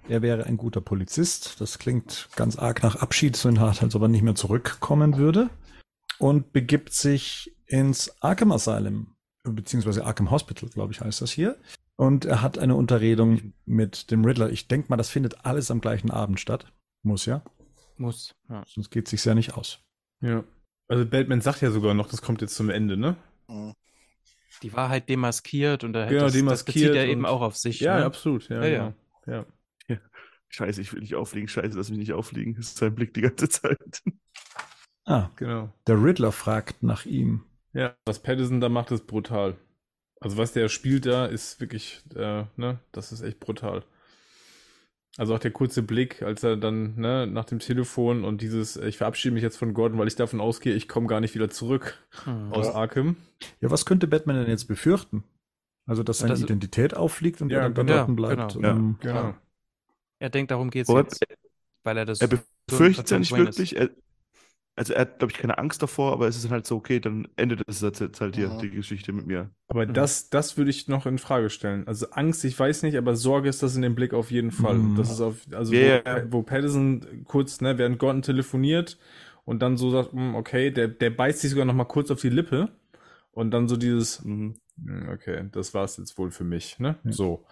[0.08, 1.60] er wäre ein guter Polizist.
[1.60, 5.18] Das klingt ganz arg nach Abschied, so in Art, als ob er nicht mehr zurückkommen
[5.18, 5.50] würde.
[6.20, 11.58] Und begibt sich ins Arkham Asylum, beziehungsweise Arkham Hospital, glaube ich, heißt das hier.
[11.96, 14.52] Und er hat eine Unterredung mit dem Riddler.
[14.52, 16.72] Ich denke mal, das findet alles am gleichen Abend statt.
[17.02, 17.42] Muss ja.
[17.98, 18.36] Muss.
[18.48, 18.64] Ja.
[18.68, 19.80] Sonst geht es sich ja nicht aus.
[20.22, 20.44] Ja.
[20.88, 23.16] Also Batman sagt ja sogar noch, das kommt jetzt zum Ende, ne?
[23.48, 23.74] Mhm.
[24.64, 27.80] Die Wahrheit demaskiert und er Genau, das, das demaskiert bezieht er eben auch auf sich.
[27.80, 28.06] Ja, ne?
[28.06, 28.50] absolut.
[28.50, 28.94] Ja, Ja, ja.
[29.26, 29.46] genau.
[29.88, 29.98] ja.
[30.50, 31.48] Scheiße, ich will nicht auffliegen.
[31.48, 32.56] Scheiße, lass mich nicht auffliegen.
[32.56, 34.02] Das ist sein Blick die ganze Zeit.
[35.06, 35.74] Ah, Genau.
[35.88, 37.44] der Riddler fragt nach ihm.
[37.74, 39.56] Ja, was Patterson da macht, ist brutal.
[40.20, 43.84] Also was der spielt da, ist wirklich, äh, ne, das ist echt brutal.
[45.18, 48.88] Also auch der kurze Blick, als er dann, ne, nach dem Telefon und dieses, äh,
[48.88, 51.50] ich verabschiede mich jetzt von Gordon, weil ich davon ausgehe, ich komme gar nicht wieder
[51.50, 52.54] zurück Hm.
[52.54, 52.74] aus Ja.
[52.76, 53.18] Arkham.
[53.60, 55.24] Ja, was könnte Batman denn jetzt befürchten?
[55.88, 58.06] Also, dass seine Das- Identität auffliegt und Ja, er dann genau.
[58.06, 58.54] dort bleibt.
[58.54, 58.68] Genau.
[58.68, 58.74] Ja.
[58.76, 59.34] Ähm, Genau.
[60.20, 61.20] Er denkt, darum geht es jetzt.
[61.84, 62.22] Weil er das.
[62.22, 63.76] Er befürchtet es ja nicht wirklich.
[63.76, 63.90] Er,
[64.78, 67.00] also er hat, glaube ich, keine Angst davor, aber es ist dann halt so, okay,
[67.00, 68.60] dann endet es jetzt halt hier, Mhm.
[68.60, 69.50] die Geschichte mit mir.
[69.68, 69.94] Aber Mhm.
[69.94, 71.88] das, das würde ich noch in Frage stellen.
[71.88, 74.78] Also Angst, ich weiß nicht, aber Sorge ist das in dem Blick auf jeden Fall.
[74.80, 74.96] Mhm.
[74.96, 76.32] Das ist auf, also Ja, wo, ja.
[76.32, 78.98] wo Patterson kurz, ne, während Gordon telefoniert
[79.46, 82.22] und dann so sagt, hm, okay, der, der beißt sich sogar noch mal kurz auf
[82.22, 82.70] die Lippe
[83.32, 84.56] und dann so dieses, Mhm.
[84.84, 86.98] hm, okay, das war's jetzt wohl für mich, ne?
[87.04, 87.12] Ja.
[87.12, 87.46] So.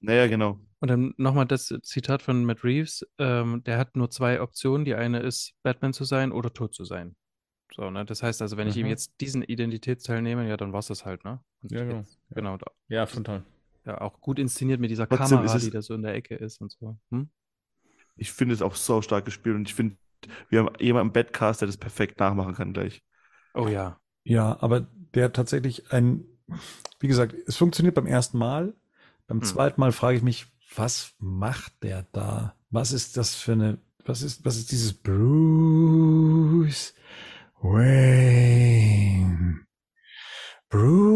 [0.00, 0.60] Naja, genau.
[0.80, 3.06] Und dann nochmal das Zitat von Matt Reeves.
[3.18, 4.84] Ähm, der hat nur zwei Optionen.
[4.84, 7.16] Die eine ist, Batman zu sein oder tot zu sein.
[7.74, 8.04] So, ne?
[8.04, 8.90] Das heißt also, wenn ich ihm Mhm.
[8.90, 11.40] jetzt diesen Identitätsteil nehme, ja, dann war's das halt, ne?
[11.62, 11.96] Und Ja, genau.
[11.98, 12.56] jetzt- genau.
[12.58, 13.42] da- Ja, total.
[13.86, 16.34] Ja, auch gut inszeniert mit dieser Trotzdem Kamera, es- die da so in der Ecke
[16.36, 16.98] ist und so.
[17.10, 17.30] Hm?
[18.16, 19.96] Ich finde es auch so stark gespielt und ich finde,
[20.48, 23.02] wir haben jemanden im Badcast, der das perfekt nachmachen kann gleich.
[23.54, 23.98] Oh ja.
[24.24, 24.80] Ja, aber
[25.14, 26.24] der tatsächlich ein,
[27.00, 28.74] wie gesagt, es funktioniert beim ersten Mal.
[29.26, 29.44] Beim Hm.
[29.44, 32.56] zweiten Mal frage ich mich, was macht der da?
[32.70, 36.94] Was ist das für eine, was ist, was ist dieses Bruce
[37.62, 39.66] Wayne?
[40.68, 41.06] Bruce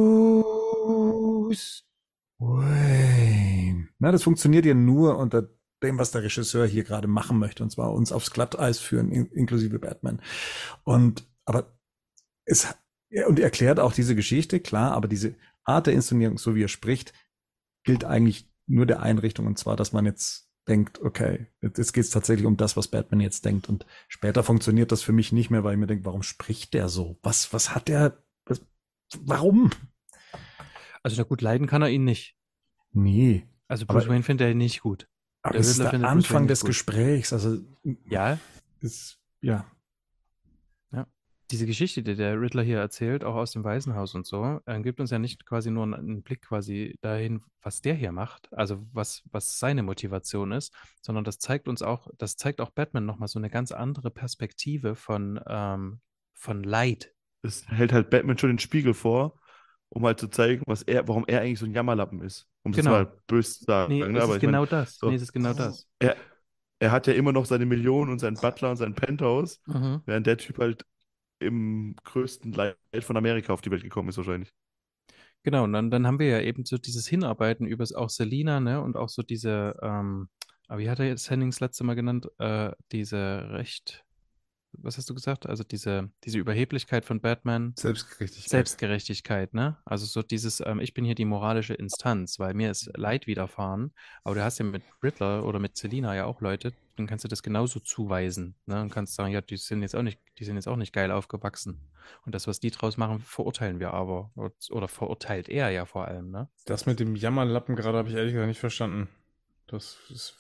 [3.98, 5.51] Na, das funktioniert ja nur unter
[5.82, 9.27] dem, was der Regisseur hier gerade machen möchte, und zwar uns aufs Glatteis führen, in,
[9.27, 10.22] inklusive Batman.
[10.85, 11.77] Und aber
[12.44, 12.68] es
[13.27, 16.68] und er erklärt auch diese Geschichte, klar, aber diese Art der Inszenierung, so wie er
[16.68, 17.12] spricht,
[17.82, 22.10] gilt eigentlich nur der Einrichtung, und zwar, dass man jetzt denkt, okay, jetzt geht es
[22.10, 23.68] tatsächlich um das, was Batman jetzt denkt.
[23.68, 26.88] Und später funktioniert das für mich nicht mehr, weil ich mir denke, warum spricht der
[26.88, 27.18] so?
[27.22, 28.22] Was, was hat der?
[28.47, 28.60] Was,
[29.20, 29.70] warum?
[31.02, 32.36] Also na gut, leiden kann er ihn nicht.
[32.92, 33.47] Nee.
[33.68, 35.09] Also Bruce Aber- Wayne findet er ihn nicht gut.
[35.42, 36.68] Aber Der das ist der Anfang des gut.
[36.68, 37.32] Gesprächs.
[37.32, 37.59] Also
[38.05, 38.38] Ja,
[38.80, 39.64] ist, ja.
[41.51, 45.01] Diese Geschichte, die der Riddler hier erzählt, auch aus dem Waisenhaus und so, äh, gibt
[45.01, 48.86] uns ja nicht quasi nur einen, einen Blick quasi dahin, was der hier macht, also
[48.93, 50.72] was, was seine Motivation ist,
[51.02, 54.94] sondern das zeigt uns auch, das zeigt auch Batman nochmal so eine ganz andere Perspektive
[54.94, 56.01] von, ähm,
[56.35, 57.12] von Leid.
[57.43, 59.39] Das hält halt Batman schon den Spiegel vor,
[59.89, 62.47] um halt zu zeigen, was er, warum er eigentlich so ein Jammerlappen ist.
[62.62, 62.90] Um es Genau.
[62.90, 63.93] mal böse zu sagen.
[63.93, 64.18] Nee, ne?
[64.18, 64.98] es Aber ist genau das.
[64.98, 65.09] so.
[65.09, 65.89] Nee, es ist genau das.
[65.98, 66.16] er,
[66.78, 70.02] er hat ja immer noch seine Millionen und seinen Butler und sein Penthouse, Mhm.
[70.06, 70.85] während der Typ halt
[71.41, 74.53] im größten Leid von Amerika auf die Welt gekommen ist, wahrscheinlich.
[75.43, 78.83] Genau, und dann, dann haben wir ja eben so dieses Hinarbeiten über auch Selina, ne,
[78.83, 80.29] und auch so diese, ähm,
[80.69, 84.05] aber wie hat er jetzt Hennings letzte Mal genannt, äh, diese Recht,
[84.72, 85.47] was hast du gesagt?
[85.47, 88.51] Also diese, diese Überheblichkeit von Batman, Selbstgerechtigkeit.
[88.51, 89.76] Selbstgerechtigkeit, ne?
[89.84, 93.92] Also so dieses, ähm, ich bin hier die moralische Instanz, weil mir ist Leid widerfahren,
[94.24, 97.28] aber du hast ja mit Riddler oder mit Selina ja auch Leute, dann kannst du
[97.28, 98.80] das genauso zuweisen, ne?
[98.80, 101.10] Und kannst sagen, ja, die sind jetzt auch nicht, die sind jetzt auch nicht geil
[101.10, 101.80] aufgewachsen.
[102.24, 104.30] Und das, was die draus machen, verurteilen wir aber.
[104.34, 106.48] Oder, oder verurteilt er ja vor allem, ne?
[106.66, 109.09] Das mit dem Jammerlappen gerade habe ich ehrlich gesagt nicht verstanden.
[109.66, 110.36] Das ist,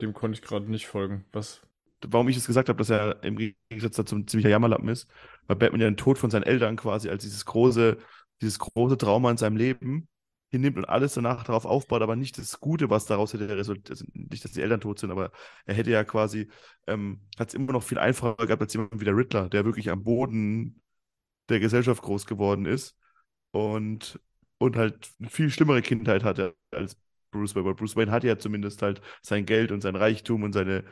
[0.00, 1.24] dem konnte ich gerade nicht folgen.
[1.32, 1.62] Was?
[2.06, 5.08] Warum ich es gesagt habe, dass er im Gegensatz dazu ein ziemlicher Jammerlappen ist,
[5.46, 7.98] weil Batman ja den Tod von seinen Eltern quasi als dieses große,
[8.40, 10.08] dieses große Trauma in seinem Leben
[10.50, 14.04] hinnimmt und alles danach darauf aufbaut, aber nicht das Gute, was daraus hätte resultiert, also
[14.14, 15.30] nicht, dass die Eltern tot sind, aber
[15.66, 16.48] er hätte ja quasi,
[16.86, 19.90] ähm, hat es immer noch viel einfacher gehabt als jemand wie der Riddler, der wirklich
[19.90, 20.80] am Boden
[21.48, 22.96] der Gesellschaft groß geworden ist
[23.50, 24.20] und,
[24.58, 26.96] und halt eine viel schlimmere Kindheit hatte als
[27.30, 30.52] Bruce Wayne, weil Bruce Wayne hatte ja zumindest halt sein Geld und sein Reichtum und
[30.52, 30.84] seine,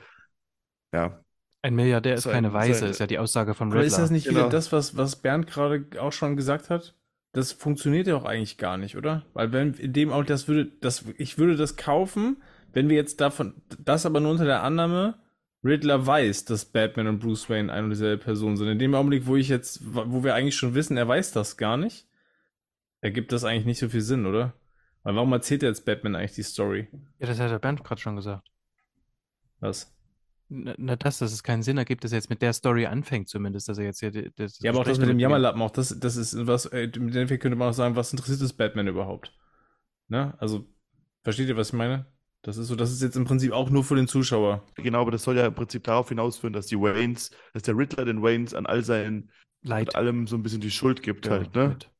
[0.93, 1.21] ja,
[1.63, 3.87] Ein Milliardär ist Sein- keine Weise, sein- ist ja die Aussage von Aber Riddler.
[3.89, 4.41] ist das nicht Genau.
[4.41, 6.95] wieder das, was, was Bernd gerade auch schon gesagt hat?
[7.33, 9.27] Das funktioniert ja auch eigentlich gar nicht, oder?
[9.35, 12.41] Weil wenn in dem auch das würde, das, ich würde das kaufen,
[12.73, 15.19] wenn wir jetzt davon, das aber nur unter der Annahme,
[15.65, 18.69] Riddler weiß, dass Batman und Bruce Wayne ein und dieselbe Person sind.
[18.69, 21.77] In dem Augenblick, wo ich jetzt, wo wir eigentlich schon wissen, er weiß das gar
[21.77, 22.07] nicht,
[23.01, 24.53] ergibt das eigentlich nicht so viel Sinn, oder?
[25.03, 26.87] Weil warum erzählt er jetzt Batman eigentlich die Story?
[27.19, 28.47] Ja, das hat der Bernd gerade schon gesagt.
[29.61, 29.93] Was?
[30.49, 33.29] Na, na, das, dass es keinen Sinn ergibt, dass er jetzt mit der Story anfängt,
[33.29, 35.99] zumindest, dass er jetzt hier das Ja, aber auch das mit dem Jammerlappen, auch das,
[35.99, 39.33] das ist was, äh, im Endeffekt könnte man auch sagen, was interessiert das Batman überhaupt?
[40.09, 40.35] Ne?
[40.39, 40.67] Also,
[41.25, 42.07] versteht ihr, was ich meine?
[42.43, 44.63] Das ist so, das ist jetzt im Prinzip auch nur für den Zuschauer.
[44.77, 48.05] Genau, aber das soll ja im Prinzip darauf hinausführen, dass die Waynes, dass der Riddler
[48.05, 49.31] den Waynes an all seinen,
[49.63, 49.95] Leid.
[49.97, 51.69] an allem so ein bisschen die Schuld gibt Ja, halt, ne?
[51.71, 51.91] mit.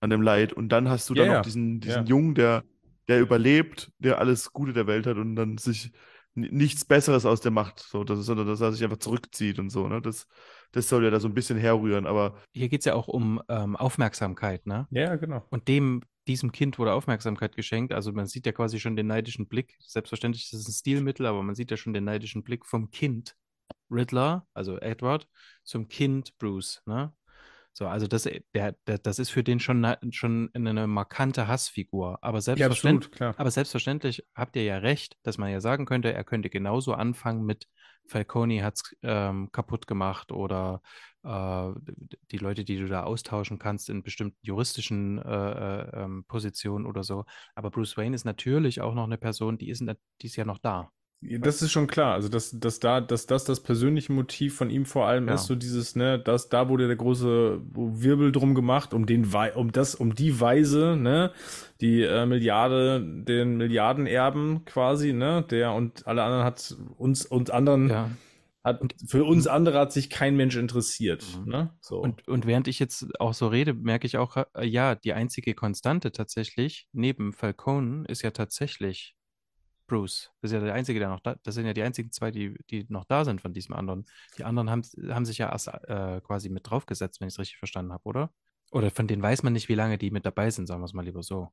[0.00, 0.52] An dem Leid.
[0.52, 1.36] Und dann hast du Ja, dann ja.
[1.36, 2.08] noch diesen, diesen Ja.
[2.08, 2.64] Jungen, der,
[3.08, 5.92] der überlebt, der alles Gute der Welt hat und dann sich
[6.34, 9.70] nichts Besseres aus der macht, so, das ist, sondern dass er sich einfach zurückzieht und
[9.70, 10.00] so, ne?
[10.00, 10.26] Das,
[10.72, 13.40] das soll ja da so ein bisschen herrühren, aber Hier geht es ja auch um
[13.48, 14.86] ähm, Aufmerksamkeit, ne?
[14.90, 15.44] Ja, genau.
[15.50, 17.92] Und dem, diesem Kind wurde Aufmerksamkeit geschenkt.
[17.92, 19.76] Also man sieht ja quasi schon den neidischen Blick.
[19.80, 23.36] Selbstverständlich ist es ein Stilmittel, aber man sieht ja schon den neidischen Blick vom Kind
[23.90, 25.28] Riddler, also Edward,
[25.62, 27.12] zum Kind Bruce, ne?
[27.76, 28.22] So, also das,
[28.54, 32.18] der, der, das ist für den schon, na- schon eine markante Hassfigur.
[32.22, 33.34] Aber Ja, selbstverständlich, absolut, klar.
[33.36, 37.44] aber selbstverständlich habt ihr ja recht, dass man ja sagen könnte, er könnte genauso anfangen
[37.44, 37.66] mit
[38.06, 40.82] Falcone hat's ähm, kaputt gemacht oder
[41.24, 41.70] äh,
[42.30, 47.02] die Leute, die du da austauschen kannst in bestimmten juristischen äh, äh, ähm, Positionen oder
[47.02, 47.24] so.
[47.54, 49.82] Aber Bruce Wayne ist natürlich auch noch eine Person, die ist,
[50.20, 50.90] die ist ja noch da.
[51.40, 52.14] Das ist schon klar.
[52.14, 55.34] Also, dass, dass, da, dass das das persönliche Motiv von ihm vor allem Ja.
[55.34, 59.54] ist, so dieses, ne, dass da wurde der große Wirbel drum gemacht, um den Wei-
[59.54, 61.32] um das, um die Weise, ne,
[61.80, 67.88] die äh, Milliarde, den Milliardenerben quasi, ne, der und alle anderen hat uns und anderen
[67.88, 68.10] Ja.
[68.62, 71.50] hat für uns andere hat sich kein Mensch interessiert, Mhm.
[71.50, 71.70] ne?
[71.80, 72.00] So.
[72.00, 75.54] Und, und während ich jetzt auch so rede, merke ich auch, äh, ja, die einzige
[75.54, 79.14] Konstante tatsächlich neben Falcone ist ja tatsächlich
[79.86, 80.30] Bruce.
[80.40, 82.56] Das ist ja der einzige, der noch da, das sind ja die einzigen zwei, die,
[82.70, 84.06] die noch da sind von diesem anderen.
[84.38, 87.58] Die anderen haben, haben sich ja erst äh, quasi mit draufgesetzt, wenn ich es richtig
[87.58, 88.30] verstanden habe, oder?
[88.70, 90.94] Oder von denen weiß man nicht, wie lange die mit dabei sind, sagen wir es
[90.94, 91.52] mal lieber so.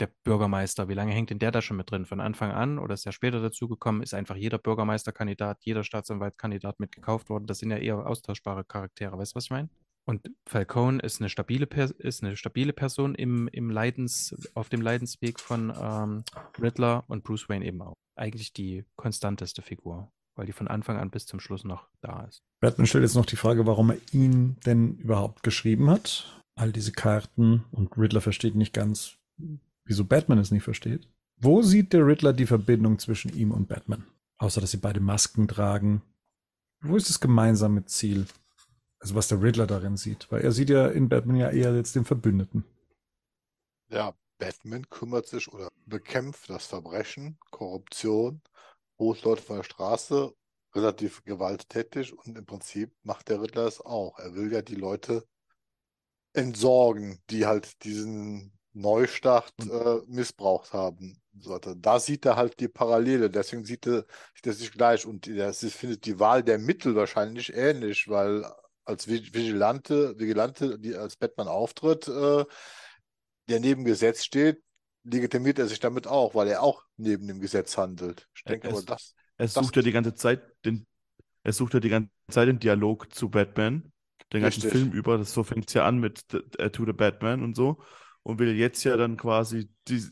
[0.00, 2.06] Der Bürgermeister, wie lange hängt denn der da schon mit drin?
[2.06, 4.02] Von Anfang an oder ist der später dazugekommen?
[4.02, 7.46] Ist einfach jeder Bürgermeisterkandidat, jeder Staatsanwaltskandidat mitgekauft worden?
[7.46, 9.18] Das sind ja eher austauschbare Charaktere.
[9.18, 9.68] Weißt du, was ich meine?
[10.08, 14.80] Und Falcone ist eine stabile, per ist eine stabile Person im, im Leidens, auf dem
[14.80, 16.24] Leidensweg von ähm,
[16.58, 17.92] Riddler und Bruce Wayne eben auch.
[18.16, 22.42] Eigentlich die konstanteste Figur, weil die von Anfang an bis zum Schluss noch da ist.
[22.60, 26.42] Batman stellt jetzt noch die Frage, warum er ihn denn überhaupt geschrieben hat.
[26.54, 29.18] All diese Karten und Riddler versteht nicht ganz,
[29.84, 31.06] wieso Batman es nicht versteht.
[31.36, 34.06] Wo sieht der Riddler die Verbindung zwischen ihm und Batman?
[34.38, 36.00] Außer, dass sie beide Masken tragen.
[36.80, 38.24] Wo ist das gemeinsame Ziel?
[39.00, 41.94] Also was der Riddler darin sieht, weil er sieht ja in Batman ja eher jetzt
[41.94, 42.64] den Verbündeten.
[43.90, 48.40] Ja, Batman kümmert sich oder bekämpft das Verbrechen, Korruption,
[48.98, 50.34] holt Leute von der Straße,
[50.74, 54.18] relativ gewalttätig und im Prinzip macht der Riddler es auch.
[54.18, 55.24] Er will ja die Leute
[56.34, 61.20] entsorgen, die halt diesen Neustart äh, missbraucht haben.
[61.32, 64.04] Da sieht er halt die Parallele, deswegen sieht er,
[64.34, 68.44] sieht er sich gleich und er findet die Wahl der Mittel wahrscheinlich ähnlich, weil
[68.88, 72.44] als Vigilante, Vigilante, die als Batman auftritt, äh,
[73.48, 74.62] der neben Gesetz steht,
[75.04, 78.28] legitimiert er sich damit auch, weil er auch neben dem Gesetz handelt.
[78.34, 79.14] Ich denke er, aber, das.
[79.36, 80.86] Er sucht ja die ganze Zeit den,
[81.42, 83.92] er sucht ja die ganze Zeit den Dialog zu Batman,
[84.32, 84.72] den ganzen Richtig.
[84.72, 85.18] Film über.
[85.18, 86.22] Das so fängt es ja an mit
[86.58, 87.82] äh, To the Batman und so
[88.22, 90.02] und will jetzt ja dann quasi die,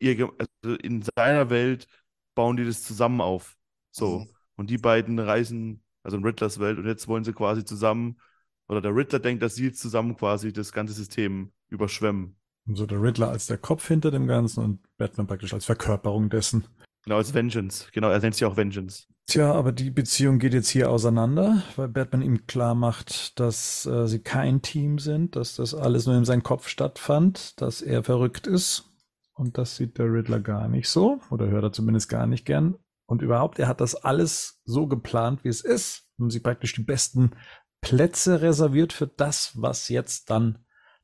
[0.00, 1.86] ihr, also in seiner Welt
[2.34, 3.56] bauen die das zusammen auf.
[3.92, 4.20] So.
[4.20, 4.30] Mhm.
[4.56, 8.18] Und die beiden reisen, also in Riddlers Welt, und jetzt wollen sie quasi zusammen,
[8.68, 12.36] oder der Riddler denkt, dass sie jetzt zusammen quasi das ganze System überschwemmen.
[12.66, 16.30] Und so der Riddler als der Kopf hinter dem Ganzen und Batman praktisch als Verkörperung
[16.30, 16.64] dessen.
[17.04, 17.88] Genau, als Vengeance.
[17.92, 19.04] Genau, er nennt sich auch Vengeance.
[19.26, 24.06] Tja, aber die Beziehung geht jetzt hier auseinander, weil Batman ihm klar macht, dass äh,
[24.06, 28.46] sie kein Team sind, dass das alles nur in seinem Kopf stattfand, dass er verrückt
[28.46, 28.84] ist.
[29.34, 32.76] Und das sieht der Riddler gar nicht so, oder hört er zumindest gar nicht gern.
[33.06, 36.06] Und überhaupt, er hat das alles so geplant, wie es ist.
[36.18, 37.32] Haben sie praktisch die besten
[37.80, 40.58] Plätze reserviert für das, was jetzt dann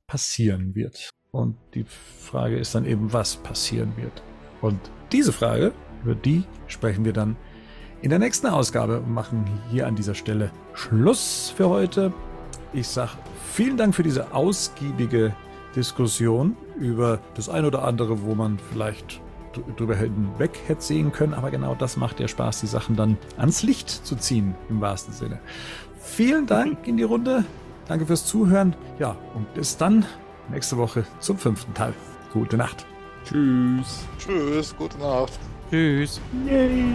[0.07, 1.11] passieren wird.
[1.31, 4.23] Und die Frage ist dann eben, was passieren wird.
[4.61, 4.81] Und
[5.13, 5.73] diese Frage,
[6.03, 7.37] über die sprechen wir dann
[8.03, 12.13] in der nächsten Ausgabe und machen hier an dieser Stelle Schluss für heute.
[12.73, 13.13] Ich sage
[13.53, 15.35] vielen Dank für diese ausgiebige
[15.77, 19.21] Diskussion über das ein oder andere, wo man vielleicht
[19.77, 23.63] drüber hinweg hätte sehen können, aber genau das macht ja Spaß, die Sachen dann ans
[23.63, 25.41] Licht zu ziehen, im wahrsten Sinne.
[26.01, 27.45] Vielen Dank in die Runde.
[27.89, 28.75] Danke fürs Zuhören.
[28.99, 30.05] Ja, und bis dann
[30.49, 31.95] nächste Woche zum fünften Teil.
[32.33, 32.87] Gute Nacht.
[33.25, 34.07] Tschüss.
[34.19, 35.39] Tschüss, gute Nacht.
[35.71, 36.21] Tschüss.
[36.47, 36.95] Yay.